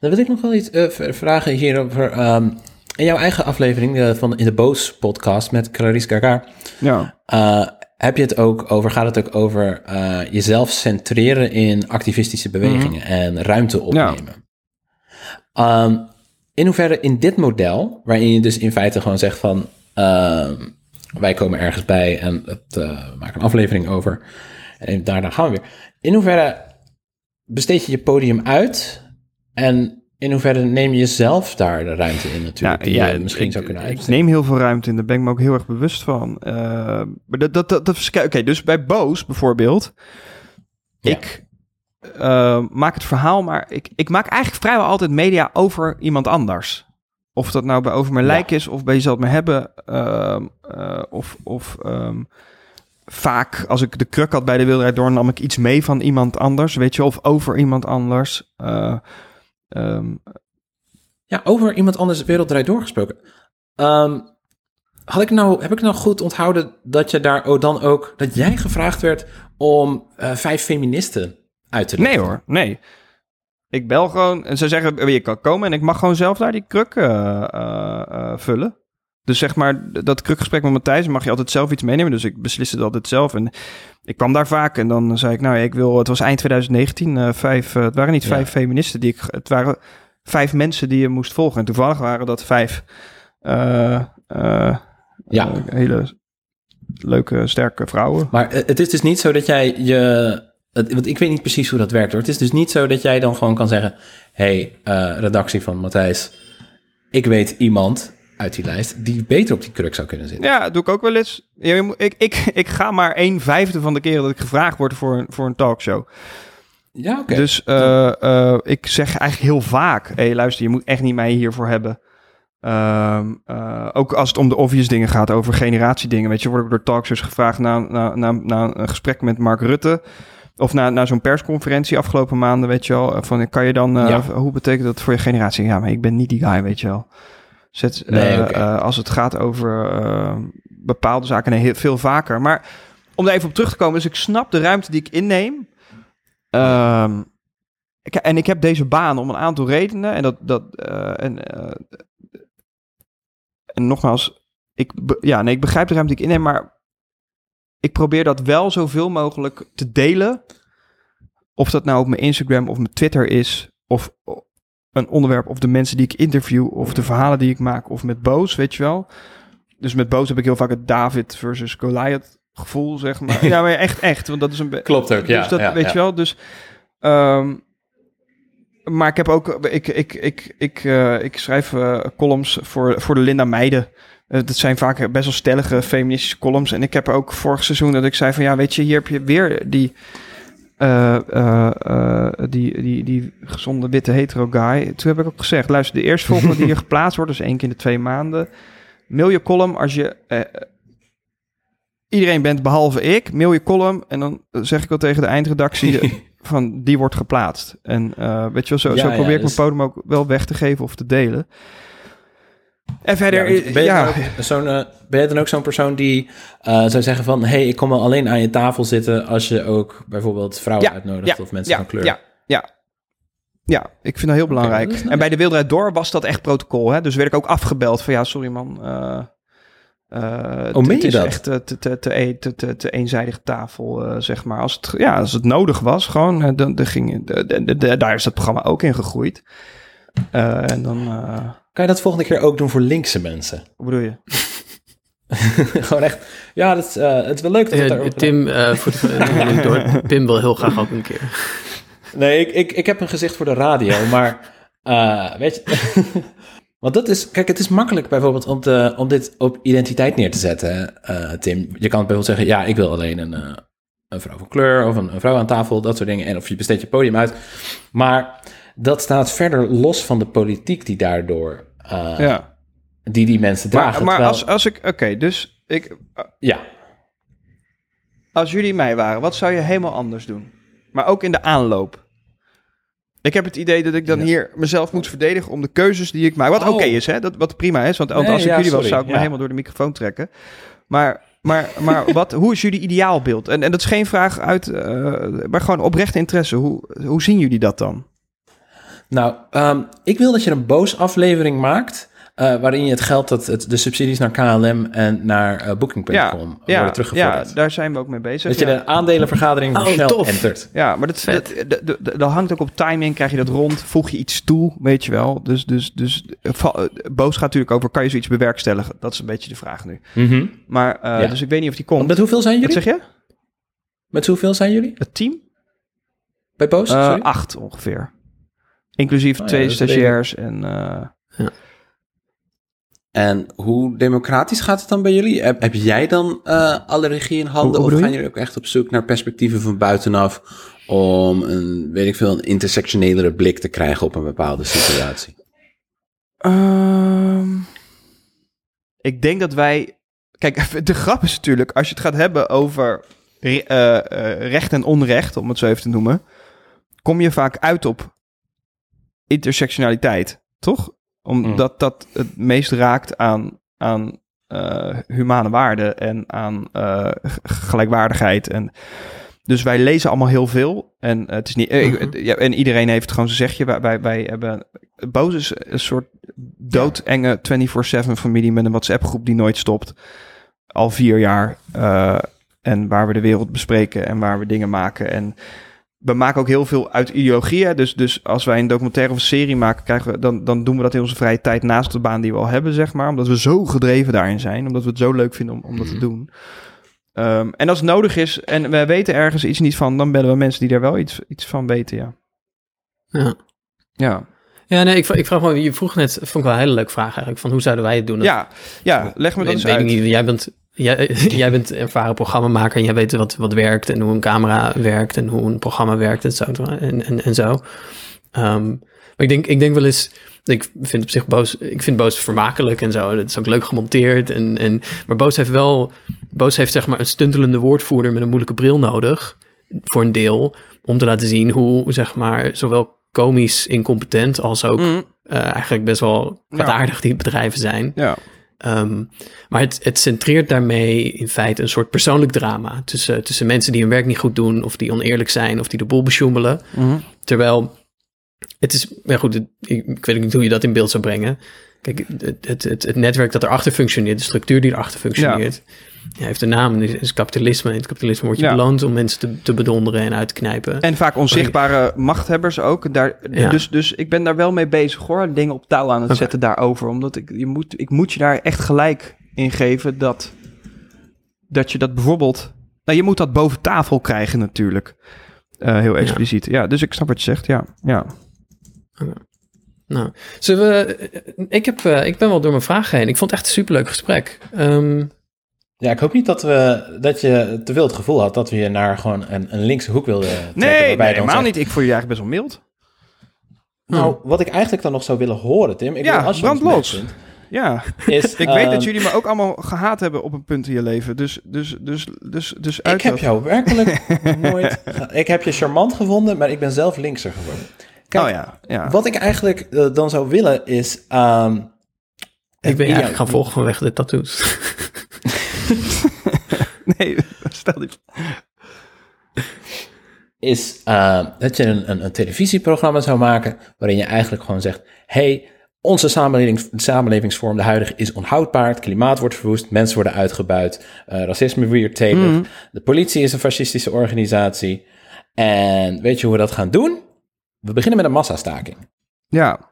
[0.00, 2.10] Dan wil ik nog wel iets eh, vragen hierover.
[2.10, 2.50] ehm,
[2.96, 6.44] in jouw eigen aflevering eh, van in de Boos podcast met Clarice Gaga...
[6.78, 7.18] Ja.
[7.26, 7.66] eh,
[7.98, 13.02] heb je het ook over, gaat het ook over eh, jezelf centreren in activistische bewegingen
[13.02, 14.44] en ruimte opnemen.
[15.52, 15.98] Ehm,
[16.54, 20.68] in hoeverre in dit model, waarin je dus in feite gewoon zegt van ehm,
[21.18, 24.22] wij komen ergens bij en het, eh, we maken een aflevering over
[24.78, 25.68] en daarna gaan we weer.
[26.00, 26.64] In hoeverre
[27.44, 29.02] besteed je je podium uit
[29.54, 33.52] en in hoeverre neem je zelf daar de ruimte in natuurlijk, die je misschien ik,
[33.52, 35.66] zou kunnen Ik neem heel veel ruimte in, daar ben ik me ook heel erg
[35.66, 36.38] bewust van.
[36.38, 36.54] Eh,
[37.26, 39.92] maar dat, dat, dat, dat Oké, dus bij Boos bijvoorbeeld.
[41.00, 41.10] Ja.
[41.10, 41.44] Ik
[42.18, 46.86] eh, maak het verhaal, maar ik, ik maak eigenlijk vrijwel altijd media over iemand anders.
[47.32, 48.32] Of dat nou bij Over Mijn Ja.
[48.32, 49.70] Lijk is, of bij Jezelf Me Hebben.
[49.84, 52.22] ehm, eh, of of ehm,
[53.04, 56.00] vaak, als ik de kruk had bij de Wilderij Door, nam ik iets mee van
[56.00, 58.52] iemand anders, weet je, of over iemand anders.
[58.56, 58.96] Eh,
[59.68, 60.14] ehm,
[61.26, 63.16] Ja, over iemand anders wereld draait doorgesproken.
[63.74, 64.20] Ehm,
[65.04, 68.34] had ik nou, heb ik nou goed onthouden dat je daar ook dan ook, dat
[68.34, 71.36] jij gevraagd werd om eh, vijf feministen
[71.68, 72.24] uit te Nee lichten?
[72.24, 72.78] hoor, nee.
[73.68, 76.38] Ik bel gewoon en ze zeggen wie je kan komen en ik mag gewoon zelf
[76.38, 78.76] daar die kruk eh, eh, vullen.
[79.28, 82.12] Dus zeg maar, dat krukgesprek met Matthijs mag je altijd zelf iets meenemen.
[82.12, 83.34] Dus ik besliste het altijd zelf.
[83.34, 83.50] En
[84.04, 86.38] ik kwam daar vaak en dan zei ik, nou ja, ik wil, het was eind
[86.38, 88.28] 2019, eh, vijf, eh, het waren niet Ja.
[88.28, 89.76] vijf feministen die ik, het waren
[90.22, 91.58] vijf mensen die je moest volgen.
[91.58, 92.84] En toevallig waren dat vijf
[93.40, 94.06] eh,
[95.28, 95.52] Ja.
[95.66, 96.16] hele
[96.94, 98.28] leuke, sterke vrouwen.
[98.30, 99.96] Maar het is dus niet zo dat jij je,
[100.72, 102.20] het, want ik weet niet precies hoe dat werkt hoor.
[102.20, 103.94] Het is dus niet zo dat jij dan gewoon kan zeggen,
[104.32, 104.72] hey,
[105.18, 106.32] redactie van Matthijs,
[107.10, 110.50] ik weet iemand uit die lijst die beter op die kruk zou kunnen zitten.
[110.50, 111.48] Ja, dat doe ik ook wel eens.
[111.54, 114.94] Ja, ik, ik, ik ga maar een vijfde van de keren dat ik gevraagd word
[114.94, 116.06] voor een, voor een talkshow.
[116.92, 117.34] Ja, oké.
[117.34, 121.30] Dus eh, eh, ik zeg eigenlijk heel vaak: hé, luister, je moet echt niet mij
[121.30, 122.00] hiervoor hebben.
[122.60, 126.30] Ehm, eh, ook als het om de obvious dingen gaat, over generatiedingen.
[126.30, 129.60] Weet je, word ik door talkshows gevraagd na, na, na, na een gesprek met Mark
[129.60, 130.02] Rutte.
[130.56, 133.22] Of na, na zo'n persconferentie afgelopen maanden, weet je wel.
[133.22, 134.20] Van, kan je dan, Ja.
[134.20, 135.64] hoe betekent dat voor je generatie?
[135.64, 137.06] Ja, maar ik ben niet die guy, weet je wel.
[137.78, 142.40] Zet, Nee, eh, eh, als het gaat over eh, bepaalde zaken, heel, veel vaker.
[142.40, 142.68] Maar
[143.14, 145.68] om daar even op terug te komen, dus ik snap de ruimte die ik inneem.
[146.50, 147.22] Ehm,
[148.02, 150.14] ik, en ik heb deze baan om een aantal redenen.
[150.14, 150.36] En dat.
[150.40, 150.76] dat
[151.16, 151.42] en,
[153.64, 156.80] en nogmaals, ik, ja, nee, ik begrijp de ruimte die ik inneem, maar
[157.80, 160.42] ik probeer dat wel zoveel mogelijk te delen.
[161.54, 164.10] Of dat nou op mijn Instagram of mijn Twitter is, of
[164.98, 168.04] een onderwerp, of de mensen die ik interview, of de verhalen die ik maak, of
[168.04, 169.06] met Boos, weet je wel.
[169.78, 173.46] Dus met Boos heb ik heel vaak het David versus Goliath gevoel, zeg maar.
[173.52, 174.82] ja, maar echt, echt, want dat is een...
[174.82, 175.38] Klopt ook, ja.
[175.38, 175.92] dus dat ja, weet ja.
[175.92, 176.14] je wel.
[176.14, 176.36] Dus,
[177.00, 177.54] ehm,
[178.84, 183.14] maar ik heb ook, ik, ik, ik, ik, eh, ik schrijf eh, columns voor, voor
[183.14, 183.88] de Linda Meiden.
[184.28, 186.72] Eh, dat zijn vaak best wel stellige feministische columns.
[186.72, 189.08] En ik heb ook vorig seizoen dat ik zei van ja, weet je, hier heb
[189.08, 189.92] je weer die,
[190.78, 194.92] eh, eh, eh, die, die, die gezonde witte hetero guy.
[194.96, 197.68] Toen heb ik ook gezegd, luister, de eerstvolgende die hier geplaatst wordt, dus één keer
[197.68, 198.48] in de twee maanden.
[199.06, 200.16] Mail je column als je
[202.08, 203.32] iedereen bent behalve ik.
[203.32, 207.76] Mail je column en dan zeg ik wel tegen de eindredactie van die wordt geplaatst.
[207.82, 208.02] En
[208.52, 210.44] weet je wel, zo, Ja, zo ja, probeer ik dus- mijn podium ook wel weg
[210.44, 211.46] te geven of te delen.
[213.02, 215.62] En verder, Ja, ben, je ja, dan ook zo'n, eh, ben je dan ook zo'n
[215.62, 216.28] persoon die
[216.60, 217.44] eh, zou zeggen van...
[217.44, 220.94] hey, ik kom wel alleen aan je tafel zitten als je ook bijvoorbeeld vrouwen Ja,
[220.94, 222.04] uitnodigt ja, of mensen ja, van kleur?
[222.04, 222.68] Ja, ja.
[223.64, 224.90] Ja, ik vind dat heel belangrijk.
[224.90, 226.90] dat en bij de Wildrijd Door was dat echt protocol.
[226.90, 227.00] Hè?
[227.00, 228.84] Dus werd ik ook afgebeld van ja, sorry man.
[228.84, 229.20] eh
[230.08, 231.24] eh, Oh, meen het je is dat?
[231.24, 231.98] echt te, te, te,
[232.38, 234.60] te, te, te eenzijdige tafel, eh, zeg maar.
[234.60, 237.96] Als het, ja, als het nodig was, gewoon, dan, dan ging, de, de, de- de-
[237.96, 239.42] daar is het programma ook in gegroeid.
[240.30, 243.62] Eh, en dan, eh, Kan je dat volgende keer ook doen voor linkse mensen?
[243.76, 244.16] hoe bedoel je?
[245.86, 246.18] Gewoon echt...
[246.54, 250.02] Ja, dat is, eh, het is wel leuk dat daarover Tim, eh, voor de, door,
[250.06, 251.20] Pim wil heel graag ook een keer.
[252.16, 256.22] Nee, ik, ik, ik heb een gezicht voor de radio, maar eh, weet je...
[256.78, 260.30] Want dat is, kijk, het is makkelijk bijvoorbeeld om, te, om dit op identiteit neer
[260.30, 261.58] te zetten, eh, Tim.
[261.58, 263.56] Je kan bijvoorbeeld zeggen, ja, ik wil alleen een, eh,
[264.08, 266.26] een vrouw van kleur of een, een vrouw aan tafel, dat soort dingen.
[266.26, 267.32] En of je besteedt je podium uit.
[267.92, 268.40] Maar
[268.80, 272.56] dat staat verder los van de politiek die daardoor, eh, Ja.
[273.02, 274.04] die die mensen Maar, dragen.
[274.04, 275.96] maar Terwijl- als, als ik, oké, dus ik,
[276.38, 276.58] Ja,
[278.32, 280.50] als jullie mij waren, wat zou je helemaal anders doen?
[280.92, 282.06] Maar ook in de aanloop.
[283.20, 284.24] Ik heb het idee dat ik dan Ja.
[284.24, 286.50] hier mezelf moet verdedigen om de keuzes die ik maak.
[286.50, 286.68] Wat Oh.
[286.74, 287.20] oké is, hè?
[287.20, 287.96] Dat, wat prima is.
[287.96, 290.30] Want, Nee, als ik ja, jullie was, zou ik me helemaal door de microfoon trekken.
[290.86, 293.48] Maar, maar, maar wat, hoe is jullie ideaalbeeld?
[293.48, 296.56] En, en dat is geen vraag uit, eh, maar gewoon oprechte interesse.
[296.56, 298.06] Hoe, hoe zien jullie dat dan?
[299.08, 302.08] Nou, ehm, ik wil dat je een boos aflevering maakt.
[302.34, 306.14] eh, waarin je het geld dat het, de subsidies naar KLM en naar eh, Booking.com
[306.14, 308.50] Ja, worden ja, ja, daar zijn we ook mee bezig.
[308.50, 310.28] dat je de aandelenvergadering van Oh, Shell tof.
[310.28, 310.68] entert.
[310.72, 313.14] Ja, maar dat, dat, dat, dat- dat- dat hangt ook op timing.
[313.14, 313.80] Krijg je dat rond?
[313.82, 314.72] Voeg je iets toe?
[314.80, 315.42] Weet je wel.
[315.42, 316.52] Dus, dus, dus eh,
[317.12, 318.94] Boos gaat natuurlijk over: kan je zoiets bewerkstelligen?
[319.00, 320.00] Dat is een beetje de vraag nu.
[320.66, 321.26] Maar, eh, Ja.
[321.26, 322.06] dus ik weet niet of die komt.
[322.06, 322.82] Met hoeveel zijn Wat jullie?
[322.82, 323.02] zeg je?
[324.08, 324.92] Met hoeveel zijn jullie?
[324.98, 325.40] Het team?
[326.56, 326.90] Bij Boos?
[326.90, 328.10] Eh, acht ongeveer.
[328.98, 330.64] Inclusief Oh ja, twee stagiairs en...
[330.64, 331.46] eh,
[333.10, 335.42] En hoe democratisch gaat het dan bij jullie?
[335.42, 337.80] Heb, heb jij dan eh, alle regie in handen?
[337.80, 338.14] Hoe- hoe of gaan je?
[338.14, 340.42] jullie ook echt op zoek naar perspectieven van buitenaf...
[340.86, 345.34] om een, weet ik veel, een intersectionelere blik te krijgen op een bepaalde situatie?
[346.36, 347.54] Ehm,
[349.00, 349.98] ik denk dat wij.
[350.38, 353.04] Kijk, de grap is natuurlijk, als je het gaat hebben over
[353.40, 356.22] re- eh, recht en onrecht, om het zo even te noemen,
[357.02, 358.16] kom je vaak uit op
[359.28, 360.90] intersectionaliteit, toch?
[361.22, 367.10] Omdat dat het meest raakt aan, aan eh, humane waarden en aan eh,
[367.42, 368.48] gelijkwaardigheid.
[368.48, 368.70] En
[369.44, 370.94] dus wij lezen allemaal heel veel.
[371.00, 371.68] En het is niet.
[371.68, 373.64] eh, ik- ja, en iedereen heeft gewoon zijn zegje.
[373.64, 374.66] Wij, wij, wij hebben.
[375.10, 376.06] Boos is een soort
[376.58, 379.92] doodenge 24-7 familie met een WhatsApp-groep die nooit stopt.
[380.66, 381.56] Al vier jaar.
[382.62, 385.10] en waar we de wereld bespreken en waar we dingen maken.
[385.10, 385.34] En
[385.98, 387.76] we maken ook heel veel uit ideologieën.
[387.76, 390.76] Dus, dus als wij een documentaire of een serie maken, krijgen we, dan, dan doen
[390.76, 393.08] we dat in onze vrije tijd naast de baan die we al hebben, zeg maar.
[393.08, 394.66] Omdat we zo gedreven daarin zijn.
[394.66, 396.30] Omdat we het zo leuk vinden om, om dat te doen.
[397.12, 400.30] Ehm, en als het nodig is en we weten ergens iets niet van, dan bellen
[400.30, 402.14] we mensen die daar wel iets, iets van weten, ja.
[403.06, 403.34] Ja.
[403.92, 404.26] Ja,
[404.66, 406.90] Ja, nee, ik, ik vraag me, je vroeg net, vond ik wel een hele leuke
[406.90, 408.20] vraag eigenlijk, van hoe zouden wij het doen?
[408.20, 408.48] ja,
[408.82, 409.80] ja leg me dat eens weet uit.
[409.80, 411.06] ik niet, jij bent, jij,
[411.42, 415.16] jij bent ervaren programmamaker en jij weet wat, wat werkt en hoe een camera werkt
[415.16, 416.44] en hoe een programma werkt en zo.
[416.44, 417.62] En, en, en zo.
[418.30, 420.10] Ehm, maar ik denk, ik denk wel eens,
[420.44, 423.16] ik vind op zich Boos, ik vind Boos vermakelijk en zo.
[423.16, 424.30] Het is ook leuk gemonteerd.
[424.30, 425.92] En, en, maar Boos heeft wel,
[426.30, 429.38] Boos heeft zeg maar een stuntelende woordvoerder met een moeilijke bril nodig.
[429.84, 430.54] Voor een deel,
[430.84, 435.84] om te laten zien hoe zeg maar zowel komisch incompetent als ook Mm, eh, eigenlijk
[435.84, 437.92] best wel kwaadaardig die bedrijven zijn.
[437.94, 438.16] ja.
[438.58, 439.04] Ehm,
[439.48, 443.80] maar het, het centreert daarmee in feite een soort persoonlijk drama tussen, tussen mensen die
[443.80, 446.60] hun werk niet goed doen, of die oneerlijk zijn, of die de boel besjoemelen.
[446.76, 446.98] Mhm.
[447.24, 447.76] Terwijl
[448.58, 451.02] het is, ja goed, het- ik, ik weet niet hoe je dat in beeld zou
[451.02, 451.38] brengen.
[451.80, 455.62] Kijk, het, het, het, het netwerk dat erachter functioneert, de structuur die erachter functioneert,
[456.18, 457.70] ja, heeft een naam, is, is kapitalisme.
[457.70, 458.50] In het kapitalisme word je Ja.
[458.50, 460.80] beloond om mensen te, te bedonderen en uit te knijpen.
[460.80, 462.94] En vaak onzichtbare machthebbers ook.
[462.94, 463.50] Daar, Ja.
[463.50, 465.32] dus, dus ik ben daar wel mee bezig hoor.
[465.34, 466.88] Dingen op touw aan het zetten daarover.
[466.88, 470.32] Omdat ik, je moet, ik moet je daar echt gelijk in geven dat,
[471.48, 472.52] dat je dat bijvoorbeeld...
[472.84, 474.94] Nou, je moet dat boven tafel krijgen natuurlijk.
[475.58, 476.46] Eh, heel expliciet.
[476.46, 476.66] Ja.
[476.66, 477.46] dus ik snap wat je zegt.
[477.46, 478.06] Ja, ja.
[479.88, 481.10] Nou, zullen we,
[481.48, 483.08] ik, heb, eh, ik ben wel door mijn vragen heen.
[483.08, 484.38] Ik vond het echt een superleuk gesprek.
[484.54, 485.04] Ehm,
[485.76, 488.56] Ja, ik hoop niet dat, we, dat je te veel het gevoel had dat we
[488.56, 490.52] je naar gewoon een, een linkse hoek wilden trekken.
[490.60, 491.56] Nee, nee helemaal zegt, niet.
[491.56, 492.60] Ik vond je eigenlijk best wel mild.
[493.86, 495.96] Nou, wat ik eigenlijk dan nog zou willen horen, Tim.
[495.96, 496.92] Ik Ja, als je brand ons los.
[496.92, 497.14] leuk vindt,
[497.50, 500.66] Ja, Is, ik weet dat ehm, jullie me ook allemaal gehaat hebben op een punt
[500.66, 501.16] in je leven.
[501.16, 503.20] Dus, dus, dus, dus, dus Ik uit heb dat.
[503.20, 504.00] jou werkelijk
[504.50, 504.82] nooit...
[505.12, 507.66] Ik heb je charmant gevonden, maar ik ben zelf linkser geworden.
[508.08, 508.90] Kijk, oh ja, ja.
[508.90, 511.06] Wat ik eigenlijk eh, dan zou willen is...
[511.08, 511.56] ehm,
[512.60, 514.42] ik ben eigenlijk gaan volgen vanwege de tattoos.
[516.98, 517.16] Nee,
[517.48, 517.88] stel die...
[520.38, 524.82] is eh, dat je een, een, een televisieprogramma zou maken waarin je eigenlijk gewoon zegt:
[525.06, 525.48] hey,
[525.80, 528.68] onze samenleving, samenlevingsvorm, de huidige, is onhoudbaar.
[528.68, 532.42] Het klimaat wordt verwoest, mensen worden uitgebuit, eh, racisme weertelig, Mhm.
[532.72, 534.86] de politie is een fascistische organisatie.
[535.34, 537.02] En weet je hoe we dat gaan doen?
[537.60, 538.76] We beginnen met een massastaking.
[539.28, 539.70] Ja.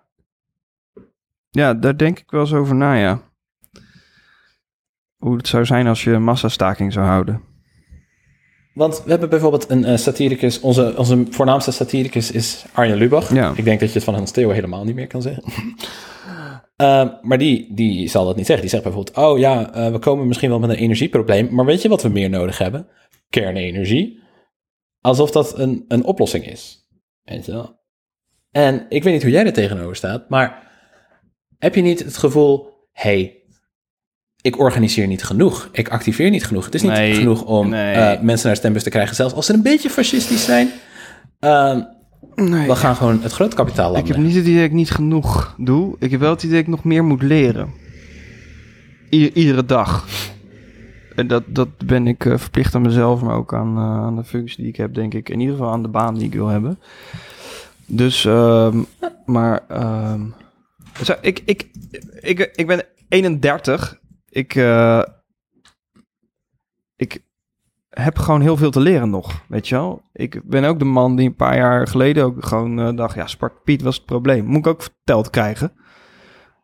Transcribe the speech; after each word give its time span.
Ja, 1.51 1.75
daar 1.75 1.97
denk 1.97 2.19
ik 2.19 2.31
wel 2.31 2.41
eens 2.41 2.53
over 2.53 2.75
na, 2.75 2.95
ja. 2.95 3.21
Hoe 5.17 5.37
het 5.37 5.49
zou 5.49 5.65
zijn 5.65 5.87
als 5.87 6.05
je 6.05 6.11
een 6.11 6.25
massastaking 6.25 6.93
zou 6.93 7.07
houden. 7.07 7.43
Want 8.75 9.03
we 9.05 9.11
hebben 9.11 9.29
bijvoorbeeld 9.29 9.71
een 9.71 9.85
eh, 9.85 9.97
satiricus, 9.97 10.61
onze, 10.61 10.95
onze 10.97 11.25
voornaamste 11.31 11.71
satiricus 11.71 12.31
is 12.31 12.65
Arjen 12.73 12.97
Lubach. 12.97 13.35
Ja. 13.35 13.53
Ik 13.57 13.65
denk 13.65 13.81
dat 13.81 13.89
je 13.89 13.95
het 13.95 14.05
van 14.05 14.15
Hans 14.15 14.31
Theo 14.31 14.51
helemaal 14.51 14.85
niet 14.85 14.95
meer 14.95 15.07
kan 15.07 15.23
zeggen. 15.23 15.45
Ehm, 16.77 17.09
maar 17.23 17.39
die, 17.39 17.75
die 17.75 18.09
zal 18.09 18.25
dat 18.25 18.37
niet 18.37 18.47
zeggen. 18.47 18.65
Die 18.65 18.75
zegt 18.75 18.83
bijvoorbeeld, 18.83 19.17
oh 19.17 19.39
ja, 19.39 19.73
eh, 19.73 19.93
we 19.93 19.99
komen 19.99 20.27
misschien 20.27 20.51
wel 20.51 20.59
met 20.59 20.71
een 20.71 20.77
energieprobleem, 20.77 21.55
maar 21.55 21.65
weet 21.65 21.83
je 21.83 21.89
wat 21.89 22.03
we 22.03 22.09
meer 22.09 22.31
nodig 22.31 22.59
hebben? 22.59 22.89
Kernenergie. 23.31 24.23
Alsof 25.01 25.31
dat 25.31 25.59
een, 25.59 25.85
een 25.89 26.05
oplossing 26.05 26.47
is. 26.47 26.89
Weet 27.23 27.45
je 27.45 27.53
wel? 27.53 27.76
En 28.57 28.87
ik 28.89 29.03
weet 29.03 29.13
niet 29.13 29.23
hoe 29.23 29.31
jij 29.31 29.47
er 29.47 29.53
tegenover 29.53 29.97
staat, 29.97 30.29
maar 30.29 30.63
heb 31.59 31.75
je 31.75 31.83
niet 31.83 32.05
het 32.05 32.17
gevoel, 32.17 32.69
hey, 32.93 33.37
ik 34.41 34.59
organiseer 34.59 35.07
niet 35.07 35.25
genoeg. 35.25 35.69
Ik 35.73 35.89
activeer 35.89 36.31
niet 36.31 36.47
genoeg. 36.47 36.65
Het 36.65 36.75
is 36.75 36.83
niet 36.83 36.91
Nee, 36.91 37.15
genoeg 37.15 37.45
om 37.45 37.69
nee. 37.69 37.95
eh, 37.95 38.21
mensen 38.21 38.47
naar 38.47 38.57
stembus 38.57 38.83
te 38.83 38.91
krijgen, 38.91 39.17
zelfs 39.17 39.35
als 39.35 39.47
ze 39.47 39.53
een 39.53 39.63
beetje 39.63 39.91
fascistisch 39.91 40.45
zijn. 40.45 40.69
Ehm, 41.41 41.81
Nee. 42.35 42.67
We 42.69 42.77
gaan 42.77 42.97
gewoon 42.97 43.23
het 43.23 43.33
grote 43.33 43.57
kapitaal 43.57 43.91
Ik 43.91 43.97
heb 43.97 44.07
landen. 44.07 44.25
niet 44.27 44.35
het 44.35 44.45
idee 44.45 44.57
dat 44.57 44.65
ik 44.65 44.73
niet 44.73 44.91
genoeg 44.91 45.55
doe. 45.59 45.97
Ik 45.99 46.11
heb 46.11 46.21
wel 46.21 46.31
het 46.31 46.43
idee 46.43 46.57
dat 46.57 46.65
ik 46.67 46.71
nog 46.75 46.85
meer 46.85 47.05
moet 47.05 47.23
leren. 47.23 47.71
I- 49.13 49.31
iedere 49.35 49.65
dag. 49.65 50.07
En 51.17 51.27
dat, 51.27 51.43
dat 51.47 51.69
ben 51.87 52.07
ik 52.07 52.25
eh, 52.25 52.39
verplicht 52.39 52.75
aan 52.75 52.83
mezelf, 52.83 53.23
maar 53.23 53.37
ook 53.37 53.55
aan, 53.55 53.77
eh, 53.77 53.83
aan 53.83 54.17
de 54.17 54.25
functie 54.25 54.57
die 54.61 54.69
ik 54.69 54.77
heb, 54.77 54.95
denk 54.95 55.15
ik. 55.15 55.29
In 55.29 55.41
ieder 55.41 55.57
geval 55.57 55.73
aan 55.73 55.83
de 55.83 55.89
baan 55.89 56.15
die 56.15 56.25
ik 56.25 56.33
wil 56.33 56.47
hebben. 56.49 56.79
Dus, 57.87 58.25
ehm, 58.25 58.83
maar, 59.27 59.65
ehm, 59.69 60.27
zo, 61.03 61.15
ik, 61.21 61.43
ik, 61.45 61.71
ik, 62.21 62.39
ik 62.55 62.67
ben 62.67 62.85
31. 63.09 64.01
Ik, 64.29 64.55
eh, 64.55 65.03
ik 66.97 67.25
heb 67.89 68.19
gewoon 68.19 68.41
heel 68.41 68.57
veel 68.57 68.71
te 68.71 68.81
leren 68.81 69.11
nog, 69.11 69.45
weet 69.49 69.69
je 69.69 69.75
wel. 69.75 70.03
Ik 70.13 70.41
ben 70.45 70.65
ook 70.65 70.79
de 70.79 70.85
man 70.85 71.17
die 71.17 71.27
een 71.27 71.35
paar 71.37 71.57
jaar 71.57 71.87
geleden 71.89 72.25
ook 72.25 72.45
gewoon 72.45 72.79
eh, 72.81 72.97
dacht, 72.97 73.15
ja, 73.15 73.27
Spart 73.27 73.63
Piet 73.65 73.83
was 73.83 73.97
het 73.97 74.05
probleem. 74.07 74.45
Moet 74.45 74.59
ik 74.59 74.67
ook 74.67 74.83
verteld 74.83 75.31
krijgen. 75.31 75.73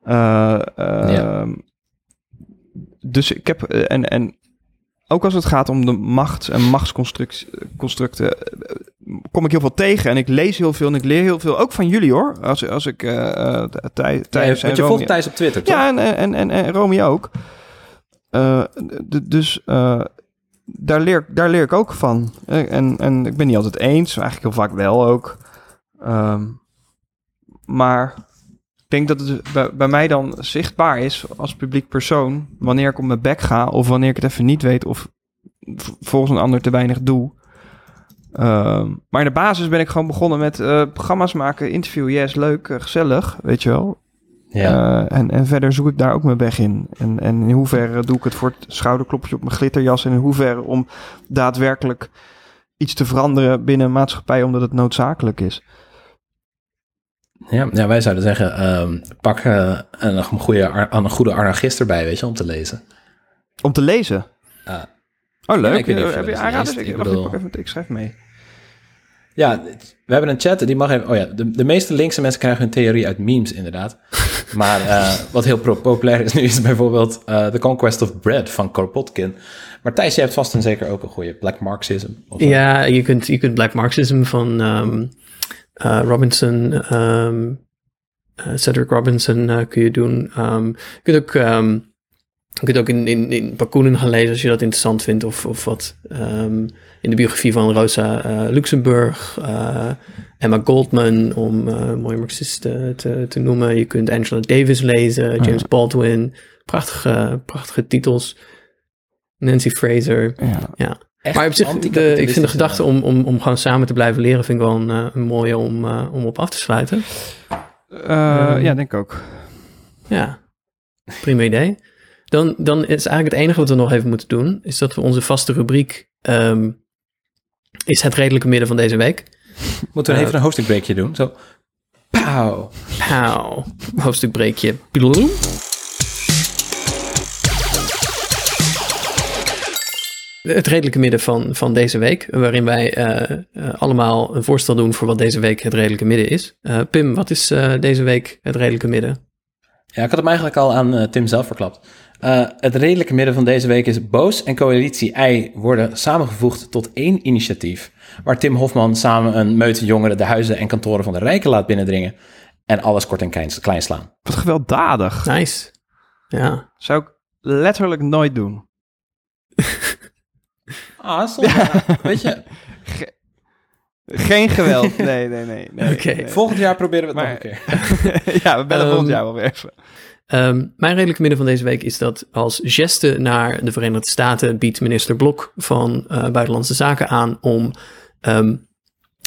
Eh, 0.02 0.60
ehm, 0.78 1.54
Dus 3.00 3.32
ik 3.32 3.46
heb, 3.46 3.62
en, 3.62 4.08
en 4.08 4.36
ook 5.06 5.24
als 5.24 5.34
het 5.34 5.44
gaat 5.44 5.68
om 5.68 5.86
de 5.86 5.92
macht- 5.92 6.48
en 6.48 6.62
machtsconstructen, 6.62 8.36
kom 9.30 9.44
ik 9.44 9.50
heel 9.50 9.60
veel 9.60 9.74
tegen. 9.74 10.10
En 10.10 10.16
ik 10.16 10.28
lees 10.28 10.58
heel 10.58 10.72
veel 10.72 10.86
en 10.86 10.94
ik 10.94 11.04
leer 11.04 11.22
heel 11.22 11.38
veel, 11.38 11.58
ook 11.58 11.72
van 11.72 11.88
jullie 11.88 12.12
hoor. 12.12 12.36
Als, 12.42 12.68
als 12.68 12.86
ik 12.86 13.02
Ja, 13.02 13.68
Thijs 13.92 14.62
en 14.62 14.74
je 14.74 14.84
volgt 14.84 15.06
Thijs 15.06 15.26
op 15.26 15.34
Twitter, 15.34 15.62
toch? 15.62 15.74
ja, 15.74 15.88
en, 15.88 16.16
en, 16.16 16.34
en, 16.34 16.50
en 16.50 16.72
Romy 16.72 17.02
ook. 17.02 17.30
Eh, 18.30 18.64
dus 19.22 19.62
daar, 20.64 21.00
leer, 21.00 21.26
daar 21.28 21.48
leer 21.48 21.62
ik 21.62 21.72
ook 21.72 21.92
van. 21.92 22.32
En, 22.46 22.96
en 22.98 23.26
ik 23.26 23.36
ben 23.36 23.46
niet 23.46 23.56
altijd 23.56 23.78
eens, 23.78 24.16
eigenlijk 24.16 24.54
heel 24.54 24.64
vaak 24.64 24.72
wel 24.76 25.06
ook. 25.06 25.36
Ehm, 26.00 26.46
maar 27.64 28.14
ik 28.76 28.84
denk 28.88 29.08
dat 29.08 29.20
het 29.20 29.52
bij, 29.52 29.74
bij 29.74 29.88
mij 29.88 30.08
dan 30.08 30.34
zichtbaar 30.38 30.98
is 30.98 31.24
als 31.36 31.56
publiek 31.56 31.88
persoon... 31.88 32.48
wanneer 32.58 32.90
ik 32.90 32.98
op 32.98 33.04
mijn 33.04 33.20
bek 33.20 33.40
ga 33.40 33.66
of 33.66 33.88
wanneer 33.88 34.08
ik 34.08 34.16
het 34.16 34.24
even 34.24 34.44
niet 34.44 34.62
weet... 34.62 34.84
of 34.84 35.08
volgens 36.00 36.30
een 36.30 36.42
ander 36.42 36.60
te 36.60 36.70
weinig 36.70 37.00
doe. 37.00 37.32
Ehm, 38.32 38.90
maar 39.08 39.20
in 39.20 39.26
de 39.26 39.32
basis 39.32 39.68
ben 39.68 39.80
ik 39.80 39.88
gewoon 39.88 40.06
begonnen 40.06 40.38
met 40.38 40.60
eh, 40.60 40.82
programma's 40.92 41.32
maken, 41.32 41.70
interview, 41.70 42.10
yes, 42.10 42.34
leuk, 42.34 42.68
eh, 42.68 42.80
gezellig, 42.80 43.38
weet 43.42 43.62
je 43.62 43.68
wel. 43.68 44.00
Ja. 44.48 45.06
Eh, 45.06 45.18
en, 45.18 45.30
en 45.30 45.46
verder 45.46 45.72
zoek 45.72 45.88
ik 45.88 45.98
daar 45.98 46.12
ook 46.12 46.22
mijn 46.22 46.38
weg 46.38 46.58
in. 46.58 46.86
En, 46.98 47.20
en 47.20 47.42
in 47.42 47.54
hoeverre 47.54 48.02
doe 48.02 48.16
ik 48.16 48.24
het 48.24 48.34
voor 48.34 48.54
het 48.58 48.72
schouderklopje 48.72 49.34
op 49.34 49.40
mijn 49.42 49.54
glitterjas... 49.56 50.04
en 50.04 50.12
in 50.12 50.18
hoeverre 50.18 50.62
om 50.62 50.86
daadwerkelijk 51.28 52.10
iets 52.76 52.94
te 52.94 53.04
veranderen 53.04 53.64
binnen 53.64 53.86
een 53.86 53.92
maatschappij... 53.92 54.42
omdat 54.42 54.60
het 54.60 54.72
noodzakelijk 54.72 55.40
is. 55.40 55.62
Ja, 57.50 57.68
ja, 57.72 57.86
wij 57.86 58.00
zouden 58.00 58.22
zeggen, 58.24 58.54
ehm, 58.56 58.98
pak 59.20 59.44
een, 59.44 60.22
goede, 60.24 60.86
een 60.90 61.10
goede 61.10 61.34
anarchist 61.34 61.80
erbij, 61.80 62.04
weet 62.04 62.18
je, 62.18 62.26
om 62.26 62.34
te 62.34 62.44
lezen. 62.44 62.82
Om 63.62 63.72
te 63.72 63.80
lezen. 63.80 64.26
Oh, 65.46 65.58
leuk. 65.58 65.72
Ja, 65.72 65.78
ik 65.78 65.86
weet 65.86 65.96
niet 65.96 66.04
of 66.04 66.10
je 66.10 66.16
Heb 66.16 66.26
je 66.26 66.36
aanraders? 66.36 66.74
leest. 66.74 66.80
Ik, 66.80 66.86
Ik 66.86 66.96
wacht, 66.96 67.08
ik, 67.08 67.12
bedoel- 67.14 67.30
pak 67.30 67.40
even, 67.40 67.50
ik 67.60 67.68
schrijf 67.68 67.88
mee. 67.88 68.14
Ja, 69.34 69.62
we 70.06 70.12
hebben 70.12 70.30
een 70.30 70.40
chat, 70.40 70.66
die 70.66 70.76
mag 70.76 70.90
even... 70.90 71.08
Oh 71.08 71.16
ja, 71.16 71.24
de, 71.24 71.50
de 71.50 71.64
meeste 71.64 71.94
linkse 71.94 72.20
mensen 72.20 72.40
krijgen 72.40 72.60
hun 72.60 72.70
theorie 72.70 73.06
uit 73.06 73.18
memes, 73.18 73.52
inderdaad. 73.52 73.98
Maar 74.52 74.80
eh, 74.80 75.14
wat 75.30 75.44
heel 75.44 75.58
populair 75.58 76.20
is 76.20 76.32
nu, 76.32 76.40
is 76.42 76.60
bijvoorbeeld 76.60 77.22
eh 77.24 77.46
The 77.46 77.58
Conquest 77.58 78.02
of 78.02 78.20
Bread 78.20 78.50
van 78.50 78.70
Kropotkin. 78.70 79.34
Maar 79.82 79.94
Thijs, 79.94 80.14
je 80.14 80.20
hebt 80.20 80.34
vast 80.34 80.54
en 80.54 80.62
zeker 80.62 80.88
ook 80.88 81.02
een 81.02 81.08
goede 81.08 81.34
Black 81.34 81.60
Marxism. 81.60 82.10
Of. 82.28 82.40
Ja, 82.40 82.84
je 82.84 83.02
kunt, 83.02 83.26
je 83.26 83.38
kunt 83.38 83.54
Black 83.54 83.74
Marxism 83.74 84.22
van 84.22 84.60
ehm, 84.60 85.06
eh, 85.72 86.00
Robinson, 86.04 86.72
ehm, 86.72 87.52
eh, 88.34 88.52
Cedric 88.54 88.90
Robinson 88.90 89.66
kun 89.68 89.82
je 89.82 89.90
doen. 89.90 90.30
Ehm, 90.36 90.66
je 90.66 91.00
kunt 91.02 91.16
ook, 91.16 91.34
je 92.52 92.64
kunt 92.64 92.78
ook 92.78 92.88
in, 92.88 93.06
in, 93.06 93.32
in 93.32 93.56
Bakunin 93.56 93.98
gaan 93.98 94.10
lezen 94.10 94.30
als 94.30 94.42
je 94.42 94.48
dat 94.48 94.62
interessant 94.62 95.02
vindt. 95.02 95.24
Of, 95.24 95.46
of 95.46 95.64
wat 95.64 95.96
ehm, 96.08 96.66
in 97.00 97.10
de 97.10 97.16
biografie 97.16 97.52
van 97.52 97.72
Rosa 97.72 98.24
eh, 98.24 98.50
Luxemburg. 98.50 99.38
eh, 99.42 99.90
Emma 100.38 100.60
Goldman, 100.64 101.34
om 101.34 101.68
een 101.68 102.00
mooie 102.00 102.16
marxist 102.16 102.64
eh, 102.64 102.88
te, 102.88 103.26
te 103.28 103.38
noemen. 103.38 103.76
Je 103.76 103.84
kunt 103.84 104.10
Angela 104.10 104.40
Davis 104.40 104.80
lezen, 104.80 105.42
James 105.42 105.68
Baldwin. 105.68 106.34
Prachtige, 106.64 107.40
prachtige 107.46 107.86
titels. 107.86 108.36
Nancy 109.36 109.70
Fraser. 109.70 110.34
Ja. 110.76 110.98
Echt 111.20 111.36
Maar 111.36 111.46
op 111.46 111.52
zich, 111.52 111.68
de, 111.78 112.14
ik 112.20 112.30
vind 112.30 112.44
de 112.44 112.50
gedachte 112.50 112.82
om, 112.82 113.02
om, 113.02 113.24
om 113.24 113.40
gewoon 113.40 113.58
samen 113.58 113.86
te 113.86 113.92
blijven 113.92 114.22
leren, 114.22 114.44
vind 114.44 114.60
ik 114.60 114.64
wel 114.66 114.76
een, 114.76 114.88
een 114.88 115.22
mooie 115.22 115.58
om, 115.58 115.84
om 115.88 116.24
op 116.26 116.38
af 116.38 116.50
te 116.50 116.56
sluiten. 116.56 117.02
Eh, 117.88 118.46
Ehm, 118.48 118.62
ja, 118.62 118.74
denk 118.74 118.92
ik 118.92 118.98
ook. 118.98 119.20
Ja, 120.08 120.38
prima 121.20 121.42
idee. 121.42 121.76
Dan, 122.32 122.54
dan 122.58 122.78
is 122.78 123.06
eigenlijk 123.06 123.34
het 123.34 123.44
enige 123.44 123.60
wat 123.60 123.68
we 123.68 123.74
nog 123.74 123.92
even 123.92 124.08
moeten 124.08 124.28
doen, 124.28 124.60
is 124.62 124.78
dat 124.78 124.94
we 124.94 125.00
onze 125.00 125.20
vaste 125.20 125.52
rubriek 125.52 126.08
ehm, 126.20 126.70
is 127.84 128.02
het 128.02 128.14
redelijke 128.14 128.48
midden 128.48 128.68
van 128.68 128.76
deze 128.76 128.96
week. 128.96 129.22
Moeten 129.92 130.12
we 130.12 130.18
Eh, 130.18 130.24
even 130.26 130.36
een 130.36 130.42
hoofdstukbreekje 130.42 130.94
doen? 130.94 131.14
Zo, 131.14 131.32
pauw. 132.10 132.70
Pauw, 133.08 133.64
hoofdstukbreekje. 133.96 134.74
Het 140.42 140.66
redelijke 140.66 140.98
midden 140.98 141.20
van, 141.20 141.54
van 141.54 141.74
deze 141.74 141.98
week, 141.98 142.28
waarin 142.30 142.64
wij 142.64 142.94
eh, 142.94 143.30
eh, 143.30 143.74
allemaal 143.78 144.36
een 144.36 144.44
voorstel 144.44 144.74
doen 144.74 144.94
voor 144.94 145.06
wat 145.06 145.18
deze 145.18 145.40
week 145.40 145.60
het 145.62 145.74
redelijke 145.74 146.04
midden 146.04 146.28
is. 146.28 146.56
Eh, 146.60 146.80
Pim, 146.90 147.14
wat 147.14 147.30
is 147.30 147.50
eh, 147.50 147.72
deze 147.80 148.02
week 148.02 148.38
het 148.42 148.56
redelijke 148.56 148.88
midden? 148.88 149.30
Ja, 149.86 150.02
ik 150.02 150.08
had 150.08 150.18
hem 150.18 150.26
eigenlijk 150.26 150.56
al 150.56 150.74
aan 150.74 151.10
Tim 151.10 151.26
zelf 151.26 151.46
verklapt. 151.46 151.80
Eh, 152.22 152.46
het 152.56 152.74
redelijke 152.74 153.14
midden 153.14 153.34
van 153.34 153.44
deze 153.44 153.66
week 153.66 153.86
is 153.86 154.08
Boos 154.08 154.42
en 154.42 154.54
Coalitie 154.54 155.18
I 155.18 155.50
worden 155.54 155.96
samengevoegd 155.96 156.70
tot 156.70 156.92
één 156.92 157.26
initiatief. 157.26 157.92
Waar 158.24 158.38
Tim 158.38 158.54
Hofman 158.56 158.96
samen 158.96 159.38
een 159.38 159.56
meute 159.56 159.84
jongeren 159.84 160.16
de 160.16 160.24
huizen 160.24 160.56
en 160.56 160.66
kantoren 160.66 161.04
van 161.04 161.12
de 161.12 161.18
rijken 161.18 161.50
laat 161.50 161.66
binnendringen. 161.66 162.14
En 162.66 162.82
alles 162.82 163.06
kort 163.06 163.22
en 163.22 163.30
klein, 163.60 163.82
slaan. 163.82 164.12
Wat 164.22 164.34
gewelddadig. 164.34 165.26
Nice. 165.26 165.70
Ja. 166.28 166.72
Zou 166.76 167.02
ik 167.02 167.08
letterlijk 167.40 168.02
nooit 168.02 168.34
doen. 168.34 168.66
Ah, 170.96 171.26
soms, 171.28 171.52
weet 172.02 172.20
je, 172.22 172.42
Geen 174.06 174.48
geweld. 174.48 174.98
Nee, 174.98 175.28
nee, 175.28 175.44
nee. 175.44 175.68
nee, 176.04 176.28
volgend 176.28 176.58
jaar 176.58 176.76
proberen 176.76 177.14
we 177.14 177.20
het 177.20 177.28
Maar- 177.28 177.38
nog 177.42 177.52
een 178.02 178.20
keer. 178.22 178.42
ja, 178.42 178.58
we 178.58 178.66
bellen 178.66 178.82
Ehm, 178.84 178.88
volgend 178.90 179.08
jaar 179.08 179.22
wel 179.22 179.34
weer 179.34 179.44
even. 179.52 179.72
Ehm, 180.32 180.66
mijn 180.76 180.94
redelijke 180.94 181.20
midden 181.20 181.38
van 181.38 181.48
deze 181.48 181.64
week 181.64 181.82
is 181.82 181.98
dat 181.98 182.26
als 182.30 182.60
geste 182.62 183.18
naar 183.18 183.64
de 183.64 183.72
Verenigde 183.72 184.10
Staten 184.10 184.58
biedt 184.58 184.80
minister 184.80 185.16
Blok 185.16 185.52
van 185.56 186.04
eh, 186.08 186.30
Buitenlandse 186.30 186.74
Zaken 186.74 187.08
aan 187.08 187.38
om 187.40 187.70
ehm, 188.20 188.56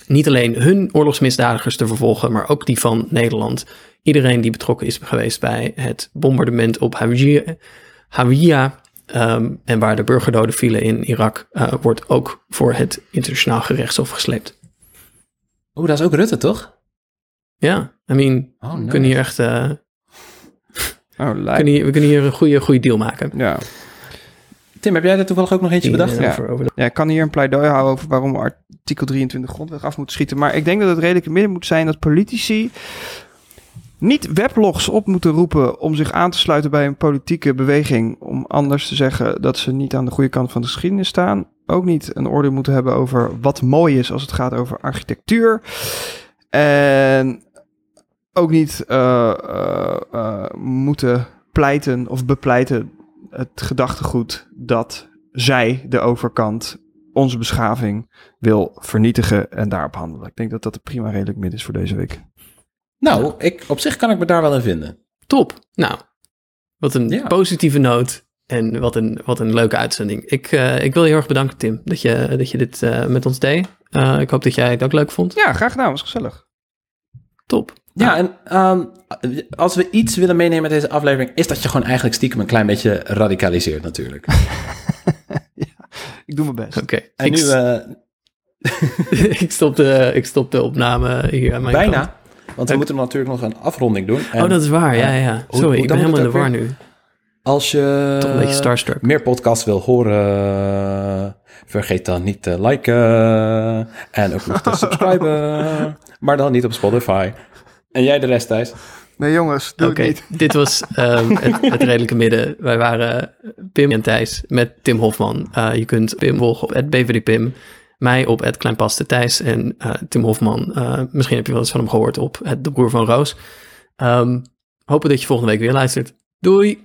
niet 0.07 0.27
alleen 0.27 0.61
hun 0.61 0.89
oorlogsmisdadigers 0.93 1.77
te 1.77 1.87
vervolgen, 1.87 2.31
maar 2.31 2.49
ook 2.49 2.65
die 2.65 2.79
van 2.79 3.07
Nederland. 3.09 3.65
Iedereen 4.01 4.41
die 4.41 4.51
betrokken 4.51 4.87
is 4.87 4.99
geweest 5.01 5.39
bij 5.39 5.71
het 5.75 6.09
bombardement 6.13 6.77
op 6.77 6.95
Hawija, 8.09 8.81
ehm, 9.05 9.53
en 9.65 9.79
waar 9.79 9.95
de 9.95 10.03
burgerdoden 10.03 10.55
vielen 10.55 10.81
in 10.81 11.03
Irak, 11.03 11.47
eh, 11.51 11.73
wordt 11.81 12.09
ook 12.09 12.45
voor 12.49 12.73
het 12.73 13.01
internationaal 13.11 13.61
gerechtshof 13.61 14.09
gesleept. 14.09 14.59
Oeh, 15.75 15.87
dat 15.87 15.99
is 15.99 16.05
ook 16.05 16.13
Rutte, 16.13 16.37
toch? 16.37 16.77
Ja, 17.57 17.93
I 18.11 18.13
mean, 18.13 18.53
Oh, 18.59 18.73
we 18.73 18.85
kunnen 18.85 19.09
hier 19.09 19.17
echt 19.17 19.39
eh, 19.39 19.71
Oh, 21.17 21.31
we 21.31 21.43
kunnen 21.53 21.73
hier, 21.73 21.85
we 21.85 21.91
kunnen 21.91 22.09
hier 22.09 22.23
een 22.23 22.31
goede, 22.31 22.59
goede 22.61 22.79
deal 22.79 22.97
maken. 22.97 23.31
Ja. 23.35 23.57
Tim, 24.79 24.93
heb 24.93 25.03
jij 25.03 25.17
er 25.17 25.25
toevallig 25.25 25.53
ook 25.53 25.61
nog 25.61 25.71
eentje 25.71 25.89
Die, 25.89 25.97
bedacht? 25.97 26.17
Ja. 26.19 26.29
over- 26.29 26.49
over 26.49 26.65
de- 26.65 26.71
ja, 26.75 26.85
ik 26.85 26.93
kan 26.93 27.09
hier 27.09 27.21
een 27.21 27.29
pleidooi 27.29 27.67
houden 27.67 27.91
over 27.91 28.07
waarom 28.07 28.31
we 28.31 28.37
artikel 28.77 29.05
23 29.05 29.51
grondwet 29.51 29.83
af 29.83 29.97
moeten 29.97 30.15
schieten. 30.15 30.37
Maar 30.37 30.55
ik 30.55 30.65
denk 30.65 30.79
dat 30.79 30.89
het 30.89 30.99
redelijk 30.99 31.29
midden 31.29 31.51
moet 31.51 31.65
zijn 31.65 31.85
dat 31.85 31.99
politici 31.99 32.71
niet 33.97 34.33
weblogs 34.33 34.89
op 34.89 35.07
moeten 35.07 35.31
roepen 35.31 35.79
om 35.79 35.95
zich 35.95 36.11
aan 36.11 36.31
te 36.31 36.37
sluiten 36.37 36.71
bij 36.71 36.85
een 36.85 36.95
politieke 36.95 37.53
beweging. 37.53 38.15
Om 38.19 38.45
anders 38.47 38.87
te 38.87 38.95
zeggen 38.95 39.41
dat 39.41 39.57
ze 39.57 39.71
niet 39.71 39.95
aan 39.95 40.05
de 40.05 40.11
goede 40.11 40.29
kant 40.29 40.51
van 40.51 40.61
de 40.61 40.67
geschiedenis 40.67 41.07
staan. 41.07 41.47
Ook 41.65 41.85
niet 41.85 42.11
een 42.13 42.27
oordeel 42.29 42.51
moeten 42.51 42.73
hebben 42.73 42.93
over 42.95 43.31
wat 43.41 43.61
mooi 43.61 43.99
is 43.99 44.11
als 44.11 44.21
het 44.21 44.31
gaat 44.31 44.53
over 44.53 44.77
architectuur. 44.81 45.61
En 46.49 47.43
ook 48.35 48.49
niet 48.51 48.85
eh, 48.85 49.29
eh, 49.43 50.01
eh, 50.11 50.49
moeten 50.57 51.27
pleiten 51.51 52.07
of 52.07 52.25
bepleiten 52.25 52.91
het 53.29 53.61
gedachtegoed 53.61 54.47
dat 54.55 55.09
zij, 55.31 55.85
de 55.89 55.99
overkant, 55.99 56.77
onze 57.13 57.37
beschaving 57.37 58.11
wil 58.39 58.71
vernietigen 58.75 59.51
en 59.51 59.69
daarop 59.69 59.95
handelen. 59.95 60.27
Ik 60.27 60.35
denk 60.35 60.51
dat 60.51 60.63
dat 60.63 60.75
een 60.75 60.81
prima 60.81 61.09
redelijk 61.09 61.37
midden 61.37 61.59
is 61.59 61.65
voor 61.65 61.73
deze 61.73 61.95
week. 61.95 62.21
Nou, 62.97 63.33
ik, 63.37 63.63
op 63.67 63.79
zich 63.79 63.95
kan 63.95 64.11
ik 64.11 64.19
me 64.19 64.25
daar 64.25 64.41
wel 64.41 64.55
in 64.55 64.61
vinden. 64.61 64.97
Top. 65.27 65.53
Nou, 65.73 65.99
wat 66.77 66.93
een 66.93 67.09
Ja. 67.09 67.27
positieve 67.27 67.77
noot. 67.77 68.23
En 68.45 68.79
wat 68.79 68.95
een, 68.95 69.19
wat 69.25 69.39
een 69.39 69.53
leuke 69.53 69.77
uitzending. 69.77 70.23
Ik, 70.25 70.51
eh, 70.51 70.83
ik 70.83 70.93
wil 70.93 71.03
je 71.03 71.07
heel 71.09 71.17
erg 71.17 71.27
bedanken, 71.27 71.57
Tim, 71.57 71.81
dat 71.83 72.01
je, 72.01 72.35
dat 72.37 72.51
je 72.51 72.57
dit 72.57 72.83
eh, 72.83 73.05
met 73.05 73.25
ons 73.25 73.39
deed. 73.39 73.67
Eh, 73.89 74.19
ik 74.19 74.29
hoop 74.29 74.43
dat 74.43 74.55
jij 74.55 74.69
het 74.71 74.83
ook 74.83 74.91
leuk 74.93 75.11
vond. 75.11 75.33
Ja, 75.33 75.53
graag 75.53 75.71
gedaan. 75.71 75.91
Was 75.91 76.01
gezellig. 76.01 76.47
Top. 77.45 77.73
Ja, 77.97 78.17
en 78.17 78.31
ehm, 78.43 78.83
als 79.55 79.75
we 79.75 79.89
iets 79.91 80.15
willen 80.15 80.35
meenemen 80.35 80.61
met 80.61 80.71
deze 80.71 80.89
aflevering, 80.89 81.31
is 81.35 81.47
dat 81.47 81.61
je 81.61 81.69
gewoon 81.69 81.85
eigenlijk 81.85 82.15
stiekem 82.15 82.39
een 82.39 82.45
klein 82.45 82.65
beetje 82.65 83.01
radicaliseert 83.05 83.83
natuurlijk. 83.83 84.25
Ik 86.25 86.35
doe 86.35 86.45
mijn 86.53 86.67
best. 86.67 86.81
Oké. 86.81 86.99
En 87.15 87.25
Ik, 87.25 87.31
nu 87.31 87.49
eh, 87.49 87.75
ik, 89.43 89.51
stop 89.51 89.75
de, 89.75 90.11
ik 90.13 90.25
stop 90.25 90.51
de 90.51 90.61
opname 90.61 91.27
hier 91.29 91.53
aan 91.55 91.61
mijn 91.61 91.75
kant. 91.75 91.89
bijna, 91.89 92.15
want 92.55 92.69
we 92.69 92.75
moeten 92.75 92.95
natuurlijk 92.95 93.31
nog 93.31 93.41
een 93.41 93.57
afronding 93.57 94.07
doen. 94.07 94.21
En 94.31 94.43
Oh, 94.43 94.49
dat 94.49 94.61
is 94.61 94.67
waar. 94.67 94.95
Ja, 94.97 95.11
ja. 95.13 95.45
Sorry, 95.49 95.65
hoe 95.65 95.77
ik 95.77 95.87
ben 95.87 95.97
helemaal 95.97 96.17
in 96.17 96.23
de 96.25 96.31
war 96.31 96.49
nu. 96.49 96.69
Als 97.43 97.71
je 97.71 98.17
Toch 98.19 98.31
een 98.31 98.39
beetje 98.39 98.53
starstruck. 98.55 99.01
meer 99.01 99.21
podcasts 99.21 99.65
wil 99.65 99.79
horen, 99.81 101.35
vergeet 101.65 102.05
dan 102.05 102.23
niet 102.23 102.41
te 102.41 102.61
liken 102.61 102.95
en 104.11 104.33
ook 104.33 104.45
nog 104.45 104.61
te 104.61 104.75
subscriben, 104.75 105.97
maar 106.19 106.37
dan 106.37 106.51
niet 106.51 106.65
op 106.65 106.73
Spotify. 106.73 107.31
En 107.95 108.03
jij 108.03 108.19
de 108.19 108.25
rest, 108.25 108.47
Thijs? 108.47 108.73
Nee 109.17 109.31
jongens, 109.33 109.73
doe 109.75 109.89
Oké, 109.89 110.01
het 110.03 110.23
niet. 110.29 110.39
dit 110.39 110.53
was 110.53 110.81
ehm, 110.95 111.35
het, 111.35 111.61
het 111.61 111.83
redelijke 111.83 112.15
midden. 112.15 112.55
Wij 112.59 112.77
waren 112.77 113.33
Pim 113.73 113.91
en 113.91 114.01
Thijs 114.01 114.43
met 114.47 114.83
Tim 114.83 114.97
Hofman. 114.97 115.47
Eh, 115.51 115.75
je 115.75 115.85
kunt 115.85 116.15
Pim 116.15 116.37
volgen 116.37 116.67
op 116.67 116.89
@bvdpim, 116.89 117.53
mij 117.97 118.25
op 118.25 118.51
@kleinpaste 118.57 119.05
Thijs 119.05 119.41
en 119.41 119.75
eh, 119.77 119.93
Tim 120.09 120.23
Hofman. 120.23 120.73
eh, 120.73 121.01
misschien 121.11 121.35
heb 121.37 121.45
je 121.45 121.51
wel 121.51 121.61
eens 121.61 121.71
van 121.71 121.79
hem 121.79 121.89
gehoord 121.89 122.17
op 122.17 122.39
het 122.43 122.63
De 122.63 122.71
Broer 122.71 122.89
van 122.89 123.05
Roos. 123.05 123.35
Ehm, 123.95 124.39
hopen 124.85 125.09
dat 125.09 125.21
je 125.21 125.27
volgende 125.27 125.51
week 125.51 125.61
weer 125.61 125.71
luistert. 125.73 126.13
Doei! 126.39 126.84